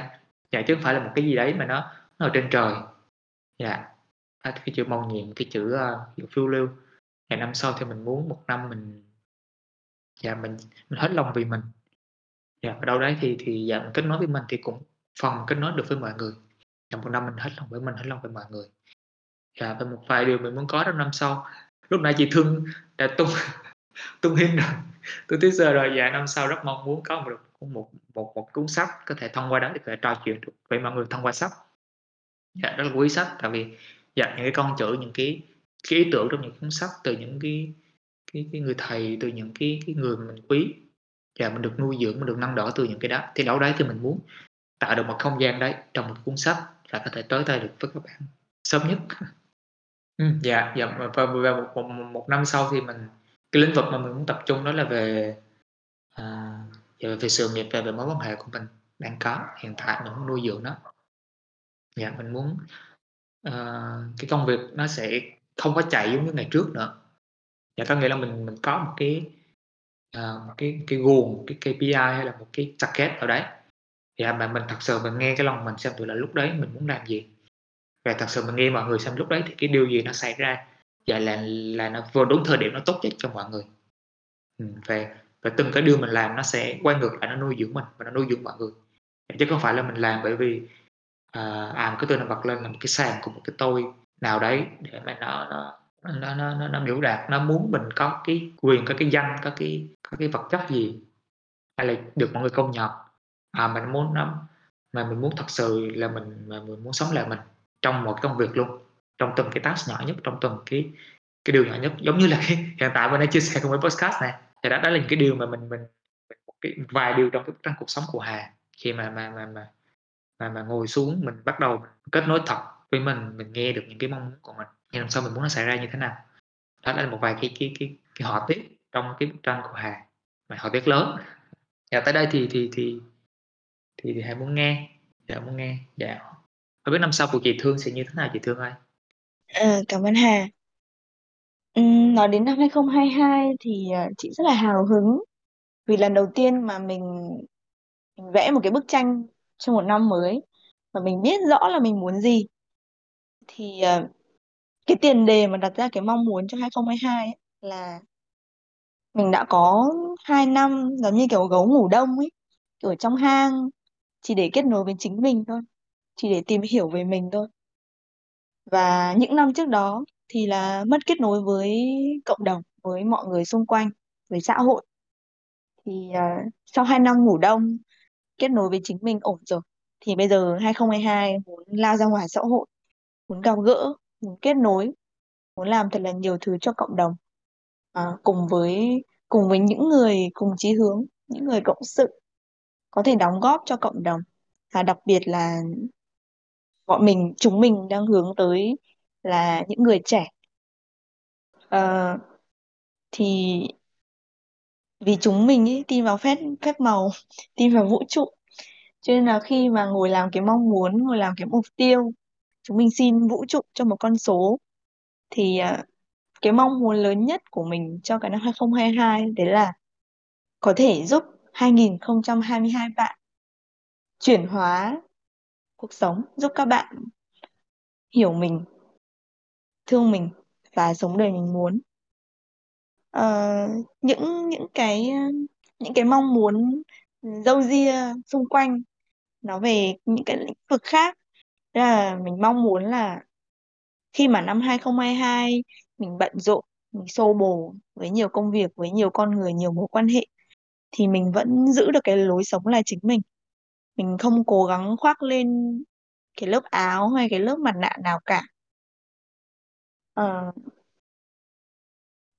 dạ 0.51 0.61
chứ 0.67 0.75
không 0.75 0.83
phải 0.83 0.93
là 0.93 0.99
một 0.99 1.11
cái 1.15 1.25
gì 1.25 1.35
đấy 1.35 1.53
mà 1.53 1.65
nó 1.65 1.91
ở 2.17 2.31
trên 2.33 2.47
trời. 2.51 2.73
Dạ, 3.59 3.85
a, 4.37 4.51
cái 4.51 4.73
chữ 4.75 4.83
mầu 4.87 5.05
nhiệm, 5.05 5.33
cái 5.33 5.47
chữ, 5.51 5.75
uh, 5.75 6.31
phiêu 6.31 6.47
lưu. 6.47 6.69
Và 7.29 7.35
năm 7.35 7.53
sau 7.53 7.73
thì 7.79 7.85
mình 7.85 8.05
muốn 8.05 8.29
một 8.29 8.43
năm 8.47 8.69
mình 8.69 9.03
dạ 10.21 10.35
mình 10.35 10.57
mình 10.89 10.99
hết 10.99 11.11
lòng 11.11 11.31
vì 11.35 11.45
mình. 11.45 11.61
Dạ, 12.61 12.75
ở 12.79 12.85
đâu 12.85 12.99
đấy 12.99 13.17
thì 13.21 13.37
thì 13.39 13.65
dạ 13.65 13.79
mình 13.79 13.91
kết 13.93 14.01
nối 14.01 14.17
với 14.17 14.27
mình 14.27 14.43
thì 14.49 14.57
cũng 14.57 14.83
phần 15.21 15.43
kết 15.47 15.55
nối 15.55 15.71
được 15.75 15.83
với 15.87 15.97
mọi 15.97 16.13
người. 16.17 16.31
Dạ, 16.89 16.97
một 16.97 17.09
năm 17.09 17.25
mình 17.25 17.37
hết 17.37 17.49
lòng 17.57 17.67
với 17.69 17.81
mình, 17.81 17.95
hết 17.95 18.05
lòng 18.05 18.19
với 18.21 18.31
mọi 18.31 18.43
người. 18.49 18.65
Dạ, 19.59 19.75
và 19.79 19.85
một 19.85 20.03
vài 20.07 20.25
điều 20.25 20.37
mình 20.37 20.55
muốn 20.55 20.67
có 20.67 20.83
trong 20.83 20.97
năm 20.97 21.09
sau. 21.13 21.47
Lúc 21.89 22.01
nãy 22.01 22.13
chị 22.17 22.29
Thương 22.31 22.65
đã 22.97 23.07
tung 23.17 23.29
tung 24.21 24.35
hình 24.35 24.55
rồi, 24.55 24.71
tôi 25.27 25.39
tới 25.41 25.51
giờ 25.51 25.73
rồi, 25.73 25.93
dạ 25.97 26.09
năm 26.09 26.27
sau 26.27 26.47
rất 26.47 26.65
mong 26.65 26.85
muốn 26.85 27.03
có 27.03 27.25
được 27.29 27.47
một 27.61 27.89
một 28.13 28.31
một 28.35 28.49
cuốn 28.53 28.67
sách 28.67 28.89
có 29.05 29.15
thể 29.17 29.27
thông 29.27 29.51
qua 29.51 29.59
đó 29.59 29.71
để 29.73 29.79
có 29.79 29.91
thể 29.91 29.95
trò 30.01 30.21
chuyện 30.25 30.41
được 30.41 30.53
với 30.69 30.79
mọi 30.79 30.91
người 30.91 31.05
thông 31.09 31.25
qua 31.25 31.31
sách. 31.31 31.51
Dạ, 32.63 32.75
rất 32.77 32.83
là 32.83 32.91
quý 32.95 33.09
sách, 33.09 33.27
tại 33.41 33.51
vì 33.51 33.65
dạ 34.15 34.25
những 34.25 34.45
cái 34.45 34.51
con 34.51 34.75
chữ, 34.77 34.97
những 34.99 35.11
cái 35.13 35.41
cái 35.89 35.99
ý 35.99 36.09
tưởng 36.11 36.27
trong 36.31 36.41
những 36.41 36.51
cuốn 36.61 36.71
sách 36.71 36.89
từ 37.03 37.17
những 37.17 37.39
cái 37.39 37.73
cái 38.33 38.49
cái 38.51 38.61
người 38.61 38.75
thầy, 38.77 39.17
từ 39.21 39.27
những 39.27 39.51
cái 39.59 39.79
cái 39.85 39.95
người 39.95 40.17
mình 40.17 40.45
quý, 40.49 40.73
và 41.39 41.49
mình 41.49 41.61
được 41.61 41.79
nuôi 41.79 41.97
dưỡng, 42.01 42.15
mình 42.15 42.25
được 42.25 42.37
nâng 42.37 42.55
đỡ 42.55 42.71
từ 42.75 42.83
những 42.83 42.99
cái 42.99 43.09
đó. 43.09 43.23
Thì 43.35 43.43
đâu 43.43 43.59
đấy 43.59 43.73
thì 43.77 43.85
mình 43.85 44.01
muốn 44.01 44.19
tạo 44.79 44.95
được 44.95 45.05
một 45.07 45.15
không 45.19 45.41
gian 45.41 45.59
đấy 45.59 45.75
trong 45.93 46.07
một 46.07 46.15
cuốn 46.25 46.37
sách 46.37 46.57
là 46.89 47.01
có 47.05 47.11
thể 47.13 47.21
tới 47.21 47.43
tay 47.43 47.59
được 47.59 47.69
với 47.79 47.91
các 47.93 48.03
bạn 48.03 48.21
sớm 48.63 48.81
nhất. 48.87 48.97
Ừ, 50.17 50.25
dạ, 50.41 50.73
dạ, 50.77 50.97
và 50.99 51.07
và 51.07 51.25
một 51.25 51.71
một 51.75 51.83
một 52.11 52.25
năm 52.29 52.45
sau 52.45 52.69
thì 52.71 52.81
mình 52.81 53.07
cái 53.51 53.61
lĩnh 53.61 53.73
vực 53.73 53.85
mà 53.91 53.97
mình 53.97 54.13
muốn 54.13 54.25
tập 54.25 54.43
trung 54.45 54.63
đó 54.63 54.71
là 54.71 54.83
về, 54.83 55.35
à, 56.15 56.57
về 56.99 57.15
về 57.15 57.29
sự 57.29 57.49
nghiệp 57.53 57.67
về, 57.71 57.81
về 57.81 57.91
mối 57.91 58.05
quan 58.05 58.19
hệ 58.19 58.35
của 58.35 58.47
mình 58.51 58.63
đang 58.99 59.17
có, 59.19 59.45
hiện 59.57 59.73
tại 59.77 60.01
mình 60.03 60.13
muốn 60.13 60.27
nuôi 60.27 60.41
dưỡng 60.45 60.63
nó. 60.63 60.75
Dạ, 61.97 62.13
mình 62.17 62.33
muốn, 62.33 62.57
ờ, 63.43 63.83
cái 64.19 64.27
công 64.29 64.45
việc 64.45 64.59
nó 64.73 64.87
sẽ 64.87 65.21
không 65.57 65.75
có 65.75 65.81
chạy 65.81 66.11
giống 66.11 66.25
như 66.25 66.31
ngày 66.31 66.47
trước 66.51 66.69
nữa. 66.73 66.97
Dạ, 67.77 67.85
có 67.89 67.95
nghĩa 67.95 68.09
là 68.09 68.15
mình 68.15 68.45
mình 68.45 68.55
có 68.61 68.83
một 68.83 68.93
cái, 68.97 69.25
ờ, 70.17 70.43
một 70.47 70.53
cái 70.57 70.81
cái 70.87 70.99
guồng, 70.99 71.45
cái 71.47 71.57
KPI 71.61 71.93
hay 71.93 72.25
là 72.25 72.35
một 72.39 72.47
cái 72.53 72.75
target 72.79 73.11
ở 73.19 73.27
đấy. 73.27 73.43
Dạ, 74.19 74.33
mà 74.33 74.47
mình 74.47 74.63
thật 74.69 74.77
sự 74.81 74.99
mình 75.03 75.17
nghe 75.19 75.35
cái 75.37 75.45
lòng 75.45 75.65
mình 75.65 75.77
xem 75.77 75.93
thử 75.97 76.05
là 76.05 76.13
lúc 76.13 76.33
đấy 76.33 76.53
mình 76.53 76.69
muốn 76.73 76.87
làm 76.87 77.05
gì. 77.07 77.25
Và 78.05 78.13
thật 78.19 78.29
sự 78.29 78.43
mình 78.45 78.55
nghe 78.55 78.69
mọi 78.69 78.89
người 78.89 78.99
xem 78.99 79.15
lúc 79.15 79.29
đấy 79.29 79.43
thì 79.47 79.53
cái 79.57 79.67
điều 79.67 79.87
gì 79.89 80.01
nó 80.01 80.13
xảy 80.13 80.35
ra 80.37 80.65
và 81.07 81.19
là 81.19 81.41
là 81.47 81.89
nó 81.89 82.07
vừa 82.13 82.25
đúng 82.25 82.43
thời 82.45 82.57
điểm 82.57 82.73
nó 82.73 82.79
tốt 82.85 82.99
nhất 83.03 83.13
cho 83.17 83.29
mọi 83.29 83.49
người. 83.49 83.63
Ừm, 84.57 84.73
và 84.85 85.15
và 85.41 85.49
từng 85.57 85.71
cái 85.73 85.83
điều 85.83 85.97
mình 85.97 86.09
làm 86.09 86.35
nó 86.35 86.43
sẽ 86.43 86.79
quay 86.83 86.97
ngược 86.99 87.11
lại 87.21 87.29
nó 87.29 87.35
nuôi 87.35 87.55
dưỡng 87.59 87.73
mình 87.73 87.85
và 87.97 88.05
nó 88.05 88.11
nuôi 88.11 88.25
dưỡng 88.29 88.43
mọi 88.43 88.53
người. 88.59 88.71
Dạ, 89.29 89.35
chứ 89.39 89.45
không 89.49 89.59
phải 89.61 89.73
là 89.73 89.83
mình 89.83 89.95
làm 89.95 90.19
bởi 90.23 90.35
vì, 90.35 90.61
Ờ, 91.37 91.71
à, 91.75 91.83
à, 91.83 91.91
một 91.91 91.97
cái 91.99 92.05
tôi 92.09 92.17
nó 92.17 92.25
bật 92.25 92.45
lên 92.45 92.57
là 92.63 92.69
một 92.69 92.77
cái 92.79 92.87
sàn 92.87 93.19
của 93.21 93.31
một 93.31 93.41
cái 93.43 93.55
tôi 93.57 93.85
nào 94.21 94.39
đấy 94.39 94.65
để 94.79 95.01
mà 95.05 95.17
nó 95.21 95.45
nó 95.49 95.73
nó 96.03 96.35
nó 96.35 96.53
nó 96.53 96.67
nó 96.67 96.79
biểu 96.79 97.01
đạt, 97.01 97.29
nó 97.29 97.43
muốn 97.43 97.71
mình 97.71 97.81
có 97.95 98.21
cái 98.23 98.51
quyền, 98.61 98.85
có 98.85 98.93
cái 98.97 99.09
danh, 99.09 99.35
có 99.43 99.51
cái 99.55 99.89
có 100.03 100.17
cái 100.19 100.27
vật 100.27 100.47
chất 100.51 100.69
gì, 100.69 100.99
hay 101.77 101.87
là 101.87 101.93
được 102.15 102.29
mọi 102.33 102.41
người 102.41 102.49
công 102.49 102.71
nhận. 102.71 102.91
À, 103.51 103.67
mình 103.67 103.91
muốn 103.91 104.13
nó 104.13 104.47
mà 104.93 105.03
mình 105.09 105.21
muốn 105.21 105.35
thật 105.37 105.49
sự 105.49 105.91
là 105.95 106.07
mình 106.07 106.45
mà 106.47 106.59
mình 106.59 106.83
muốn 106.83 106.93
sống 106.93 107.11
là 107.11 107.25
mình 107.27 107.39
trong 107.81 108.03
một 108.03 108.17
công 108.21 108.37
việc 108.37 108.57
luôn, 108.57 108.79
trong 109.17 109.33
từng 109.35 109.49
cái 109.51 109.63
task 109.63 109.89
nhỏ 109.89 110.01
nhất, 110.07 110.15
trong 110.23 110.37
từng 110.41 110.57
cái 110.65 110.89
cái 111.45 111.51
điều 111.53 111.65
nhỏ 111.65 111.75
nhất. 111.75 111.93
Giống 111.99 112.17
như 112.17 112.27
là 112.27 112.37
cái 112.47 112.57
hiện 112.57 112.91
tại 112.93 113.11
mình 113.11 113.19
đang 113.19 113.29
chia 113.29 113.39
sẻ 113.39 113.59
cùng 113.63 113.71
với 113.71 113.79
podcast 113.79 114.21
này, 114.21 114.33
thì 114.63 114.69
đó 114.69 114.77
đó 114.77 114.89
là 114.89 114.99
những 114.99 115.09
cái 115.09 115.17
điều 115.19 115.35
mà 115.35 115.45
mình 115.45 115.69
mình 115.69 115.81
một 116.47 116.53
cái 116.61 116.73
vài 116.91 117.13
điều 117.13 117.29
trong 117.29 117.43
cái 117.43 117.55
trong 117.63 117.73
cuộc 117.79 117.89
sống 117.89 118.03
của 118.11 118.19
Hà 118.19 118.51
khi 118.77 118.93
mà 118.93 119.09
mà 119.09 119.29
mà 119.29 119.45
mà 119.45 119.67
mà 120.39 120.49
mà 120.49 120.61
ngồi 120.63 120.87
xuống 120.87 121.21
mình 121.25 121.35
bắt 121.45 121.59
đầu 121.59 121.85
kết 122.11 122.27
nối 122.27 122.41
thật 122.45 122.63
với 122.91 122.99
mình, 122.99 123.37
mình 123.37 123.53
nghe 123.53 123.71
được 123.71 123.83
những 123.87 123.97
cái 123.99 124.09
mong 124.09 124.25
muốn 124.25 124.33
của 124.41 124.53
mình, 124.57 124.67
ngày 124.91 125.01
hôm 125.01 125.09
sau 125.09 125.23
mình 125.23 125.33
muốn 125.33 125.43
nó 125.43 125.49
xảy 125.49 125.65
ra 125.65 125.75
như 125.75 125.87
thế 125.91 125.99
nào. 125.99 126.15
Đó 126.83 126.93
là 126.93 127.07
một 127.09 127.17
vài 127.21 127.35
cái 127.41 127.55
cái 127.59 127.73
cái 127.79 127.97
cái 128.15 128.27
họa 128.27 128.45
tiết 128.47 128.79
trong 128.91 129.13
cái 129.19 129.29
bức 129.29 129.37
tranh 129.43 129.61
của 129.63 129.73
Hà, 129.75 130.05
mà 130.49 130.57
họa 130.59 130.69
tiết 130.73 130.87
lớn. 130.87 131.17
Dạ, 131.91 132.01
tới 132.01 132.13
đây 132.13 132.27
thì 132.31 132.47
thì 132.51 132.69
thì 132.73 132.99
thì 133.97 134.13
thì 134.13 134.21
Hà 134.21 134.35
muốn 134.35 134.55
nghe, 134.55 134.89
dạ 135.27 135.39
muốn 135.39 135.57
nghe, 135.57 135.77
dạ. 135.97 136.19
Không 136.83 136.91
biết 136.91 136.99
năm 136.99 137.11
sau 137.11 137.27
của 137.31 137.39
chị 137.43 137.57
Thương 137.59 137.79
sẽ 137.79 137.91
như 137.91 138.03
thế 138.03 138.09
nào 138.15 138.29
chị 138.33 138.39
Thương 138.43 138.57
ơi? 138.57 138.71
Ờ, 139.53 139.83
cảm 139.87 140.03
ơn 140.03 140.15
Hà. 140.15 140.47
ừ, 141.73 141.81
nói 142.13 142.27
đến 142.27 142.45
năm 142.45 142.57
2022 142.57 143.51
thì 143.59 143.91
ờ, 143.95 144.07
chị 144.17 144.31
rất 144.37 144.43
là 144.47 144.53
hào 144.53 144.85
hứng 144.85 145.23
vì 145.85 145.97
lần 145.97 146.13
đầu 146.13 146.27
tiên 146.35 146.61
mà 146.61 146.79
mình, 146.79 147.01
mình 148.17 148.31
vẽ 148.31 148.51
một 148.51 148.59
cái 148.63 148.71
bức 148.71 148.85
tranh 148.87 149.23
cho 149.57 149.73
một 149.73 149.81
năm 149.81 150.09
mới 150.09 150.41
và 150.93 151.01
mình 151.01 151.21
biết 151.21 151.39
rõ 151.49 151.67
là 151.67 151.79
mình 151.79 151.99
muốn 151.99 152.21
gì. 152.21 152.45
Thì 153.47 153.81
ờ, 153.81 154.07
cái 154.87 154.97
tiền 155.01 155.25
đề 155.25 155.47
mà 155.47 155.57
đặt 155.57 155.73
ra 155.75 155.89
cái 155.91 156.01
mong 156.03 156.25
muốn 156.25 156.47
cho 156.47 156.57
2022 156.57 157.25
ấy, 157.27 157.37
là 157.61 157.99
mình 159.13 159.31
đã 159.31 159.45
có 159.49 159.93
2 160.23 160.45
năm 160.45 160.89
giống 160.97 161.15
như 161.15 161.27
kiểu 161.29 161.45
gấu 161.47 161.67
ngủ 161.67 161.87
đông 161.87 162.17
ấy, 162.17 162.29
kiểu 162.79 162.91
ở 162.91 162.95
trong 162.95 163.15
hang 163.15 163.69
chỉ 164.21 164.35
để 164.35 164.49
kết 164.53 164.65
nối 164.65 164.83
với 164.83 164.93
chính 164.99 165.21
mình 165.21 165.43
thôi, 165.47 165.61
chỉ 166.15 166.29
để 166.29 166.43
tìm 166.47 166.61
hiểu 166.61 166.89
về 166.89 167.03
mình 167.03 167.29
thôi. 167.31 167.47
Và 168.71 169.13
những 169.13 169.35
năm 169.35 169.53
trước 169.53 169.67
đó 169.67 170.05
thì 170.29 170.45
là 170.47 170.83
mất 170.87 170.97
kết 171.05 171.19
nối 171.21 171.41
với 171.41 171.77
cộng 172.25 172.43
đồng, 172.43 172.61
với 172.83 173.03
mọi 173.03 173.27
người 173.27 173.45
xung 173.45 173.65
quanh, 173.65 173.89
với 174.29 174.41
xã 174.41 174.57
hội. 174.57 174.85
Thì 175.85 175.91
uh, 176.11 176.53
sau 176.65 176.85
2 176.85 176.99
năm 176.99 177.25
ngủ 177.25 177.37
đông, 177.37 177.77
kết 178.37 178.51
nối 178.51 178.69
với 178.69 178.81
chính 178.83 178.97
mình 179.01 179.19
ổn 179.21 179.39
rồi. 179.45 179.61
Thì 179.99 180.15
bây 180.15 180.27
giờ 180.27 180.57
2022 180.61 181.37
muốn 181.45 181.63
lao 181.67 181.97
ra 181.97 182.05
ngoài 182.05 182.25
xã 182.29 182.41
hội, 182.41 182.65
muốn 183.27 183.41
gặp 183.41 183.55
gỡ, 183.65 183.93
muốn 184.21 184.37
kết 184.41 184.53
nối, 184.57 184.91
muốn 185.55 185.67
làm 185.67 185.89
thật 185.89 186.01
là 186.01 186.11
nhiều 186.11 186.37
thứ 186.41 186.57
cho 186.61 186.73
cộng 186.77 186.95
đồng. 186.95 187.13
À, 187.91 188.17
cùng 188.23 188.47
với 188.47 189.03
cùng 189.29 189.49
với 189.49 189.59
những 189.59 189.89
người 189.89 190.17
cùng 190.33 190.53
chí 190.57 190.73
hướng, 190.73 191.05
những 191.27 191.45
người 191.45 191.61
cộng 191.65 191.83
sự 191.83 192.21
có 192.91 193.03
thể 193.03 193.15
đóng 193.15 193.39
góp 193.39 193.61
cho 193.65 193.77
cộng 193.77 194.03
đồng. 194.03 194.21
Và 194.73 194.83
đặc 194.83 194.97
biệt 195.05 195.27
là 195.27 195.61
bọn 196.85 197.05
mình, 197.05 197.33
chúng 197.37 197.59
mình 197.59 197.87
đang 197.89 198.05
hướng 198.07 198.33
tới 198.37 198.77
là 199.23 199.63
những 199.67 199.83
người 199.83 200.01
trẻ. 200.05 200.27
à, 201.69 202.17
thì 203.11 203.61
vì 204.99 205.17
chúng 205.21 205.47
mình 205.47 205.65
ý, 205.65 205.83
tin 205.87 206.05
vào 206.05 206.17
phép 206.17 206.37
phép 206.61 206.79
màu, 206.79 207.09
tin 207.55 207.73
vào 207.73 207.85
vũ 207.85 208.03
trụ. 208.07 208.25
Cho 209.01 209.13
nên 209.13 209.25
là 209.25 209.39
khi 209.39 209.69
mà 209.69 209.85
ngồi 209.85 210.09
làm 210.09 210.31
cái 210.31 210.41
mong 210.43 210.69
muốn, 210.69 211.03
ngồi 211.03 211.17
làm 211.17 211.33
cái 211.37 211.47
mục 211.47 211.65
tiêu, 211.75 212.11
chúng 212.63 212.77
mình 212.77 212.91
xin 212.91 213.27
vũ 213.27 213.45
trụ 213.47 213.61
cho 213.73 213.85
một 213.85 213.95
con 213.99 214.17
số 214.17 214.57
thì 215.29 215.57
à, 215.57 215.83
cái 216.41 216.53
mong 216.53 216.79
muốn 216.79 216.95
lớn 216.95 217.25
nhất 217.25 217.51
của 217.51 217.63
mình 217.63 217.99
cho 218.03 218.19
cái 218.19 218.31
năm 218.31 218.39
2022 218.41 219.25
đấy 219.35 219.47
là 219.47 219.73
có 220.59 220.73
thể 220.77 221.05
giúp 221.05 221.23
2022 221.53 222.87
bạn 222.97 223.19
chuyển 224.19 224.47
hóa 224.47 225.01
cuộc 225.75 225.93
sống, 225.93 226.21
giúp 226.35 226.51
các 226.55 226.65
bạn 226.65 226.95
hiểu 228.15 228.33
mình, 228.33 228.65
thương 229.85 230.11
mình 230.11 230.29
và 230.75 230.93
sống 230.93 231.17
đời 231.17 231.31
mình 231.31 231.53
muốn. 231.53 231.79
Ờ, 233.11 233.67
những 234.01 234.49
những 234.49 234.67
cái 234.73 235.09
ờ, 235.09 235.17
những 235.79 235.93
cái 235.93 236.05
mong 236.05 236.33
muốn 236.33 236.81
dâu 237.45 237.61
ria 237.61 237.93
xung 238.25 238.45
quanh 238.49 238.81
nó 239.41 239.59
về 239.59 239.93
những 240.05 240.25
cái 240.25 240.37
lĩnh 240.37 240.53
vực 240.69 240.81
khác. 240.83 241.17
Thế 241.73 241.81
là 241.81 242.19
mình 242.25 242.41
mong 242.41 242.63
muốn 242.63 242.83
là 242.85 243.21
khi 244.13 244.27
mà 244.27 244.41
năm 244.41 244.61
2022 244.61 245.63
mình 245.97 246.17
bận 246.19 246.33
rộn, 246.39 246.65
mình 246.91 247.07
xô 247.07 247.33
bồ 247.33 247.75
với 247.95 248.09
nhiều 248.09 248.29
công 248.29 248.51
việc, 248.51 248.71
với 248.75 248.91
nhiều 248.91 249.09
con 249.09 249.31
người, 249.31 249.53
nhiều 249.53 249.71
mối 249.73 249.87
quan 249.91 250.07
hệ 250.07 250.25
thì 250.91 251.07
mình 251.07 251.31
vẫn 251.33 251.67
giữ 251.73 251.91
được 251.91 252.01
cái 252.03 252.17
lối 252.17 252.43
sống 252.45 252.67
là 252.67 252.81
chính 252.85 252.99
mình. 253.03 253.21
Mình 253.97 254.17
không 254.19 254.45
cố 254.45 254.65
gắng 254.65 254.95
khoác 254.99 255.23
lên 255.23 255.49
cái 256.41 256.49
lớp 256.49 256.63
áo 256.65 257.09
hay 257.09 257.27
cái 257.31 257.39
lớp 257.39 257.57
mặt 257.59 257.75
nạ 257.81 257.91
nào 258.03 258.19
cả. 258.25 258.43
Ờ, 260.13 260.51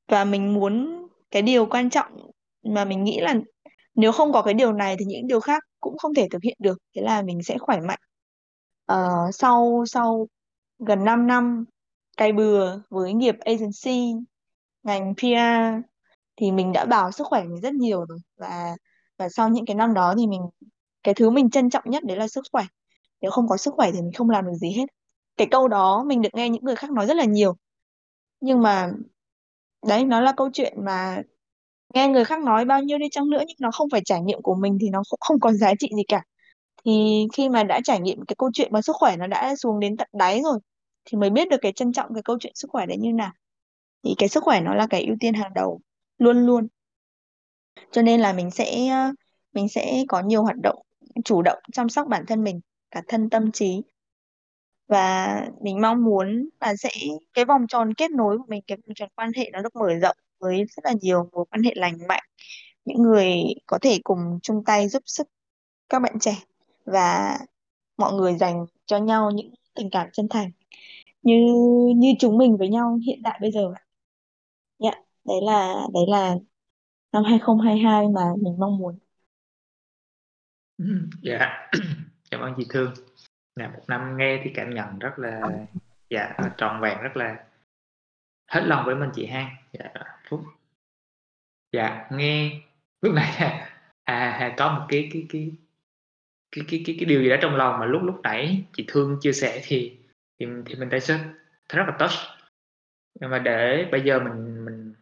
và 0.09 0.25
mình 0.25 0.55
muốn 0.55 1.07
cái 1.31 1.43
điều 1.43 1.67
quan 1.67 1.91
trọng 1.91 2.31
mà 2.63 2.85
mình 2.85 3.05
nghĩ 3.05 3.21
là 3.21 3.35
nếu 3.95 4.13
không 4.13 4.33
có 4.33 4.43
cái 4.43 4.55
điều 4.55 4.73
này 4.73 4.97
thì 4.99 5.05
những 5.05 5.27
điều 5.27 5.41
khác 5.41 5.65
cũng 5.81 5.99
không 5.99 6.15
thể 6.15 6.29
thực 6.31 6.43
hiện 6.43 6.57
được. 6.61 6.79
Thế 6.97 7.03
là 7.03 7.23
mình 7.23 7.43
sẽ 7.43 7.59
khỏe 7.59 7.81
mạnh. 7.81 7.99
uh, 8.93 9.35
sau 9.35 9.85
sau 9.87 10.29
gần 10.79 11.05
5 11.05 11.27
năm 11.27 11.65
cày 12.17 12.33
bừa 12.33 12.81
với 12.91 13.13
nghiệp 13.13 13.37
agency, 13.41 14.15
ngành 14.83 15.15
PR 15.15 15.85
thì 16.37 16.53
mình 16.53 16.73
đã 16.73 16.85
bảo 16.85 17.13
sức 17.13 17.27
khỏe 17.27 17.45
mình 17.45 17.61
rất 17.61 17.75
nhiều 17.75 18.05
rồi 18.05 18.19
và 18.37 18.77
và 19.19 19.29
sau 19.29 19.49
những 19.49 19.67
cái 19.67 19.75
năm 19.77 19.95
đó 19.95 20.15
thì 20.19 20.27
mình 20.27 20.41
cái 21.03 21.15
thứ 21.15 21.31
mình 21.31 21.51
trân 21.51 21.71
trọng 21.71 21.85
nhất 21.87 22.05
đấy 22.05 22.17
là 22.17 22.29
sức 22.29 22.45
khỏe. 22.53 22.65
Nếu 23.21 23.31
không 23.31 23.49
có 23.49 23.57
sức 23.57 23.75
khỏe 23.75 23.91
thì 23.93 24.03
mình 24.03 24.13
không 24.13 24.31
làm 24.31 24.47
được 24.47 24.55
gì 24.55 24.71
hết. 24.73 24.87
Cái 25.37 25.49
câu 25.51 25.69
đó 25.69 26.05
mình 26.07 26.23
được 26.23 26.29
nghe 26.33 26.49
những 26.49 26.65
người 26.65 26.77
khác 26.77 26.91
nói 26.91 27.07
rất 27.07 27.17
là 27.17 27.25
nhiều. 27.25 27.57
Nhưng 28.41 28.63
mà 28.63 28.93
đấy, 29.87 30.05
nó 30.05 30.21
là 30.21 30.33
câu 30.37 30.51
chuyện 30.53 30.85
mà 30.85 31.23
nghe 31.95 32.09
người 32.09 32.25
khác 32.25 32.43
nói 32.43 32.65
bao 32.65 32.83
nhiêu 32.83 32.99
đi 32.99 33.07
chăng 33.11 33.31
nữa 33.31 33.43
nhưng 33.47 33.57
nó 33.61 33.71
không 33.71 33.89
phải 33.93 34.01
trải 34.05 34.21
nghiệm 34.23 34.43
của 34.43 34.55
mình 34.55 34.79
thì 34.81 34.91
nó 34.91 35.03
cũng 35.11 35.21
không 35.21 35.41
có 35.41 35.53
giá 35.53 35.73
trị 35.79 35.89
gì 35.97 36.03
cả. 36.09 36.23
Thì 36.85 37.27
khi 37.33 37.49
mà 37.49 37.65
đã 37.65 37.81
trải 37.85 38.01
nghiệm 38.01 38.25
cái 38.29 38.37
câu 38.39 38.51
chuyện 38.55 38.73
mà 38.73 38.83
sức 38.83 38.97
khỏe 38.97 39.17
nó 39.17 39.27
đã 39.27 39.57
xuống 39.57 39.81
đến 39.81 39.97
tận 39.97 40.09
đáy 40.13 40.41
rồi 40.43 40.59
thì 41.05 41.19
mới 41.19 41.31
biết 41.31 41.49
được 41.49 41.57
cái 41.63 41.73
trân 41.73 41.93
trọng 41.93 42.15
cái 42.15 42.23
câu 42.23 42.39
chuyện 42.41 42.53
sức 42.55 42.71
khỏe 42.71 42.87
đấy 42.87 42.97
như 43.01 43.13
nào. 43.13 43.33
Thì 44.05 44.15
cái 44.19 44.29
sức 44.29 44.45
khỏe 44.45 44.61
nó 44.61 44.75
là 44.75 44.87
cái 44.91 45.05
ưu 45.05 45.17
tiên 45.21 45.35
hàng 45.35 45.55
đầu, 45.55 45.81
luôn 46.19 46.47
luôn. 46.47 46.69
Cho 47.93 48.03
nên 48.03 48.21
là 48.21 48.33
mình 48.33 48.51
sẽ 48.51 48.89
ờ, 48.89 49.13
mình 49.53 49.69
sẽ 49.69 50.05
có 50.09 50.21
nhiều 50.21 50.43
hoạt 50.43 50.57
động 50.63 50.83
chủ 51.25 51.43
động 51.43 51.59
chăm 51.73 51.89
sóc 51.89 52.07
bản 52.09 52.27
thân 52.27 52.45
mình, 52.45 52.61
cả 52.91 53.03
thân 53.09 53.31
tâm 53.31 53.53
trí 53.53 53.83
và 54.89 55.41
mình 55.63 55.81
mong 55.81 56.05
muốn 56.05 56.49
là 56.61 56.77
sẽ 56.77 56.91
cái 57.35 57.45
vòng 57.45 57.67
tròn 57.69 57.95
kết 57.95 58.11
nối 58.11 58.39
của 58.39 58.45
mình 58.49 58.63
cái 58.67 58.79
vòng 58.87 58.95
tròn 58.95 59.09
quan 59.15 59.31
hệ 59.37 59.51
nó 59.53 59.63
được 59.63 59.77
mở 59.77 59.95
rộng 60.03 60.17
với 60.39 60.59
rất 60.59 60.85
là 60.85 60.93
nhiều 61.01 61.29
mối 61.33 61.45
quan 61.51 61.63
hệ 61.63 61.73
lành 61.77 61.99
mạnh 62.09 62.25
những 62.85 63.03
người 63.03 63.35
có 63.67 63.79
thể 63.83 64.01
cùng 64.05 64.39
chung 64.43 64.65
tay 64.65 64.89
giúp 64.89 65.03
sức 65.07 65.29
các 65.89 66.03
bạn 66.03 66.19
trẻ 66.21 66.37
và 66.85 67.39
mọi 67.97 68.13
người 68.15 68.37
dành 68.39 68.67
cho 68.87 68.99
nhau 68.99 69.31
những 69.31 69.55
tình 69.75 69.91
cảm 69.91 70.09
chân 70.13 70.29
thành 70.31 70.51
như 71.23 71.35
như 71.97 72.15
chúng 72.19 72.39
mình 72.39 72.57
với 72.57 72.69
nhau 72.69 72.99
hiện 73.07 73.21
tại 73.25 73.39
bây 73.43 73.53
giờ. 73.53 73.75
Dạ, 74.79 74.91
đấy 75.25 75.37
là 75.43 75.87
đấy 75.95 76.05
là 76.09 76.35
năm 77.13 77.25
2022 77.25 78.09
mà 78.09 78.23
mình 78.43 78.57
mong 78.59 78.79
muốn? 78.79 78.99
Ừ, 80.79 80.85
dạ, 81.23 81.71
cảm 82.31 82.41
ơn 82.41 82.55
chị 82.59 82.67
Thương. 82.71 82.95
Nè, 83.59 83.69
một 83.69 83.85
năm 83.89 84.17
nghe 84.17 84.41
thì 84.45 84.51
cảm 84.55 84.71
nhận 84.71 84.99
rất 84.99 85.19
là 85.19 85.41
dạ 86.11 86.29
rất 86.29 86.45
là 86.45 86.55
trọn 86.57 86.81
vẹn, 86.81 87.03
rất 87.03 87.17
là 87.17 87.45
hết 88.51 88.61
lòng 88.65 88.87
với 88.87 88.95
mình 88.95 89.11
chị 89.15 89.27
ha. 89.27 89.51
Dạ, 89.73 89.93
Phúc. 90.29 90.45
Dạ, 91.73 92.09
nghe 92.11 92.61
lúc 93.01 93.15
này 93.15 93.33
à, 93.37 93.69
à 94.05 94.55
có 94.57 94.73
một 94.73 94.87
cái 94.89 95.09
cái 95.13 95.27
cái 95.29 95.53
cái 96.53 96.65
cái 96.69 96.83
cái 96.87 96.97
cái 96.99 97.07
điều 97.07 97.23
gì 97.23 97.29
đó 97.29 97.37
trong 97.43 97.57
lòng 97.57 97.81
mà 97.81 97.87
lúc 97.87 98.03
lúc 98.03 98.21
nãy 98.23 98.65
chị 98.73 98.85
Thương 98.89 99.19
chia 99.21 99.33
sẻ 99.33 99.61
thì 99.65 99.99
thì 100.39 100.47
thì 100.67 100.75
mình 100.75 100.89
thấy 100.91 101.01
rất 101.01 101.19
rất 101.69 101.85
là 101.87 101.97
touch. 101.99 102.39
Nhưng 103.21 103.31
mà 103.31 103.39
để 103.39 103.89
bây 103.93 104.03
giờ 104.05 104.21
mình 104.21 104.65
mình 104.65 104.95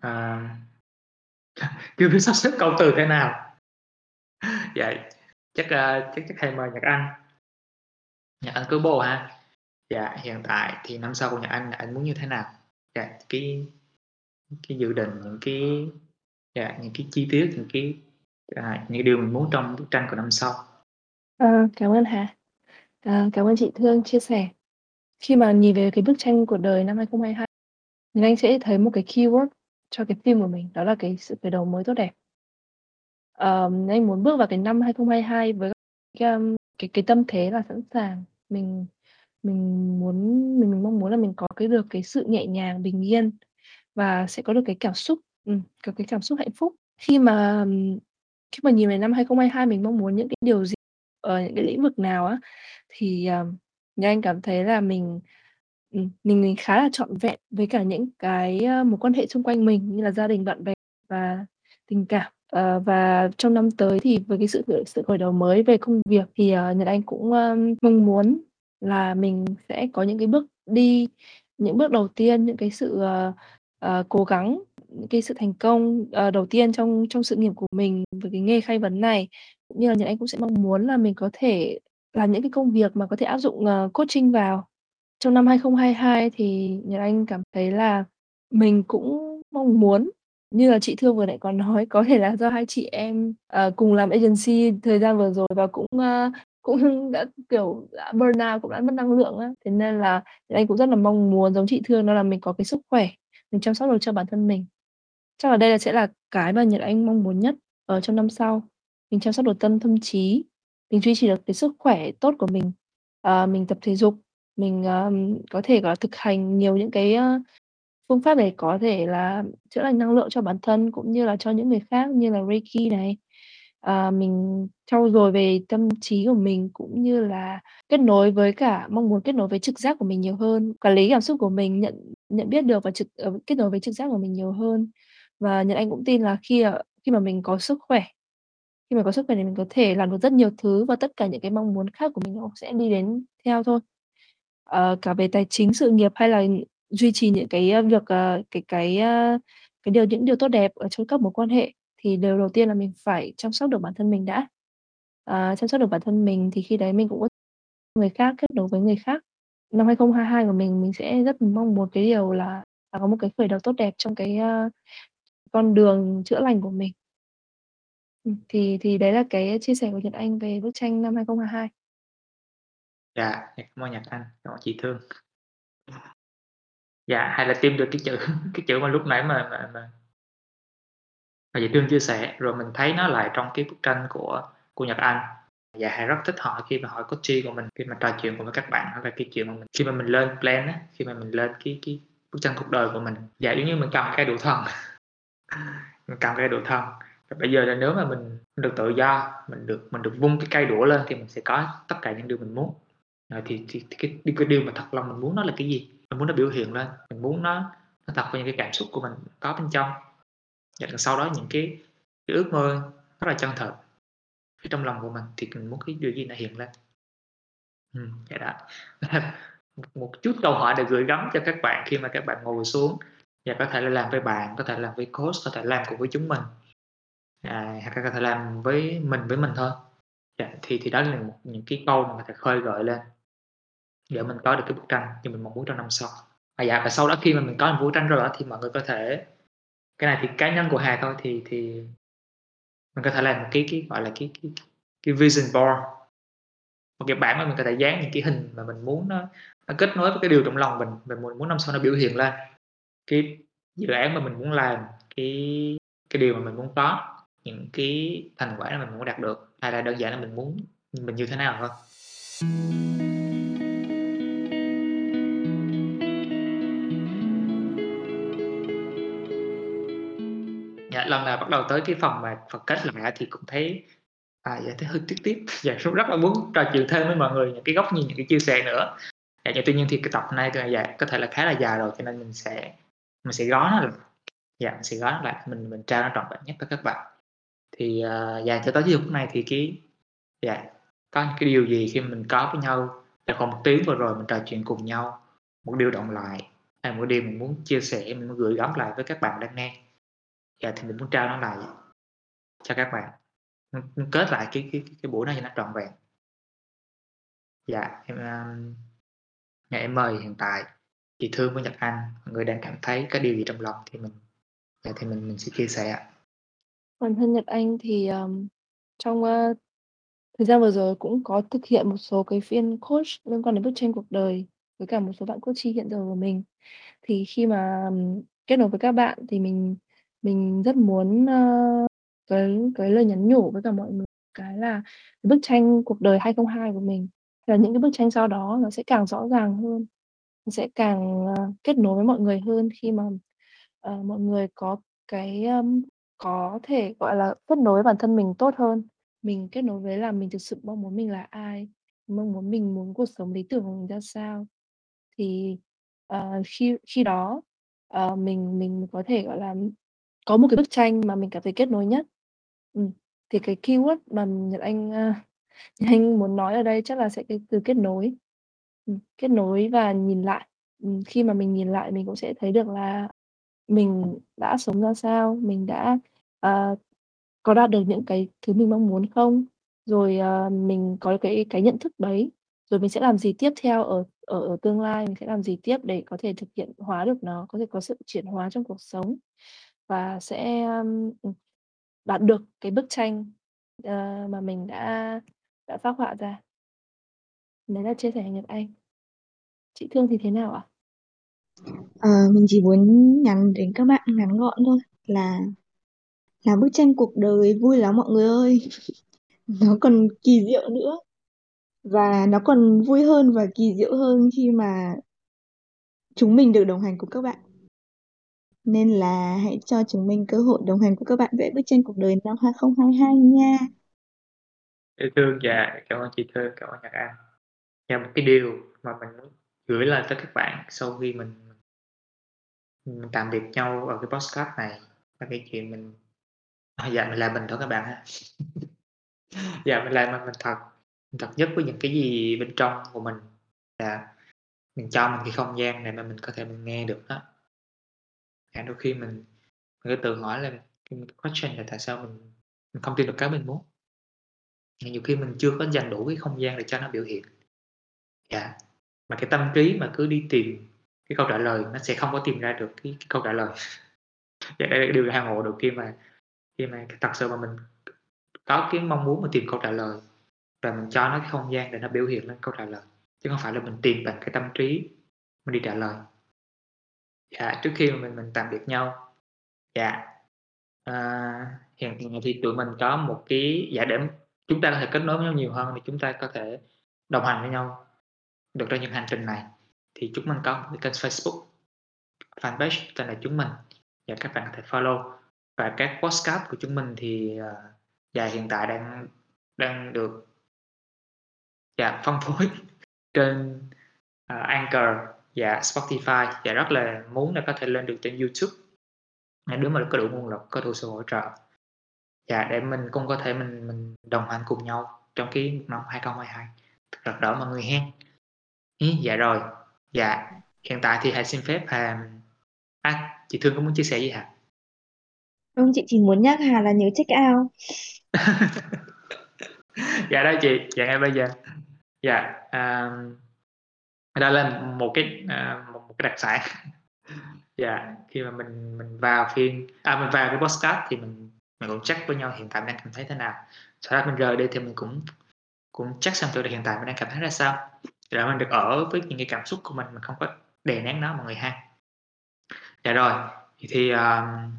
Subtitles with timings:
[0.00, 0.40] à,
[1.96, 3.56] chưa biết sắp xếp câu từ thế nào.
[4.74, 4.92] Dạ,
[5.54, 7.08] chắc uh, chắc chắc hay mời Nhật Anh.
[8.40, 9.40] Nhật Anh cứ bồ ha.
[9.90, 12.44] Dạ, hiện tại thì năm sau của Nhật Anh anh muốn như thế nào?
[12.94, 13.66] Dạ, cái
[14.68, 15.88] cái dự định những cái
[16.54, 17.96] dạ, những cái chi tiết những cái
[18.56, 20.52] à, những điều mình muốn trong bức tranh của năm sau.
[21.36, 22.36] À, cảm ơn Hà.
[23.00, 24.48] À, cảm ơn chị Thương chia sẻ.
[25.20, 27.46] Khi mà nhìn về cái bức tranh cuộc đời năm 2022
[28.14, 29.46] thì anh sẽ thấy một cái keyword
[29.90, 32.10] cho cái phim của mình, đó là cái sự khởi đầu mới tốt đẹp.
[33.32, 35.72] Ờm, anh muốn bước vào cái năm 2022 với
[36.18, 38.24] cái, um, cái cái tâm thế là sẵn sàng.
[38.50, 38.86] Mình
[39.44, 40.16] mình muốn
[40.60, 43.32] mình mình mong muốn là mình có cái được cái sự nhẹ nhàng, bình yên
[43.96, 45.54] và sẽ có được cái cảm xúc ừ,
[45.86, 46.74] có cái cảm xúc hạnh phúc.
[46.98, 47.66] Khi mà,
[48.52, 50.74] khi mà nhìn về năm 2022 mình mong muốn những cái điều gì
[51.22, 52.38] ở những cái lĩnh vực nào á,
[52.90, 53.46] thì, ờ,
[53.96, 55.20] như anh cảm thấy là mình,
[55.92, 59.26] ừ, mình mình khá là trọn vẹn với cả những cái, ơ, mối quan hệ
[59.26, 60.74] xung quanh mình như là gia đình, bạn bè
[61.08, 61.46] và
[61.88, 62.32] tình cảm.
[62.50, 65.76] Ờ, và trong năm tới thì với cái sự khởi sự khởi đầu mới về
[65.78, 68.40] công việc thì, ờ, Nhật Anh cũng, ơ, mong muốn
[68.80, 71.08] là mình sẽ có những cái bước đi,
[71.58, 73.32] những bước đầu tiên, những cái sự, ờ,
[73.78, 77.52] ờ, cố gắng, những cái sự thành công, ờ, đầu tiên trong trong sự nghiệp
[77.56, 79.28] của mình với cái nghề khai vấn này.
[79.68, 81.78] Cũng như là Nhật Anh cũng sẽ mong muốn là mình có thể
[82.12, 84.66] làm những cái công việc mà có thể áp dụng, ờ, coaching vào.
[85.20, 88.04] Trong năm 2022 thì Nhật Anh cảm thấy là
[88.52, 90.10] mình cũng mong muốn
[90.50, 93.34] như là chị Thương vừa nãy có nói, có thể là do hai chị em,
[93.46, 96.30] ờ, cùng làm agency thời gian vừa rồi và cũng, ơ,
[96.62, 96.78] cũng
[97.12, 99.48] đã, kiểu, đã burnout, cũng đã mất năng lượng á.
[99.64, 102.40] Thế nên là Anh cũng rất là mong muốn giống chị Thương đó là mình
[102.40, 103.08] có cái sức khỏe,
[103.52, 104.66] mình chăm sóc được cho bản thân mình.
[105.38, 107.54] Chắc là đây là sẽ là cái mà Nhật Anh mong muốn nhất
[107.86, 108.62] ở trong năm sau.
[109.10, 110.44] Mình chăm sóc được tâm tâm trí,
[110.90, 112.72] mình duy trì được cái sức khỏe tốt của mình,
[113.22, 114.14] ờ, mình tập thể dục,
[114.56, 115.10] mình, ờ,
[115.50, 117.40] có thể, gọi là, thực hành nhiều những cái, ơ,
[118.10, 121.26] phương pháp để có thể là chữa lành năng lượng cho bản thân cũng như
[121.26, 123.18] là cho những người khác như là Reiki này.
[123.80, 128.52] À, mình trau dồi về tâm trí của mình cũng như là kết nối với
[128.52, 131.20] cả mong muốn kết nối với trực giác của mình nhiều hơn, quản lý cảm
[131.20, 131.94] xúc của mình, nhận
[132.28, 134.90] nhận biết được và trực ờ, kết nối với trực giác của mình nhiều hơn.
[135.40, 138.02] Và Nhật Anh cũng tin là khi, ờ, khi mà mình có sức khỏe,
[138.90, 140.96] khi mà có sức khỏe thì mình có thể làm được rất nhiều thứ và
[140.96, 143.62] tất cả những cái mong muốn khác của mình nó cũng sẽ đi đến theo
[143.64, 143.80] thôi.
[144.64, 146.42] Ờ, cả về tài chính, sự nghiệp hay là
[146.90, 149.38] duy trì những cái, ờ, việc, ờ, cái cái, ờ,
[149.82, 152.48] cái điều những điều tốt đẹp ở trong các mối quan hệ thì điều đầu
[152.48, 154.48] tiên là mình phải chăm sóc được bản thân mình đã.
[155.24, 157.28] À, chăm sóc được bản thân mình thì khi đấy mình cũng có
[157.98, 159.22] người khác, kết nối với người khác.
[159.74, 163.16] Năm 2022 của mình, mình sẽ rất mong muốn cái điều là là có một
[163.20, 164.70] cái khởi đầu tốt đẹp trong cái, ơ,
[165.52, 166.92] con đường chữa lành của mình.
[168.24, 171.16] Ừm, thì thì đấy là cái chia sẻ của Nhật Anh về bức tranh năm
[171.16, 171.68] 2022.
[173.14, 174.98] Dạ, dạ, cảm ơn Nhật Anh, cảm ơn chị Thương.
[177.10, 178.18] Dạ, hay là tìm được cái chữ
[178.54, 179.90] cái chữ mà lúc nãy mà mà mà
[181.54, 184.48] mà chị Thương chia sẻ, rồi mình thấy nó lại trong cái bức tranh của
[184.74, 185.36] của Nhật Anh.
[185.78, 188.36] Dạ, hay rất thích họ khi mà hỏi coachee của mình, khi mà trò chuyện
[188.36, 190.66] cùng với các bạn hay là cái chuyện mà mình khi mà mình lên plan
[190.66, 192.00] á, khi mà mình lên cái cái
[192.32, 194.64] bức tranh cuộc đời của mình, dạ, giống như mình cầm cây đũa thần,
[196.08, 196.84] mình cầm cây đũa thần.
[197.28, 200.38] Và bây giờ là nếu mà mình được tự do, mình được mình được vung
[200.38, 202.74] cái cây đũa lên thì mình sẽ có tất cả những điều mình muốn.
[203.28, 205.68] Rồi thì thì thì cái cái điều mà thật lòng mình muốn nó là cái
[205.68, 205.99] gì?
[206.10, 207.72] Mình muốn nó biểu hiện lên, mình muốn nó
[208.06, 209.90] nó thật với những cái cảm xúc của mình có bên trong.
[210.80, 211.82] Và đằng sau đó những cái
[212.26, 213.76] cái ước mơ rất là chân thật
[214.62, 216.68] phía trong lòng của mình thì mình muốn cái điều gì nó hiện lên.
[217.94, 218.52] ừ, vậy đó.
[219.76, 222.38] Một một chút câu hỏi để gửi gắm cho các bạn khi mà các bạn
[222.44, 222.98] ngồi xuống
[223.46, 225.84] và có thể là làm với bạn, có thể làm với coach, có thể làm
[225.88, 226.40] cùng với chúng mình.
[227.42, 229.70] À, hoặc là có thể làm với mình với mình thôi.
[230.38, 232.98] Dạ, thì thì đó là một những cái câu mà thầy khơi gợi lên
[234.10, 236.08] để mình có được cái bức tranh như mình mong muốn trong năm sau.
[236.56, 238.44] À, dạ, và sau đó khi mà mình có một bức tranh rồi đó thì
[238.44, 239.24] mọi người có thể
[239.98, 241.84] cái này thì cá nhân của Hà thôi thì thì
[242.96, 244.52] mình có thể làm một cái cái, gọi là, cái cái
[245.02, 245.80] cái vision board.
[246.98, 249.28] Một cái bảng mà mình có thể dán những cái hình mà mình muốn nó
[249.66, 251.82] nó kết nối với cái điều trong lòng mình, mình muốn muốn năm sau nó
[251.82, 252.32] biểu hiện lên.
[253.06, 253.38] Cái
[253.76, 254.78] dự án mà mình muốn làm,
[255.16, 255.78] cái
[256.10, 259.56] cái điều mà mình muốn có, những cái thành quả mà mình muốn đạt được,
[259.60, 260.56] hay là đơn giản là mình muốn
[260.92, 261.68] mình như thế nào thôi.
[271.10, 273.84] Lần nào bắt đầu tới cái phần mà phần kết lại thì cũng thấy
[274.42, 275.44] à dạ thấy hơi tiếc tiếc.
[275.62, 278.06] Dạ rất rất là muốn trò chuyện thêm với mọi người những cái góc nhìn
[278.06, 278.96] những cái chia sẻ nữa.
[279.44, 281.78] Dạ nhưng tuy nhiên thì cái tập này dạ có thể là khá là dài
[281.78, 282.72] rồi cho nên mình sẽ
[283.24, 283.90] mình sẽ gói nó lại.
[284.58, 286.84] Dạ mình sẽ gói nó lại mình mình trao nó trọn vẹn nhất với các
[286.84, 287.06] bạn.
[287.76, 289.80] Thì uh, dạ cho tới lúc này thì cái
[290.42, 290.64] dạ
[291.10, 293.02] có cái điều gì khi mình có với nhau?
[293.26, 295.22] Là còn một tiếng vừa rồi mình trò chuyện cùng nhau
[295.64, 296.48] một điều động lại
[296.82, 299.40] hay một điều mình muốn chia sẻ mình muốn gửi gắm lại với các bạn
[299.40, 299.76] đang nghe
[300.62, 301.58] dạ thì mình muốn trao nó lại
[302.62, 303.10] cho các bạn.
[304.12, 305.88] Kết lại cái cái cái buổi này cho nó trọn vẹn.
[307.66, 308.74] Dạ em um,
[309.68, 310.64] em mời hiện tại
[311.18, 313.98] chị thương với nhật anh người đang cảm thấy có điều gì trong lòng thì
[313.98, 314.12] mình
[314.84, 316.06] dạ thì mình mình sẽ chia sẻ
[317.00, 318.48] bản thân nhật anh thì um,
[318.98, 319.56] trong uh,
[320.38, 323.54] thời gian vừa rồi cũng có thực hiện một số cái phiên coach liên quan
[323.54, 324.46] đến bức tranh cuộc đời
[324.78, 326.42] với cả một số bạn coach hiện giờ của mình.
[327.02, 329.76] Thì khi mà um, kết nối với các bạn thì mình
[330.22, 331.86] mình rất muốn uh,
[332.30, 334.82] cái cái lời nhắn nhủ với cả mọi người cái là
[335.22, 337.08] bức tranh cuộc đời 2002 của mình
[337.46, 339.86] là những cái bức tranh sau đó nó sẽ càng rõ ràng hơn
[340.46, 343.04] nó sẽ càng uh, kết nối với mọi người hơn khi mà
[343.88, 344.76] uh, mọi người có
[345.08, 345.82] cái um,
[346.18, 348.82] có thể gọi là kết nối với bản thân mình tốt hơn.
[349.22, 351.68] Mình kết nối với là mình thực sự mong muốn mình là ai
[352.06, 354.46] mong muốn mình muốn cuộc sống lý tưởng của mình ra sao.
[355.18, 355.56] Thì
[356.14, 357.42] uh, khi khi đó
[357.98, 359.54] uh, mình mình có thể gọi là
[360.30, 362.06] có một cái bức tranh mà mình cảm thấy kết nối nhất
[362.72, 362.90] Ừm,
[363.30, 365.24] thì cái keyword mà Nhật Anh, à, a,
[365.80, 368.14] Nhật Anh muốn nói ở đây chắc là sẽ cái từ kết nối.
[368.86, 370.48] Ừm, kết nối và nhìn lại.
[370.82, 373.08] Ừm, khi mà mình nhìn lại mình cũng sẽ thấy được là
[373.68, 375.98] mình đã sống ra sao, mình đã,
[376.40, 376.76] ờ,
[377.42, 379.44] có đạt được những cái thứ mình mong muốn không?
[379.86, 382.32] Rồi, ờ, mình có cái cái nhận thức đấy,
[382.70, 385.42] rồi mình sẽ làm gì tiếp theo ở ở ở tương lai, mình sẽ làm
[385.42, 388.26] gì tiếp để có thể thực hiện hóa được nó, có thể có sự chuyển
[388.26, 389.16] hóa trong cuộc sống
[389.90, 391.32] và sẽ, ưm, ừm
[392.04, 393.32] đạt được cái bức tranh,
[393.84, 393.92] ờ,
[394.30, 395.20] mà mình đã
[395.66, 396.42] đã phác họa ra.
[397.66, 398.72] Đấy là chia sẻ Nhật Anh.
[399.74, 400.62] Chị Thương thì thế nào ạ?
[402.00, 402.82] Ờ, mình chỉ muốn
[403.22, 405.40] nhắn đến các bạn ngắn gọn thôi là
[406.44, 408.68] là bức tranh cuộc đời vui lắm mọi người ơi.
[409.62, 410.98] Nó còn kỳ diệu nữa.
[411.84, 414.94] Và nó còn vui hơn và kỳ diệu hơn khi mà
[416.16, 417.38] chúng mình được đồng hành cùng các bạn.
[418.72, 421.62] Nên là hãy cho chúng mình cơ hội đồng hành cùng các bạn vẽ bức
[421.66, 423.58] tranh cuộc đời năm 2022 nha.
[424.96, 427.14] Yêu thương dạ, cảm ơn chị thơ cảm ơn Nhật Anh.
[427.88, 428.52] Và một cái điều
[428.82, 429.32] mà mình muốn
[429.66, 431.34] gửi lại tới các bạn sau khi mình
[432.84, 434.80] mình tạm biệt nhau ở cái podcast này
[435.20, 435.92] là cái chuyện mình
[436.76, 438.04] à, dạ mình làm mình thôi các bạn ha.
[439.64, 440.56] dạ mình làm mình, mình thật
[441.12, 443.14] mình thật nhất với những cái gì bên trong của mình
[443.78, 444.14] là
[444.76, 447.22] mình cho mình cái không gian này mà mình có thể mình nghe được đó.
[448.54, 449.24] Dạ, đôi khi mình
[449.84, 450.52] mình cứ tự hỏi là
[451.16, 452.32] question là tại sao mình
[452.72, 453.62] mình không tìm được cái mình muốn.
[454.84, 457.22] Nhiều khi mình chưa có dành đủ cái không gian để cho nó biểu hiện.
[458.32, 458.54] Dạ,
[459.08, 460.68] mà cái tâm trí mà cứ đi tìm
[461.08, 463.32] cái câu trả lời nó sẽ không có tìm ra được cái cái câu trả
[463.32, 463.54] lời.
[464.58, 465.94] Dạ, đây là điều hang ngộ được khi mà
[466.58, 467.50] khi mà thật sự mà mình
[468.44, 470.00] có cái mong muốn mà tìm câu trả lời
[470.62, 472.82] và mình cho nó cái không gian để nó biểu hiện lên câu trả lời,
[473.20, 474.88] chứ không phải là mình tìm bằng cái tâm trí
[475.46, 475.94] mình đi trả lời.
[477.30, 479.14] Dạ, trước khi mà mình mình tạm biệt nhau,
[479.74, 480.06] dạ,
[480.84, 483.98] à, hiện tại thì tụi mình có một cái dạ, để
[484.48, 486.60] chúng ta có thể kết nối với nhau nhiều hơn thì chúng ta có thể
[487.08, 487.86] đồng hành với nhau
[488.54, 489.44] được trong những hành trình này.
[489.94, 491.46] Thì chúng mình có một cái kênh Facebook
[492.40, 493.48] fanpage tên là chúng mình.
[494.08, 495.12] Và các bạn có thể follow.
[495.56, 497.56] Và các podcast của chúng mình thì uh,
[498.12, 499.08] dạ hiện tại đang
[499.56, 500.26] đang được
[501.76, 502.50] dạ phân phối
[503.14, 503.62] trên
[504.32, 506.32] uh, Anchor và Spotify.
[506.44, 508.52] Và rất là muốn là có thể lên được trên YouTube.
[509.46, 511.22] Nếu mà có đủ nguồn lực có đủ sự hỗ trợ.
[512.28, 515.80] Dạ để mình cũng có thể mình mình đồng hành cùng nhau trong cái năm
[515.88, 516.46] 2022
[517.04, 517.82] thật đỡ mọi người hen.
[519.02, 519.40] Dạ rồi.
[519.92, 520.30] Dạ
[520.62, 522.10] hiện tại thì hãy xin phép hà
[522.80, 524.30] à, chị thương có muốn chia sẻ gì hả?
[525.56, 527.52] Không chị chỉ muốn nhắc hà là nhớ check out.
[530.10, 530.48] Dạ đó chị.
[530.76, 531.28] Dạ ngay bây giờ.
[532.02, 533.16] Dạ um,
[534.14, 536.40] đó là một cái uh, một, một cái đặc sản.
[537.56, 541.30] Dạ khi mà mình mình vào phiên à mình vào cái postcard thì mình
[541.60, 543.34] mình cũng check với nhau hiện tại mình đang cảm thấy thế nào.
[543.80, 545.02] Sau đó mình rời đi thì mình cũng
[545.72, 547.70] cũng check xem là hiện tại mình đang cảm thấy ra sao.
[548.10, 550.34] Để mình được ở với những cái cảm xúc của mình mình không có
[550.64, 551.62] đè nén nó mọi người ha.
[552.84, 553.12] Dạ rồi
[553.58, 553.98] thì uh,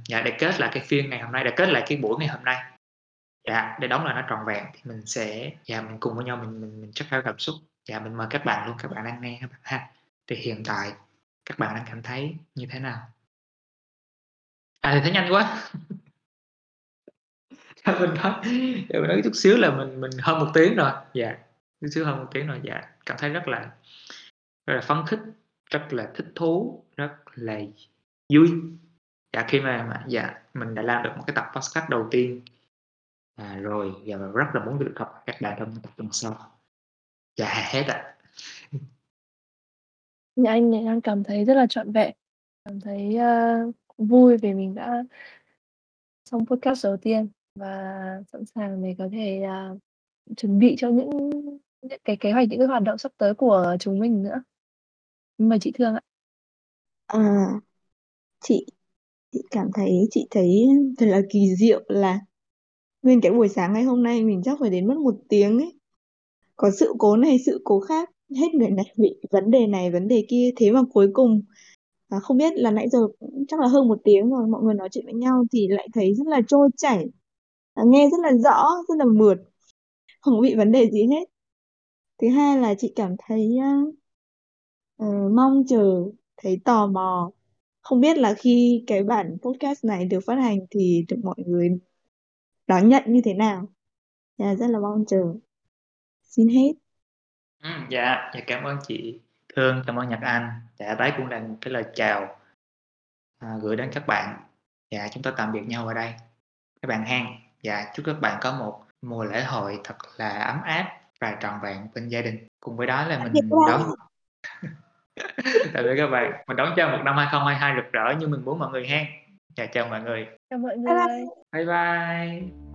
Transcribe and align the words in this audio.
dạ 0.05 0.21
để 0.21 0.35
kết 0.39 0.59
lại 0.59 0.69
cái 0.73 0.83
phiên 0.83 1.09
ngày 1.09 1.19
hôm 1.21 1.31
nay 1.31 1.43
để 1.43 1.53
kết 1.55 1.69
lại 1.69 1.83
cái 1.87 1.97
buổi 1.97 2.15
ngày 2.19 2.27
hôm 2.27 2.43
nay. 2.43 2.63
Dạ 3.47 3.77
để 3.79 3.87
đóng 3.87 4.05
là 4.05 4.13
nó 4.13 4.23
trọn 4.29 4.45
vẹn 4.45 4.65
thì 4.73 4.81
mình 4.83 5.05
sẽ 5.05 5.51
dạ 5.63 5.81
mình 5.81 5.97
cùng 5.99 6.15
với 6.15 6.25
nhau 6.25 6.37
mình 6.37 6.61
mình, 6.61 6.81
mình 6.81 6.91
check 6.93 7.13
out 7.13 7.25
cảm 7.25 7.39
xúc 7.39 7.55
dạ 7.85 7.99
mình 7.99 8.13
mời 8.13 8.27
các 8.29 8.45
bạn 8.45 8.67
luôn 8.67 8.77
các 8.79 8.91
bạn 8.91 9.03
đang 9.05 9.21
nghe 9.21 9.37
các 9.41 9.51
bạn 9.51 9.59
ha. 9.63 9.91
Thì 10.27 10.35
hiện 10.35 10.63
tại 10.65 10.93
các 11.45 11.59
bạn 11.59 11.75
đang 11.75 11.85
cảm 11.87 12.01
thấy 12.01 12.35
như 12.55 12.67
thế 12.71 12.79
nào? 12.79 13.07
À 14.81 14.91
thì 14.93 14.99
thấy 15.01 15.11
nhanh 15.11 15.33
quá. 15.33 15.63
Dạ, 17.85 17.99
mình 17.99 18.13
nói 18.13 18.33
dạ, 18.89 18.99
mình 18.99 19.07
nói 19.07 19.21
chút 19.23 19.31
xíu 19.33 19.57
là 19.57 19.71
mình 19.71 20.01
mình 20.01 20.11
hơn 20.19 20.39
một 20.39 20.51
tiếng 20.53 20.75
rồi, 20.75 20.91
dạ, 21.13 21.37
chút 21.81 21.87
xíu 21.91 22.05
hơn 22.05 22.17
một 22.17 22.27
tiếng 22.31 22.47
rồi, 22.47 22.59
dạ, 22.63 22.81
cảm 23.05 23.17
thấy 23.19 23.29
rất 23.29 23.47
là 23.47 23.71
rất 24.67 24.73
là 24.73 24.81
phấn 24.81 24.97
khích, 25.07 25.19
rất 25.71 25.87
là 25.93 26.11
thích 26.15 26.27
thú, 26.35 26.83
rất 26.97 27.15
là 27.33 27.59
vui. 28.33 28.49
Dạ, 29.33 29.45
khi 29.47 29.61
mà 29.61 29.85
mà 29.89 30.03
dạ, 30.07 30.33
mình 30.53 30.75
đã 30.75 30.81
làm 30.81 31.03
được 31.03 31.11
một 31.17 31.23
cái 31.27 31.35
tập 31.35 31.51
podcast 31.55 31.89
đầu 31.89 32.07
tiên, 32.11 32.41
à, 33.35 33.57
rồi 33.61 33.93
và 34.05 34.17
rất 34.17 34.45
là 34.53 34.65
muốn 34.65 34.79
được 34.79 34.93
gặp 34.95 35.09
các 35.25 35.35
bạn 35.41 35.55
trong 35.59 35.75
tập 35.83 35.91
tuần 35.95 36.09
sau. 36.11 36.60
Dạ, 37.37 37.69
hết 37.71 37.83
ạ. 37.87 38.15
Như 40.35 40.45
anh 40.49 40.71
thì 40.71 40.85
đang 40.85 41.01
cảm 41.01 41.23
thấy 41.23 41.45
rất 41.45 41.53
là 41.53 41.65
trọn 41.69 41.91
vẹn, 41.91 42.15
cảm 42.65 42.79
thấy, 42.79 43.15
ơ, 43.15 43.57
vui 43.97 44.37
vì 44.37 44.53
mình 44.53 44.75
đã 44.75 45.03
xong 46.25 46.45
podcast 46.45 46.85
đầu 46.85 46.97
tiên 46.97 47.27
và 47.55 48.23
sẵn 48.31 48.45
sàng 48.45 48.83
để 48.83 48.95
có 48.97 49.09
thể, 49.11 49.41
à, 49.43 49.69
chuẩn 50.37 50.59
bị 50.59 50.75
cho 50.77 50.89
những 50.89 51.09
những 51.81 51.99
cái 52.03 52.17
kế 52.17 52.31
hoạch, 52.31 52.49
những 52.49 52.59
cái 52.59 52.67
hoạt 52.67 52.83
động 52.83 52.97
sắp 52.97 53.11
tới 53.17 53.33
của 53.33 53.75
chúng 53.79 53.99
mình 53.99 54.23
nữa. 54.23 54.43
Mời 55.37 55.59
chị 55.59 55.71
Thương 55.75 55.93
ạ. 55.95 56.01
À, 57.07 57.19
chị 58.41 58.65
chị 59.31 59.41
cảm 59.51 59.69
thấy 59.73 60.07
chị 60.11 60.27
thấy 60.31 60.67
thật 60.97 61.05
là 61.05 61.21
kỳ 61.29 61.55
diệu 61.55 61.81
là 61.87 62.19
nguyên 63.01 63.21
cái 63.21 63.31
buổi 63.31 63.49
sáng 63.49 63.73
ngày 63.73 63.83
hôm 63.83 64.03
nay 64.03 64.23
mình 64.25 64.41
chắc 64.45 64.57
phải 64.59 64.69
đến 64.69 64.87
mất 64.87 64.97
1 64.97 65.15
tiếng 65.29 65.59
ấy. 65.59 65.80
Có 66.55 66.71
sự 66.79 66.93
cố 66.97 67.17
này, 67.17 67.37
sự 67.45 67.61
cố 67.63 67.79
khác, 67.79 68.09
hết 68.39 68.53
người 68.53 68.69
này 68.69 68.85
bị 68.97 69.15
vấn 69.31 69.51
đề 69.51 69.67
này, 69.67 69.91
vấn 69.91 70.07
đề 70.07 70.25
kia, 70.29 70.51
thế 70.55 70.71
mà 70.71 70.81
cuối 70.93 71.09
cùng, 71.13 71.41
à, 72.09 72.19
không 72.19 72.37
biết 72.37 72.53
là 72.55 72.71
nãy 72.71 72.89
giờ 72.89 72.99
chắc 73.47 73.59
là 73.59 73.67
hơn 73.67 73.87
một 73.87 74.01
tiếng 74.03 74.29
rồi, 74.29 74.47
mọi 74.47 74.63
người 74.63 74.73
nói 74.73 74.89
chuyện 74.91 75.05
với 75.05 75.13
nhau 75.13 75.43
thì 75.53 75.67
lại 75.67 75.87
thấy 75.93 76.13
rất 76.15 76.27
là 76.27 76.41
trôi 76.47 76.69
chảy, 76.77 77.05
à, 77.73 77.83
nghe 77.87 78.09
rất 78.09 78.17
là 78.23 78.31
rõ, 78.43 78.65
rất 78.89 78.95
là 78.97 79.05
mượt, 79.05 79.37
không 80.21 80.41
bị 80.41 80.55
vấn 80.55 80.71
đề 80.71 80.89
gì 80.91 81.07
hết. 81.07 81.25
Thứ 82.21 82.29
hai 82.29 82.59
là 82.59 82.75
chị 82.75 82.93
cảm 82.95 83.15
thấy, 83.27 83.57
uh, 85.03 85.31
mong 85.33 85.63
chờ, 85.67 86.03
thấy 86.37 86.61
tò 86.65 86.87
mò, 86.87 87.31
không 87.81 88.01
biết 88.01 88.17
là 88.17 88.33
khi 88.33 88.83
cái 88.87 89.03
bản 89.03 89.37
podcast 89.41 89.85
này 89.85 90.05
được 90.05 90.19
phát 90.25 90.35
hành 90.35 90.59
thì 90.71 91.05
được 91.09 91.17
mọi 91.23 91.35
người 91.45 91.69
đón 92.67 92.89
nhận 92.89 93.03
như 93.07 93.21
thế 93.25 93.33
nào. 93.33 93.67
Nên 94.37 94.57
rất 94.57 94.67
là 94.67 94.79
mong 94.79 95.05
chờ. 95.07 95.33
Xin 96.31 96.47
hết. 96.47 96.71
Ừm, 97.63 97.85
dạ, 97.89 98.31
dạ, 98.35 98.41
cảm 98.47 98.63
ơn 98.63 98.77
chị 98.87 99.19
Thương, 99.55 99.83
cảm 99.87 99.95
ơn 99.95 100.09
Nhật 100.09 100.19
Anh. 100.21 100.51
Dạ, 100.75 100.95
đấy 100.95 101.11
cũng 101.17 101.27
là 101.27 101.39
một 101.39 101.55
cái 101.61 101.73
lời 101.73 101.83
chào, 101.95 102.39
à, 103.39 103.49
gửi 103.61 103.75
đến 103.75 103.89
các 103.93 104.07
bạn. 104.07 104.37
Dạ, 104.91 105.07
chúng 105.11 105.23
ta 105.23 105.31
tạm 105.37 105.51
biệt 105.51 105.61
nhau 105.67 105.87
ở 105.87 105.93
đây. 105.93 106.13
Các 106.81 106.87
bạn 106.87 107.05
hen. 107.05 107.25
Dạ, 107.63 107.91
chúc 107.95 108.05
các 108.05 108.21
bạn 108.21 108.37
có 108.41 108.51
một 108.51 108.85
mùa 109.01 109.23
lễ 109.23 109.43
hội 109.43 109.79
thật 109.83 109.95
là 110.17 110.29
ấm 110.29 110.61
áp 110.63 110.97
và 111.19 111.37
trọn 111.41 111.53
vẹn 111.63 111.87
bên 111.95 112.07
gia 112.07 112.21
đình. 112.21 112.47
Cùng 112.59 112.77
với 112.77 112.87
đó 112.87 113.05
là 113.07 113.23
mình 113.23 113.49
đón 113.67 113.81
tạm 115.73 115.83
biệt 115.83 115.95
các 115.97 116.07
bạn. 116.07 116.43
Mình 116.47 116.57
đón 116.57 116.73
chào 116.75 116.97
một 116.97 117.03
năm 117.05 117.17
2022 117.17 117.75
rực 117.75 117.91
rỡ 117.91 118.13
như 118.19 118.27
mình 118.27 118.45
muốn 118.45 118.59
mọi 118.59 118.71
người 118.71 118.87
hen. 118.87 119.05
Dạ, 119.55 119.65
chào 119.65 119.87
mọi 119.87 120.01
người. 120.01 120.27
Chào 120.49 120.59
mọi 120.59 120.75
Bye 120.75 120.95
bye. 120.95 121.07
người. 121.07 121.25
Bye 121.51 121.65
bye. 121.65 122.70